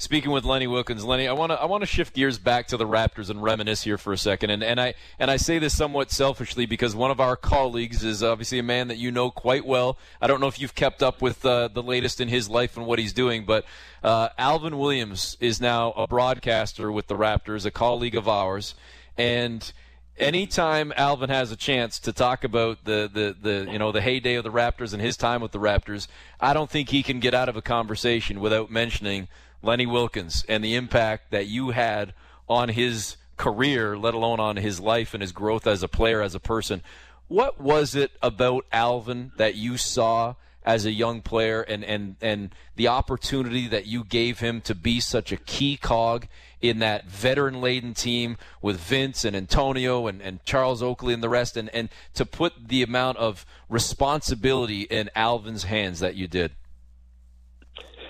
Speaking 0.00 0.30
with 0.30 0.46
Lenny 0.46 0.66
Wilkens, 0.66 1.04
Lenny, 1.04 1.28
I 1.28 1.34
want 1.34 1.52
to 1.52 1.60
I 1.60 1.66
want 1.66 1.82
to 1.82 1.86
shift 1.86 2.14
gears 2.14 2.38
back 2.38 2.68
to 2.68 2.78
the 2.78 2.86
Raptors 2.86 3.28
and 3.28 3.42
reminisce 3.42 3.82
here 3.82 3.98
for 3.98 4.14
a 4.14 4.16
second, 4.16 4.48
and 4.48 4.64
and 4.64 4.80
I 4.80 4.94
and 5.18 5.30
I 5.30 5.36
say 5.36 5.58
this 5.58 5.76
somewhat 5.76 6.10
selfishly 6.10 6.64
because 6.64 6.96
one 6.96 7.10
of 7.10 7.20
our 7.20 7.36
colleagues 7.36 8.02
is 8.02 8.22
obviously 8.22 8.58
a 8.58 8.62
man 8.62 8.88
that 8.88 8.96
you 8.96 9.10
know 9.10 9.30
quite 9.30 9.66
well. 9.66 9.98
I 10.18 10.26
don't 10.26 10.40
know 10.40 10.46
if 10.46 10.58
you've 10.58 10.74
kept 10.74 11.02
up 11.02 11.20
with 11.20 11.44
uh, 11.44 11.68
the 11.68 11.82
latest 11.82 12.18
in 12.18 12.28
his 12.28 12.48
life 12.48 12.78
and 12.78 12.86
what 12.86 12.98
he's 12.98 13.12
doing, 13.12 13.44
but 13.44 13.66
uh, 14.02 14.30
Alvin 14.38 14.78
Williams 14.78 15.36
is 15.38 15.60
now 15.60 15.92
a 15.92 16.06
broadcaster 16.06 16.90
with 16.90 17.06
the 17.06 17.14
Raptors, 17.14 17.66
a 17.66 17.70
colleague 17.70 18.14
of 18.14 18.26
ours, 18.26 18.74
and 19.18 19.70
anytime 20.18 20.92
Alvin 20.96 21.30
has 21.30 21.50
a 21.52 21.56
chance 21.56 21.98
to 22.00 22.12
talk 22.12 22.44
about 22.44 22.84
the, 22.84 23.10
the, 23.12 23.36
the 23.40 23.72
you 23.72 23.78
know 23.78 23.92
the 23.92 24.00
heyday 24.00 24.34
of 24.34 24.44
the 24.44 24.50
Raptors 24.50 24.92
and 24.92 25.02
his 25.02 25.16
time 25.16 25.40
with 25.40 25.52
the 25.52 25.58
Raptors, 25.58 26.06
I 26.40 26.52
don't 26.52 26.70
think 26.70 26.90
he 26.90 27.02
can 27.02 27.20
get 27.20 27.34
out 27.34 27.48
of 27.48 27.56
a 27.56 27.62
conversation 27.62 28.40
without 28.40 28.70
mentioning 28.70 29.28
Lenny 29.62 29.86
Wilkens 29.86 30.44
and 30.48 30.64
the 30.64 30.74
impact 30.74 31.30
that 31.30 31.46
you 31.46 31.70
had 31.70 32.14
on 32.48 32.70
his 32.70 33.16
career, 33.36 33.96
let 33.96 34.14
alone 34.14 34.40
on 34.40 34.56
his 34.56 34.80
life 34.80 35.14
and 35.14 35.22
his 35.22 35.32
growth 35.32 35.66
as 35.66 35.82
a 35.82 35.88
player, 35.88 36.20
as 36.20 36.34
a 36.34 36.40
person. 36.40 36.82
What 37.28 37.60
was 37.60 37.94
it 37.94 38.10
about 38.20 38.66
Alvin 38.72 39.32
that 39.36 39.54
you 39.54 39.76
saw 39.76 40.34
as 40.64 40.84
a 40.84 40.90
young 40.90 41.22
player 41.22 41.62
and, 41.62 41.84
and, 41.84 42.16
and 42.20 42.54
the 42.76 42.88
opportunity 42.88 43.66
that 43.68 43.86
you 43.86 44.04
gave 44.04 44.40
him 44.40 44.60
to 44.62 44.74
be 44.74 45.00
such 45.00 45.32
a 45.32 45.36
key 45.36 45.76
cog 45.76 46.26
in 46.60 46.78
that 46.80 47.06
veteran 47.06 47.60
laden 47.60 47.94
team 47.94 48.36
with 48.60 48.78
Vince 48.78 49.24
and 49.24 49.34
Antonio 49.34 50.06
and, 50.06 50.20
and 50.20 50.44
Charles 50.44 50.82
Oakley 50.82 51.14
and 51.14 51.22
the 51.22 51.28
rest, 51.28 51.56
and, 51.56 51.68
and 51.74 51.88
to 52.14 52.26
put 52.26 52.68
the 52.68 52.82
amount 52.82 53.18
of 53.18 53.46
responsibility 53.68 54.82
in 54.82 55.10
Alvin's 55.14 55.64
hands 55.64 56.00
that 56.00 56.14
you 56.14 56.26
did? 56.26 56.52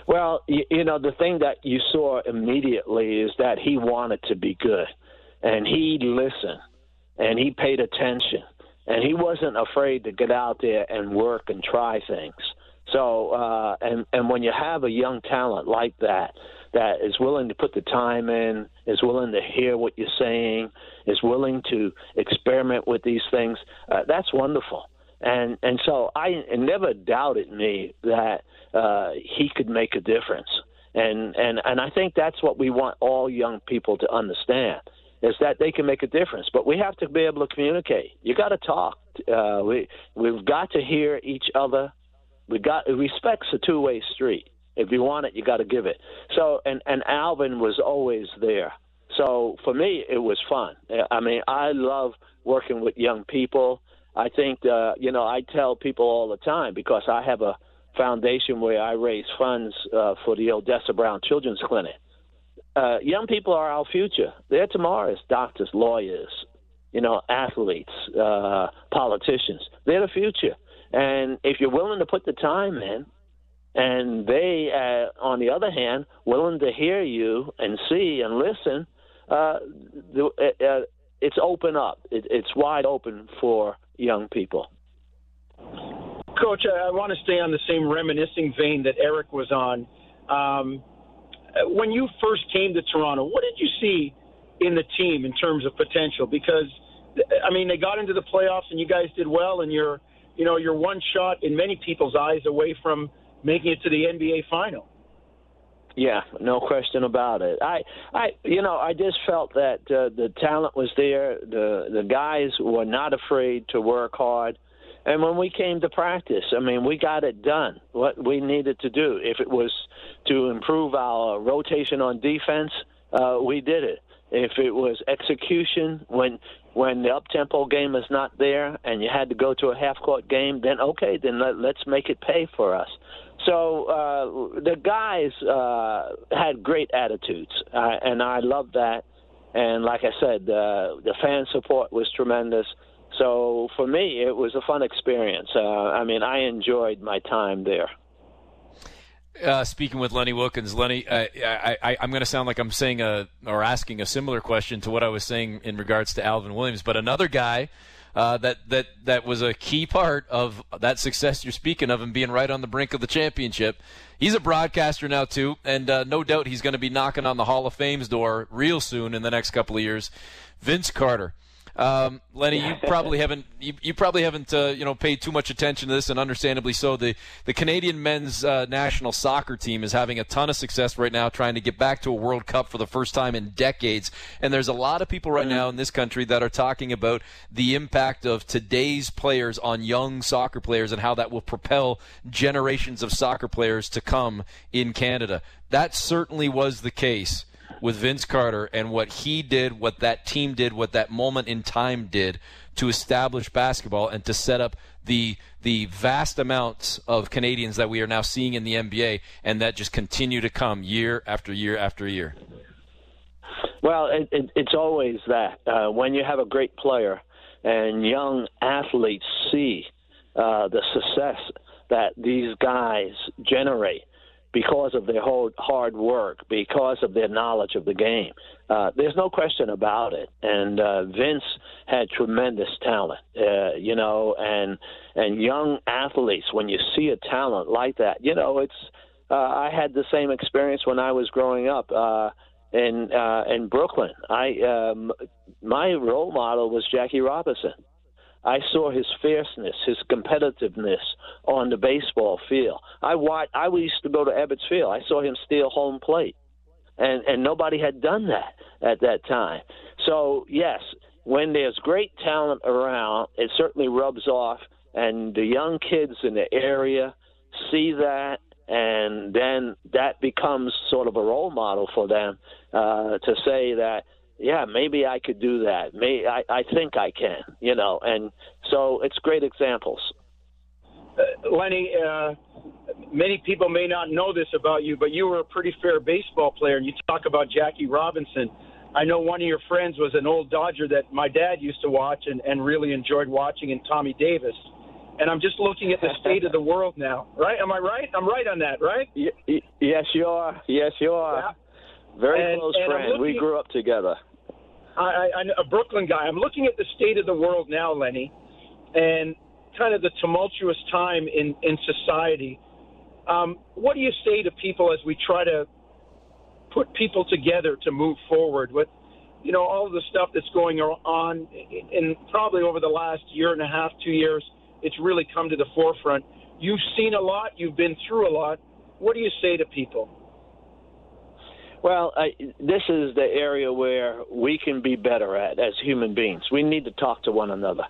Well, 0.07 0.43
you, 0.49 0.65
you 0.71 0.85
know, 0.85 0.99
the 0.99 1.13
thing 1.13 1.39
that 1.39 1.59
you 1.63 1.79
saw 1.93 2.21
immediately 2.27 3.21
is 3.21 3.31
that 3.39 3.59
he 3.59 3.77
wanted 3.77 4.21
to 4.25 4.35
be 4.35 4.57
good, 4.59 4.89
and 5.43 5.67
he 5.67 5.99
listened, 6.01 6.61
and 7.17 7.39
he 7.39 7.53
paid 7.53 7.79
attention, 7.79 8.43
and 8.89 9.05
he 9.05 9.15
wasn't 9.15 9.57
afraid 9.57 10.05
to 10.05 10.13
get 10.13 10.33
out 10.33 10.59
there 10.61 10.85
and 10.91 11.15
work 11.15 11.45
and 11.49 11.63
try 11.63 12.01
things. 12.09 12.35
So, 12.93 13.31
uh, 13.31 13.77
and 13.81 14.05
and 14.13 14.29
when 14.29 14.43
you 14.43 14.51
have 14.51 14.83
a 14.83 14.91
young 14.91 15.21
talent 15.21 15.69
like 15.69 15.97
that, 16.01 16.35
that 16.73 16.97
is 17.05 17.19
willing 17.19 17.49
to 17.49 17.55
put 17.55 17.75
the 17.75 17.81
time 17.83 18.29
in, 18.29 18.69
is 18.87 19.03
willing 19.03 19.33
to 19.33 19.41
hear 19.41 19.77
what 19.77 19.93
you're 19.97 20.09
saying, 20.19 20.71
is 21.07 21.19
willing 21.23 21.63
to 21.71 21.93
experiment 22.17 22.87
with 22.87 23.03
these 23.03 23.23
things, 23.31 23.59
uh, 23.91 24.03
that's 24.07 24.33
wonderful. 24.33 24.85
and 25.21 25.59
and 25.63 25.81
so 25.85 26.11
I 26.17 26.43
never 26.57 26.95
doubted 26.95 27.51
me 27.51 27.95
that 28.03 28.43
uh, 28.73 29.11
he 29.37 29.51
could 29.55 29.69
make 29.69 29.95
a 29.95 30.01
difference, 30.01 30.49
and 30.95 31.35
and 31.37 31.61
and 31.65 31.81
I 31.81 31.91
think 31.91 32.15
that's 32.15 32.43
what 32.43 32.59
we 32.59 32.71
want 32.71 32.97
all 33.01 33.29
young 33.29 33.61
people 33.67 33.99
to 33.99 34.11
understand 34.13 34.81
is 35.23 35.35
that 35.41 35.59
they 35.59 35.71
can 35.71 35.85
make 35.85 36.03
a 36.03 36.07
difference. 36.07 36.49
But 36.53 36.67
we 36.67 36.79
have 36.79 36.97
to 36.97 37.09
be 37.09 37.21
able 37.23 37.47
to 37.47 37.55
communicate. 37.55 38.13
You 38.23 38.35
got 38.35 38.49
to 38.49 38.59
talk. 38.59 38.99
Uh, 39.29 39.61
we 39.65 39.89
we've 40.15 40.45
got 40.45 40.71
to 40.73 40.81
hear 40.81 41.21
each 41.23 41.45
other. 41.55 41.93
We 42.49 42.59
got 42.59 42.85
respect's 42.89 43.49
a 43.53 43.59
two 43.59 43.81
way 43.81 44.03
street. 44.15 44.49
If 44.77 44.91
you 44.91 45.03
want 45.03 45.27
it, 45.27 45.35
you 45.35 45.45
got 45.45 45.59
to 45.59 45.65
give 45.65 45.87
it. 45.87 46.01
So 46.37 46.61
and 46.65 46.83
and 46.87 47.03
Alvin 47.07 47.59
was 47.61 47.81
always 47.85 48.27
there. 48.41 48.73
So 49.17 49.57
for 49.65 49.75
me, 49.75 50.05
it 50.09 50.19
was 50.19 50.39
fun. 50.49 50.77
I 51.11 51.21
mean, 51.21 51.43
I 51.49 51.73
love 51.73 52.13
working 52.45 52.81
with 52.81 52.97
young 52.97 53.25
people. 53.25 53.83
I 54.17 54.29
think 54.29 54.61
uh, 54.65 54.95
you 54.99 55.13
know 55.13 55.23
I 55.25 55.41
tell 55.53 55.77
people 55.77 56.05
all 56.05 56.29
the 56.29 56.39
time 56.39 56.75
because 56.75 57.03
I 57.09 57.23
have 57.23 57.43
a 57.43 57.57
foundation 57.97 58.61
where 58.61 58.81
I 58.81 58.93
raise 58.93 59.25
funds 59.39 59.75
uh, 59.93 60.15
for 60.25 60.37
the 60.37 60.53
Odessa 60.53 60.93
Brown 60.93 61.21
Children's 61.27 61.61
Clinic. 61.65 61.95
Uh, 62.77 62.99
young 63.03 63.27
people 63.27 63.53
are 63.53 63.71
our 63.71 63.85
future. 63.91 64.33
They're 64.49 64.69
tomorrow's 64.69 65.19
doctors, 65.29 65.69
lawyers, 65.75 66.31
you 66.93 67.01
know, 67.01 67.21
athletes, 67.29 67.93
uh, 68.19 68.69
politicians. 68.93 69.61
They're 69.87 70.01
the 70.01 70.09
future. 70.09 70.55
And 70.93 71.39
if 71.45 71.61
you're 71.61 71.71
willing 71.71 71.99
to 71.99 72.07
put 72.07 72.25
the 72.25 72.33
time 72.33 72.77
in, 72.77 73.07
and 73.75 74.27
they, 74.27 74.71
uh, 74.75 75.25
on 75.25 75.39
the 75.39 75.51
other 75.51 75.71
hand, 75.71 76.07
willing 76.25 76.59
to 76.61 76.71
hear 76.77 77.03
you 77.03 77.53
and 77.59 77.79
see 77.89 78.23
and 78.25 78.39
listen, 78.39 78.87
uh, 79.29 79.59
the, 80.13 80.31
uh, 80.39 80.65
uh 80.65 80.81
it's 81.21 81.37
open 81.41 81.77
up. 81.77 82.01
It, 82.11 82.27
it's 82.31 82.49
wide 82.57 82.87
open 82.87 83.29
for 83.41 83.77
young 83.99 84.29
people. 84.29 84.69
Coach, 85.59 86.65
I 86.65 86.91
want 86.91 87.13
to 87.13 87.23
stay 87.25 87.39
on 87.39 87.51
the 87.51 87.59
same 87.69 87.87
reminiscing 87.87 88.55
vein 88.59 88.83
that 88.85 88.95
Eric 88.99 89.31
was 89.33 89.53
on. 89.53 89.87
Um, 90.31 90.83
when 91.77 91.91
you 91.91 92.09
first 92.23 92.43
came 92.53 92.73
to 92.75 92.83
Toronto, 92.83 93.25
what 93.25 93.43
did 93.43 93.59
you 93.59 93.69
see 93.81 94.15
in 94.61 94.75
the 94.75 94.85
team 94.97 95.25
in 95.25 95.33
terms 95.35 95.67
of 95.67 95.77
potential? 95.77 96.27
Because 96.27 96.71
I 97.45 97.53
mean, 97.53 97.69
they 97.69 97.77
got 97.77 97.99
into 97.99 98.13
the 98.13 98.23
playoffs 98.23 98.71
and 98.71 98.79
you 98.79 98.87
guys 98.87 99.07
did 99.17 99.27
well, 99.27 99.61
and 99.61 99.73
you're, 99.73 100.01
you 100.37 100.45
know, 100.45 100.57
you're 100.57 100.75
one 100.75 101.01
shot 101.15 101.43
in 101.43 101.57
many 101.57 101.79
people's 101.85 102.15
eyes 102.17 102.41
away 102.47 102.75
from 102.83 103.11
making 103.43 103.73
it 103.73 103.83
to 103.83 103.91
the 103.91 104.05
NBA 104.05 104.49
final. 104.49 104.87
Yeah, 105.97 106.21
no 106.41 106.61
question 106.61 107.05
about 107.05 107.43
it. 107.43 107.59
I, 107.61 107.83
I, 108.15 108.29
you 108.45 108.63
know, 108.63 108.77
I 108.77 108.93
just 108.93 109.19
felt 109.27 109.55
that 109.55 109.81
uh, 109.91 110.09
the 110.15 110.33
talent 110.41 110.77
was 110.77 110.89
there. 110.97 111.39
The 111.41 111.89
the 111.93 112.05
guys 112.05 112.51
were 112.61 112.85
not 112.85 113.13
afraid 113.13 113.67
to 113.69 113.81
work 113.81 114.13
hard. 114.15 114.59
And 115.05 115.23
when 115.23 115.37
we 115.37 115.51
came 115.51 115.81
to 115.81 115.89
practice, 115.89 116.45
I 116.57 116.61
mean, 116.61 116.85
we 116.85 116.99
got 116.99 117.25
it 117.25 117.43
done. 117.43 117.81
What 117.93 118.23
we 118.23 118.41
needed 118.41 118.79
to 118.81 118.91
do, 118.91 119.19
if 119.23 119.41
it 119.41 119.49
was 119.49 119.73
to 120.27 120.51
improve 120.51 120.95
our 120.95 121.41
rotation 121.41 122.01
on 122.03 122.21
defense, 122.21 122.71
uh, 123.13 123.39
we 123.43 123.61
did 123.61 123.83
it. 123.83 124.01
If 124.31 124.53
it 124.59 124.71
was 124.71 125.03
execution, 125.09 126.05
when 126.09 126.39
when 126.73 127.03
the 127.03 127.11
up 127.11 127.27
tempo 127.29 127.67
game 127.67 127.97
is 127.97 128.05
not 128.11 128.39
there 128.39 128.79
and 128.85 129.03
you 129.03 129.09
had 129.13 129.31
to 129.31 129.35
go 129.35 129.55
to 129.55 129.69
a 129.69 129.77
half 129.77 129.97
court 129.99 130.29
game, 130.29 130.61
then 130.61 130.81
okay, 130.81 131.19
then 131.21 131.41
let, 131.41 131.59
let's 131.59 131.85
make 131.87 132.09
it 132.09 132.21
pay 132.21 132.49
for 132.57 132.77
us. 132.77 132.89
So 133.47 133.85
uh, 133.85 134.61
the 134.61 134.77
guys 134.77 135.33
uh, 135.43 136.37
had 136.37 136.63
great 136.63 136.91
attitudes, 136.93 137.53
uh, 137.73 137.97
and 138.03 138.23
I 138.23 138.41
love 138.41 138.73
that. 138.75 139.05
And 139.55 139.85
like 139.85 140.03
I 140.05 140.13
said, 140.21 140.43
uh, 140.43 141.01
the 141.03 141.15
fan 141.23 141.47
support 141.51 141.93
was 141.93 142.11
tremendous. 142.15 142.67
So 143.19 143.69
for 143.77 143.87
me, 143.87 144.23
it 144.23 144.37
was 144.37 144.55
a 144.55 144.61
fun 144.67 144.83
experience. 144.83 145.49
Uh, 145.55 145.61
I 145.61 146.05
mean, 146.05 146.23
I 146.23 146.41
enjoyed 146.41 147.01
my 147.01 147.19
time 147.21 147.65
there. 147.65 147.89
Uh, 149.43 149.65
speaking 149.65 149.99
with 149.99 150.13
Lenny 150.13 150.33
Wilkens, 150.33 150.75
Lenny, 150.75 151.09
I, 151.11 151.97
am 152.01 152.11
going 152.11 152.21
to 152.21 152.27
sound 152.27 152.47
like 152.47 152.59
I'm 152.59 152.71
saying 152.71 153.01
a 153.01 153.27
or 153.47 153.63
asking 153.63 154.01
a 154.01 154.07
similar 154.07 154.41
question 154.41 154.81
to 154.83 154.91
what 154.91 155.03
I 155.03 155.09
was 155.09 155.25
saying 155.25 155.63
in 155.65 155.77
regards 155.77 156.15
to 156.15 156.25
Alvin 156.25 156.55
Williams, 156.55 156.83
but 156.83 156.97
another 156.97 157.27
guy 157.27 157.71
uh, 158.15 158.37
that 158.39 158.59
that 158.69 158.87
that 159.05 159.25
was 159.25 159.43
a 159.43 159.55
key 159.55 159.87
part 159.87 160.27
of 160.29 160.63
that 160.79 160.99
success 160.99 161.45
you're 161.45 161.53
speaking 161.53 161.91
of, 161.91 162.01
and 162.01 162.13
being 162.13 162.31
right 162.31 162.51
on 162.51 162.61
the 162.61 162.67
brink 162.67 162.95
of 162.95 163.01
the 163.01 163.07
championship. 163.07 163.83
He's 164.19 164.35
a 164.35 164.41
broadcaster 164.41 165.09
now 165.09 165.25
too, 165.25 165.57
and 165.65 165.89
uh, 165.89 166.05
no 166.05 166.25
doubt 166.25 166.47
he's 166.47 166.63
going 166.63 166.73
to 166.75 166.79
be 166.79 166.91
knocking 166.91 167.27
on 167.27 167.37
the 167.37 167.47
Hall 167.47 167.67
of 167.67 167.75
Fame's 167.75 168.09
door 168.09 168.49
real 168.51 168.81
soon 168.81 169.15
in 169.15 169.23
the 169.23 169.31
next 169.31 169.51
couple 169.51 169.77
of 169.77 169.83
years. 169.83 170.11
Vince 170.61 170.91
Carter. 170.91 171.35
Um, 171.77 172.21
Lenny, 172.35 172.59
you 172.59 172.75
probably 172.87 173.19
haven't 173.19 173.47
you, 173.61 173.75
you 173.81 173.95
probably 173.95 174.23
haven't 174.23 174.53
uh, 174.53 174.75
you 174.77 174.85
know 174.85 174.95
paid 174.95 175.23
too 175.23 175.33
much 175.33 175.51
attention 175.51 175.89
to 175.89 175.95
this, 175.95 176.11
and 176.11 176.19
understandably 176.19 176.73
so. 176.73 176.97
The 176.97 177.15
the 177.45 177.55
Canadian 177.55 178.03
men's 178.03 178.45
uh, 178.45 178.67
national 178.69 179.13
soccer 179.13 179.57
team 179.57 179.85
is 179.85 179.93
having 179.93 180.19
a 180.19 180.25
ton 180.25 180.51
of 180.51 180.57
success 180.57 180.99
right 180.99 181.13
now, 181.13 181.29
trying 181.29 181.55
to 181.55 181.61
get 181.61 181.79
back 181.79 182.03
to 182.03 182.11
a 182.11 182.15
World 182.15 182.47
Cup 182.47 182.69
for 182.69 182.79
the 182.79 182.87
first 182.87 183.15
time 183.15 183.35
in 183.35 183.51
decades. 183.51 184.11
And 184.41 184.53
there's 184.53 184.69
a 184.69 184.73
lot 184.73 185.03
of 185.03 185.09
people 185.09 185.33
right 185.33 185.47
now 185.47 185.69
in 185.69 185.77
this 185.77 185.91
country 185.91 186.25
that 186.27 186.43
are 186.43 186.49
talking 186.49 186.93
about 186.93 187.23
the 187.51 187.75
impact 187.75 188.27
of 188.27 188.47
today's 188.47 189.11
players 189.11 189.59
on 189.59 189.83
young 189.83 190.23
soccer 190.23 190.61
players 190.61 190.93
and 190.93 191.01
how 191.01 191.15
that 191.15 191.31
will 191.31 191.41
propel 191.41 192.01
generations 192.29 193.03
of 193.03 193.13
soccer 193.13 193.49
players 193.49 193.89
to 193.91 194.01
come 194.01 194.45
in 194.73 194.93
Canada. 194.93 195.43
That 195.71 195.95
certainly 195.95 196.49
was 196.49 196.81
the 196.81 196.91
case 196.91 197.45
with 197.81 197.97
Vince 197.97 198.25
Carter 198.25 198.69
and 198.73 198.91
what 198.91 199.13
he 199.13 199.43
did, 199.43 199.79
what 199.79 200.01
that 200.01 200.27
team 200.27 200.55
did, 200.55 200.73
what 200.73 200.93
that 200.93 201.11
moment 201.11 201.49
in 201.49 201.63
time 201.63 202.09
did 202.11 202.39
to 202.77 202.89
establish 202.89 203.49
basketball 203.49 204.09
and 204.09 204.25
to 204.25 204.35
set 204.35 204.61
up 204.61 204.77
the 205.05 205.37
the 205.63 205.87
vast 205.87 206.39
amounts 206.39 206.99
of 207.07 207.31
Canadians 207.31 207.77
that 207.77 207.91
we 207.91 208.01
are 208.01 208.07
now 208.07 208.23
seeing 208.23 208.55
in 208.55 208.65
the 208.65 208.75
NBA 208.75 209.21
and 209.45 209.61
that 209.61 209.77
just 209.77 209.93
continue 209.93 210.41
to 210.41 210.49
come 210.49 210.83
year 210.83 211.23
after 211.27 211.53
year 211.53 211.77
after 211.77 212.07
year. 212.07 212.35
Well, 213.83 214.07
it, 214.07 214.29
it, 214.33 214.51
it's 214.57 214.75
always 214.75 215.19
that 215.27 215.61
uh, 215.67 215.91
when 215.91 216.15
you 216.15 216.23
have 216.25 216.39
a 216.39 216.45
great 216.45 216.77
player 216.77 217.21
and 217.65 218.07
young 218.07 218.47
athletes 218.63 219.25
see 219.51 219.85
uh, 220.37 220.69
the 220.69 220.83
success 220.95 221.39
that 221.89 222.13
these 222.17 222.55
guys 222.61 223.13
generate 223.43 224.03
because 224.53 224.95
of 224.95 225.07
their 225.07 225.23
hard 225.23 225.95
work, 225.95 226.39
because 226.49 226.99
of 227.03 227.15
their 227.15 227.29
knowledge 227.29 227.75
of 227.77 227.85
the 227.85 227.95
game. 227.95 228.33
Uh, 228.69 228.91
there's 228.97 229.15
no 229.17 229.31
question 229.31 229.71
about 229.71 230.13
it. 230.13 230.29
And 230.43 230.81
uh, 230.81 231.05
Vince 231.05 231.45
had 231.87 232.09
tremendous 232.11 232.69
talent, 232.83 233.21
uh, 233.37 233.75
you 233.77 233.95
know, 233.95 234.35
and 234.39 234.79
and 235.15 235.41
young 235.41 235.79
athletes. 235.87 236.47
When 236.53 236.69
you 236.69 236.79
see 236.97 237.09
a 237.09 237.17
talent 237.29 237.69
like 237.69 237.99
that, 237.99 238.19
you 238.21 238.35
know, 238.35 238.59
it's. 238.59 238.75
Uh, 239.33 239.35
I 239.35 239.71
had 239.73 239.95
the 239.95 240.03
same 240.11 240.33
experience 240.33 240.85
when 240.85 240.99
I 240.99 241.13
was 241.13 241.31
growing 241.31 241.69
up 241.69 241.93
uh, 241.93 242.31
in 242.73 243.13
uh, 243.13 243.45
in 243.49 243.69
Brooklyn. 243.69 244.11
I 244.29 244.91
um, 244.91 245.13
my 245.63 245.93
role 245.93 246.33
model 246.33 246.71
was 246.71 246.85
Jackie 246.93 247.21
Robinson. 247.21 247.75
I 248.45 248.59
saw 248.73 248.91
his 248.91 249.07
fierceness, 249.21 249.77
his 249.87 249.99
competitiveness 250.11 251.05
on 251.45 251.71
the 251.71 251.77
baseball 251.77 252.41
field. 252.49 252.81
I 253.03 253.15
watched, 253.15 253.51
I 253.55 253.69
used 253.69 254.03
to 254.03 254.09
go 254.09 254.25
to 254.25 254.31
Ebbets 254.31 254.67
Field. 254.69 254.93
I 254.93 255.07
saw 255.07 255.23
him 255.23 255.37
steal 255.45 255.69
home 255.69 256.01
plate, 256.01 256.37
and 256.97 257.23
and 257.27 257.43
nobody 257.43 257.79
had 257.79 258.01
done 258.01 258.29
that 258.29 258.55
at 258.87 259.01
that 259.01 259.27
time. 259.27 259.61
So 260.07 260.47
yes, 260.49 260.81
when 261.25 261.53
there's 261.53 261.79
great 261.83 262.13
talent 262.25 262.63
around, 262.65 263.29
it 263.37 263.51
certainly 263.57 263.89
rubs 263.89 264.27
off, 264.27 264.61
and 264.95 265.35
the 265.35 265.45
young 265.45 265.79
kids 265.79 266.15
in 266.23 266.35
the 266.35 266.53
area 266.53 267.15
see 267.71 267.93
that, 267.93 268.39
and 268.69 269.35
then 269.35 269.77
that 269.93 270.21
becomes 270.21 270.73
sort 270.89 271.09
of 271.09 271.17
a 271.17 271.23
role 271.23 271.51
model 271.51 271.91
for 271.95 272.09
them 272.09 272.39
uh, 272.73 273.19
to 273.19 273.35
say 273.45 273.75
that 273.75 274.05
yeah, 274.41 274.65
maybe 274.65 275.05
I 275.05 275.21
could 275.23 275.39
do 275.39 275.65
that. 275.65 275.93
May 275.93 276.25
I, 276.27 276.43
I 276.49 276.63
think 276.75 276.97
I 276.97 277.11
can, 277.11 277.43
you 277.61 277.75
know, 277.75 278.01
and 278.03 278.31
so 278.71 279.03
it's 279.03 279.17
great 279.19 279.43
examples. 279.43 280.01
Uh, 281.19 281.51
Lenny, 281.55 281.93
uh, 281.95 282.35
many 283.13 283.43
people 283.45 283.69
may 283.69 283.87
not 283.87 284.11
know 284.11 284.33
this 284.33 284.47
about 284.59 284.83
you, 284.83 284.97
but 284.97 285.11
you 285.11 285.27
were 285.27 285.41
a 285.41 285.45
pretty 285.45 285.75
fair 285.83 286.01
baseball 286.01 286.53
player, 286.53 286.79
and 286.79 286.87
you 286.87 286.93
talk 287.07 287.23
about 287.27 287.49
Jackie 287.51 287.87
Robinson. 287.87 288.51
I 288.97 289.05
know 289.05 289.21
one 289.21 289.43
of 289.43 289.47
your 289.47 289.61
friends 289.69 289.99
was 289.99 290.13
an 290.15 290.27
old 290.27 290.51
Dodger 290.51 290.89
that 290.89 291.13
my 291.13 291.29
dad 291.29 291.57
used 291.61 291.81
to 291.83 291.91
watch 291.91 292.25
and, 292.27 292.41
and 292.41 292.65
really 292.65 292.93
enjoyed 292.93 293.29
watching, 293.29 293.73
and 293.73 293.81
Tommy 293.87 294.15
Davis. 294.19 294.55
And 295.19 295.31
I'm 295.31 295.41
just 295.41 295.61
looking 295.61 295.93
at 295.93 296.01
the 296.01 296.09
state 296.23 296.45
of 296.45 296.53
the 296.53 296.61
world 296.61 296.95
now, 296.97 297.27
right? 297.37 297.59
Am 297.61 297.71
I 297.71 297.79
right? 297.79 298.09
I'm 298.17 298.27
right 298.27 298.47
on 298.47 298.59
that, 298.61 298.81
right? 298.81 299.07
Y- 299.15 299.61
yes, 299.81 300.05
you 300.15 300.25
are. 300.25 300.63
Yes, 300.67 300.93
you 300.99 301.13
are. 301.13 301.37
Yeah. 301.37 302.21
Very 302.21 302.53
and, 302.53 302.61
close 302.61 302.75
and 302.77 302.91
friend. 302.91 303.09
Looking, 303.11 303.23
we 303.23 303.39
grew 303.39 303.59
up 303.59 303.69
together. 303.69 304.17
I, 305.03 305.29
I, 305.37 305.43
a 305.61 305.65
Brooklyn 305.65 306.07
guy. 306.07 306.27
I'm 306.29 306.37
looking 306.37 306.67
at 306.67 306.77
the 306.77 306.85
state 306.97 307.19
of 307.19 307.27
the 307.27 307.35
world 307.35 307.69
now, 307.71 307.93
Lenny, 307.93 308.33
and 308.95 309.35
kind 309.79 309.95
of 309.95 310.03
the 310.03 310.11
tumultuous 310.21 310.77
time 310.91 311.27
in 311.29 311.55
in 311.63 311.79
society. 311.87 312.59
Um, 313.29 313.59
what 313.75 313.95
do 313.95 314.01
you 314.01 314.11
say 314.25 314.43
to 314.43 314.51
people 314.63 314.93
as 314.93 314.99
we 315.07 315.17
try 315.27 315.45
to 315.45 315.67
put 316.73 316.93
people 316.95 317.25
together 317.25 317.77
to 317.83 317.91
move 317.91 318.17
forward 318.29 318.73
with, 318.73 318.89
you 319.43 319.53
know, 319.53 319.63
all 319.63 319.87
of 319.87 319.93
the 319.93 320.03
stuff 320.11 320.31
that's 320.35 320.49
going 320.55 320.79
on 320.81 321.47
in 321.93 322.17
probably 322.31 322.63
over 322.63 322.81
the 322.81 322.89
last 322.89 323.23
year 323.33 323.53
and 323.53 323.63
a 323.63 323.67
half, 323.67 323.93
two 324.05 324.11
years 324.11 324.45
it's 324.83 324.97
really 325.01 325.27
come 325.35 325.49
to 325.49 325.57
the 325.57 325.67
forefront. 325.75 326.25
You've 326.59 326.81
seen 326.97 327.15
a 327.15 327.21
lot, 327.21 327.53
you've 327.57 327.77
been 327.77 327.97
through 328.09 328.29
a 328.29 328.33
lot. 328.33 328.59
What 328.99 329.15
do 329.15 329.21
you 329.21 329.31
say 329.43 329.57
to 329.57 329.65
people? 329.67 330.09
Well, 331.83 332.13
I, 332.15 332.35
this 332.59 332.83
is 332.89 333.15
the 333.15 333.27
area 333.33 333.73
where 333.73 334.21
we 334.31 334.59
can 334.63 334.83
be 334.83 334.97
better 334.97 335.37
at 335.37 335.59
as 335.59 335.73
human 335.83 336.15
beings. 336.15 336.43
We 336.53 336.63
need 336.63 336.85
to 336.85 336.91
talk 336.91 337.23
to 337.25 337.33
one 337.33 337.51
another. 337.51 337.85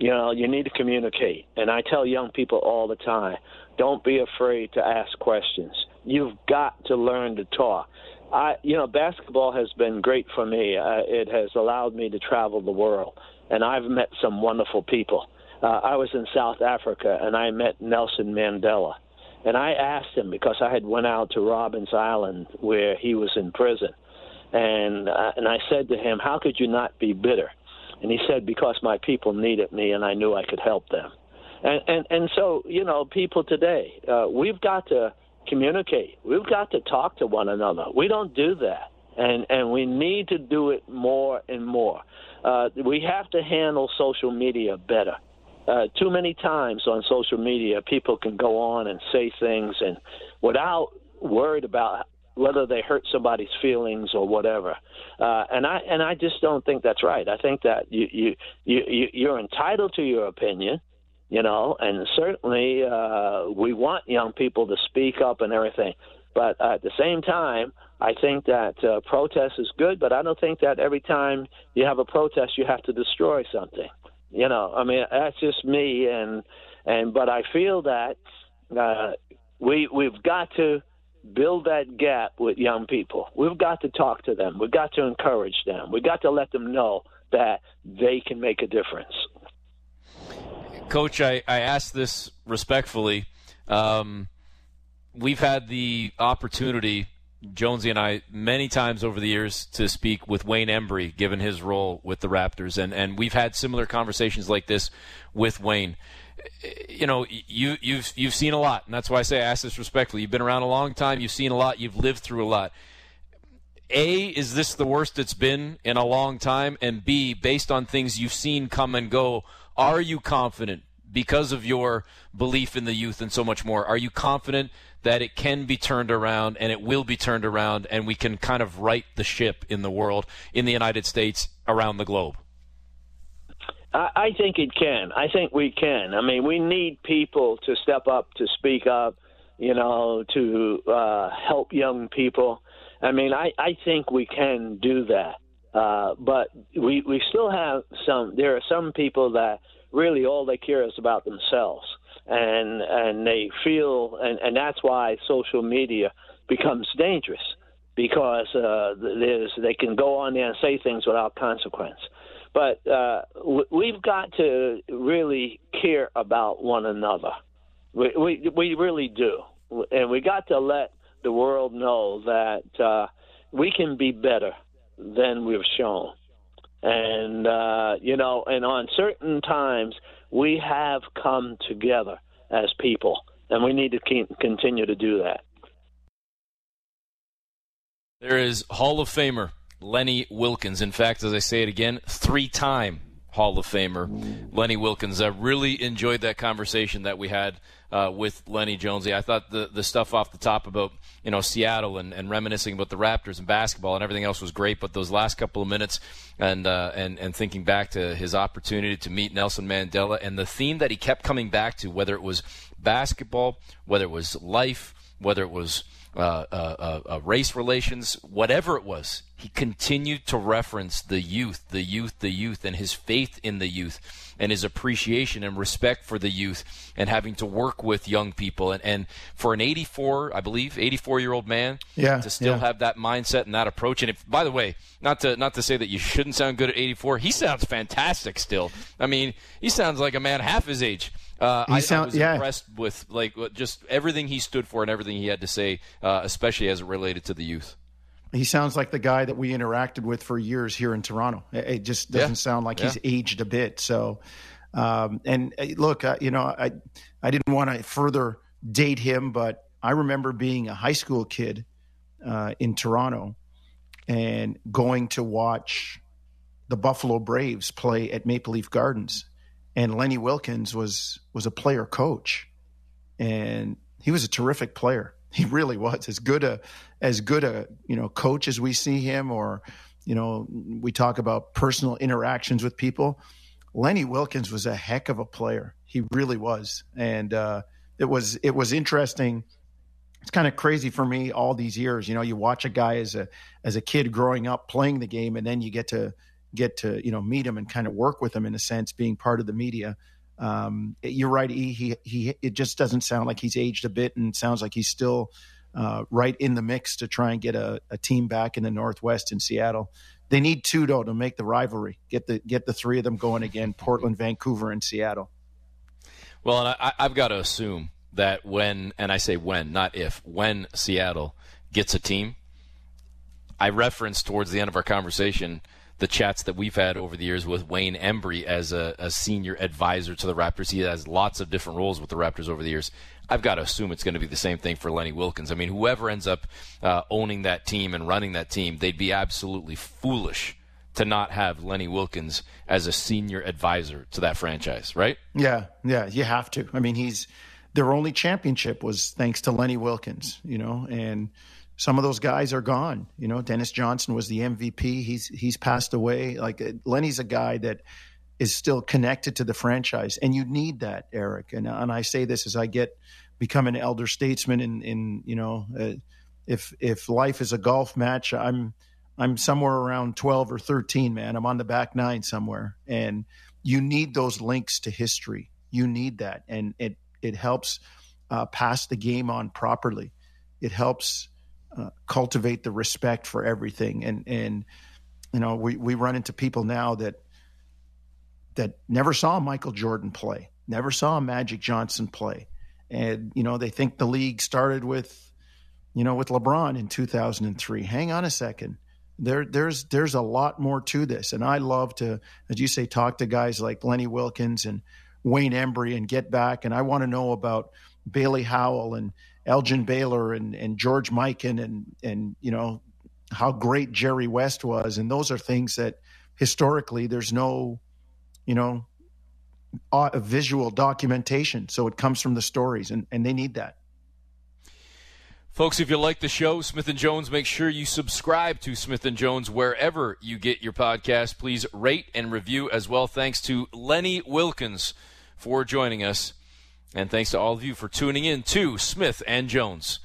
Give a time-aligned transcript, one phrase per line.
[0.00, 1.46] You know, you need to communicate.
[1.56, 3.36] And I tell young people all the time
[3.76, 5.72] don't be afraid to ask questions.
[6.04, 7.88] You've got to learn to talk.
[8.32, 10.76] I, you know, basketball has been great for me.
[10.76, 13.18] Uh, it has allowed me to travel the world,
[13.50, 15.26] and I've met some wonderful people.
[15.62, 18.94] Uh, I was in South Africa, and I met Nelson Mandela,
[19.44, 23.30] and I asked him because I had went out to Robben Island where he was
[23.36, 23.90] in prison,
[24.52, 27.50] and uh, and I said to him, "How could you not be bitter?"
[28.02, 31.10] And he said, "Because my people needed me, and I knew I could help them."
[31.62, 35.12] And and and so you know, people today, uh, we've got to
[35.46, 36.18] communicate.
[36.24, 37.84] We've got to talk to one another.
[37.94, 42.00] We don't do that, and and we need to do it more and more.
[42.42, 45.16] Uh, we have to handle social media better.
[45.66, 49.96] Uh, too many times on social media, people can go on and say things, and
[50.42, 50.90] without
[51.20, 54.76] worried about whether they hurt somebody's feelings or whatever.
[55.18, 57.26] Uh, and I and I just don't think that's right.
[57.28, 60.80] I think that you you you you're entitled to your opinion
[61.34, 65.94] you know, and certainly uh, we want young people to speak up and everything.
[66.34, 70.38] But at the same time, I think that uh, protest is good, but I don't
[70.38, 73.88] think that every time you have a protest, you have to destroy something.
[74.34, 76.42] You know, I mean, that's just me, and
[76.84, 78.16] and but I feel that
[78.76, 79.12] uh,
[79.60, 80.82] we we've got to
[81.32, 83.28] build that gap with young people.
[83.36, 84.58] We've got to talk to them.
[84.58, 85.92] We've got to encourage them.
[85.92, 89.14] We've got to let them know that they can make a difference.
[90.88, 93.26] Coach, I, I ask this respectfully.
[93.68, 94.28] Um,
[95.14, 97.06] we've had the opportunity,
[97.52, 101.62] Jonesy and I, many times over the years to speak with Wayne Embry, given his
[101.62, 104.90] role with the Raptors, and, and we've had similar conversations like this
[105.32, 105.96] with Wayne.
[106.88, 109.62] You know, you you've you've seen a lot, and that's why I say I ask
[109.62, 110.22] this respectfully.
[110.22, 111.20] You've been around a long time.
[111.20, 111.80] You've seen a lot.
[111.80, 112.72] You've lived through a lot.
[113.90, 116.76] A, is this the worst it's been in a long time?
[116.80, 119.44] And B, based on things you've seen come and go
[119.76, 122.04] are you confident because of your
[122.36, 123.84] belief in the youth and so much more?
[123.84, 124.70] Are you confident
[125.04, 128.36] that it can be turned around and it will be turned around and we can
[128.36, 132.36] kind of right the ship in the world, in the United States, around the globe?
[133.94, 135.12] I think it can.
[135.12, 136.14] I think we can.
[136.14, 139.16] I mean, we need people to step up, to speak up,
[139.56, 142.60] you know, to uh, help young people.
[143.00, 145.36] I mean, I, I think we can do that.
[145.78, 148.34] Uh, but we we still have some.
[148.36, 149.60] There are some people that
[149.92, 151.84] really all they care is about themselves,
[152.26, 156.12] and and they feel, and and that's why social media
[156.48, 157.42] becomes dangerous
[157.96, 162.00] because uh, there's they can go on there and say things without consequence.
[162.52, 163.22] But uh,
[163.70, 167.32] we've got to really care about one another.
[167.92, 169.42] We, we we really do,
[169.90, 170.92] and we got to let
[171.24, 173.06] the world know that uh,
[173.50, 174.52] we can be better
[174.98, 176.12] than we've shown.
[176.82, 179.94] And, uh, you know, and on certain times,
[180.34, 182.18] we have come together
[182.50, 183.20] as people,
[183.50, 185.42] and we need to keep, continue to do that.
[188.20, 190.82] There is Hall of Famer Lenny Wilkens.
[190.82, 193.00] In fact, as I say it again, three time
[193.34, 194.08] Hall of Famer
[194.52, 195.20] Lenny Wilkens.
[195.20, 197.56] I really enjoyed that conversation that we had
[197.90, 199.12] uh, with Lenny Jonesy.
[199.12, 200.92] I thought the the stuff off the top about
[201.24, 204.52] you know Seattle and, and reminiscing about the Raptors and basketball and everything else was
[204.52, 205.98] great, but those last couple of minutes
[206.38, 210.46] and uh, and and thinking back to his opportunity to meet Nelson Mandela and the
[210.46, 212.44] theme that he kept coming back to, whether it was
[212.78, 215.82] basketball, whether it was life, whether it was
[216.16, 221.68] uh, uh, uh, uh, race relations, whatever it was, he continued to reference the youth,
[221.70, 223.98] the youth, the youth, and his faith in the youth,
[224.38, 228.70] and his appreciation and respect for the youth, and having to work with young people.
[228.72, 232.60] And, and for an 84, I believe, 84 year old man, yeah, to still yeah.
[232.60, 234.02] have that mindset and that approach.
[234.02, 236.70] And if, by the way, not to not to say that you shouldn't sound good
[236.70, 238.70] at 84, he sounds fantastic still.
[239.00, 241.12] I mean, he sounds like a man half his age.
[241.40, 242.34] Uh, I, sound, I, was yeah.
[242.34, 246.20] impressed with like just everything he stood for and everything he had to say, uh,
[246.22, 247.76] especially as it related to the youth.
[248.32, 251.44] He sounds like the guy that we interacted with for years here in Toronto.
[251.52, 252.34] It just doesn't yeah.
[252.34, 252.86] sound like yeah.
[252.86, 253.78] he's aged a bit.
[253.78, 254.20] So,
[254.72, 256.72] um, and uh, look, uh, you know, I
[257.22, 261.64] I didn't want to further date him, but I remember being a high school kid
[262.24, 263.36] uh, in Toronto
[264.08, 266.00] and going to watch
[266.68, 269.26] the Buffalo Braves play at Maple Leaf Gardens
[269.76, 272.48] and Lenny Wilkens was was a player coach,
[273.18, 275.14] and he was a terrific player.
[275.30, 276.60] He really was as good a
[277.00, 279.62] as good a you know coach as we see him, or
[280.04, 283.20] you know we talk about personal interactions with people.
[283.74, 285.74] Lenny Wilkens was a heck of a player.
[285.84, 287.62] He really was, and uh,
[287.98, 289.42] it was it was interesting.
[290.22, 292.08] It's kind of crazy for me all these years.
[292.08, 293.28] You know, you watch a guy as a
[293.64, 296.14] as a kid growing up playing the game, and then you get to
[296.54, 298.92] get to you know meet him and kind of work with him in a sense,
[298.92, 299.96] being part of the media.
[300.38, 301.50] Um, you're right.
[301.50, 304.74] He, he he it just doesn't sound like he's aged a bit, and sounds like
[304.74, 305.30] he's still
[305.74, 308.70] uh, right in the mix to try and get a, a team back in the
[308.70, 309.90] Northwest in Seattle.
[310.28, 311.98] They need two though to make the rivalry.
[312.10, 313.74] Get the get the three of them going again.
[313.74, 315.30] Portland, Vancouver, and Seattle.
[316.44, 320.22] Well, and I, I've got to assume that when, and I say when, not if,
[320.24, 321.34] when Seattle
[321.72, 322.36] gets a team,
[323.58, 325.62] I referenced towards the end of our conversation
[326.04, 329.56] the chats that we've had over the years with Wayne Embry as a, a, senior
[329.58, 330.70] advisor to the Raptors.
[330.70, 332.90] He has lots of different roles with the Raptors over the years.
[333.30, 335.50] I've got to assume it's going to be the same thing for Lenny Wilkens.
[335.50, 336.46] I mean, whoever ends up
[336.82, 340.58] uh, owning that team and running that team, they'd be absolutely foolish
[340.96, 345.16] to not have Lenny Wilkens as a senior advisor to that franchise, right?
[345.34, 346.68] Yeah, yeah, you have to.
[346.74, 347.26] I mean, he's
[347.74, 351.28] their only championship was thanks to Lenny Wilkens, you know, and
[351.76, 353.08] some of those guys are gone.
[353.18, 355.02] You know, Dennis Johnson was the MVP.
[355.02, 356.38] He's he's passed away.
[356.38, 357.82] Like uh, Lenny's a guy that
[358.38, 361.52] is still connected to the franchise, and you need that, Eric.
[361.52, 362.96] And and I say this as I get
[363.38, 364.60] become an elder statesman.
[364.60, 365.92] In in you know, uh,
[366.46, 368.72] if if life is a golf match, I'm
[369.18, 371.12] I'm somewhere around twelve or thirteen.
[371.12, 373.24] Man, I'm on the back nine somewhere, and
[373.64, 375.50] you need those links to history.
[375.72, 377.80] You need that, and it it helps
[378.30, 380.12] uh, pass the game on properly.
[380.60, 381.28] It helps
[381.76, 384.04] uh, cultivate the respect for everything.
[384.04, 384.64] And and
[385.32, 387.16] you know, we we run into people now that
[388.54, 392.46] that never saw Michael Jordan play, never saw Magic Johnson play,
[392.90, 395.32] and you know they think the league started with
[395.94, 397.82] you know with LeBron in 2003.
[397.82, 398.78] Hang on a second.
[399.18, 402.86] There, there's there's a lot more to this, and I love to, as you say,
[402.86, 404.82] talk to guys like Lenny wilkens and
[405.24, 406.64] Wayne Embry and get back.
[406.64, 407.70] And I want to know about
[408.08, 409.12] Bailey Howell and
[409.46, 412.80] Elgin Baylor and, and George Mikan and and you know
[413.32, 415.98] how great Jerry West was, and those are things that
[416.36, 417.80] historically there's no,
[418.46, 418.86] you know,
[420.14, 421.68] visual documentation.
[421.68, 423.76] So it comes from the stories, and, and they need that.
[425.50, 429.04] Folks, if you like the show, Smith and Jones, make sure you subscribe to Smith
[429.04, 431.38] and Jones wherever you get your podcast.
[431.38, 433.06] Please rate and review as well.
[433.06, 434.94] Thanks to Lenny Wilkens
[435.44, 436.32] for joining us.
[436.94, 439.98] And thanks to all of you for tuning in to Smith and Jones.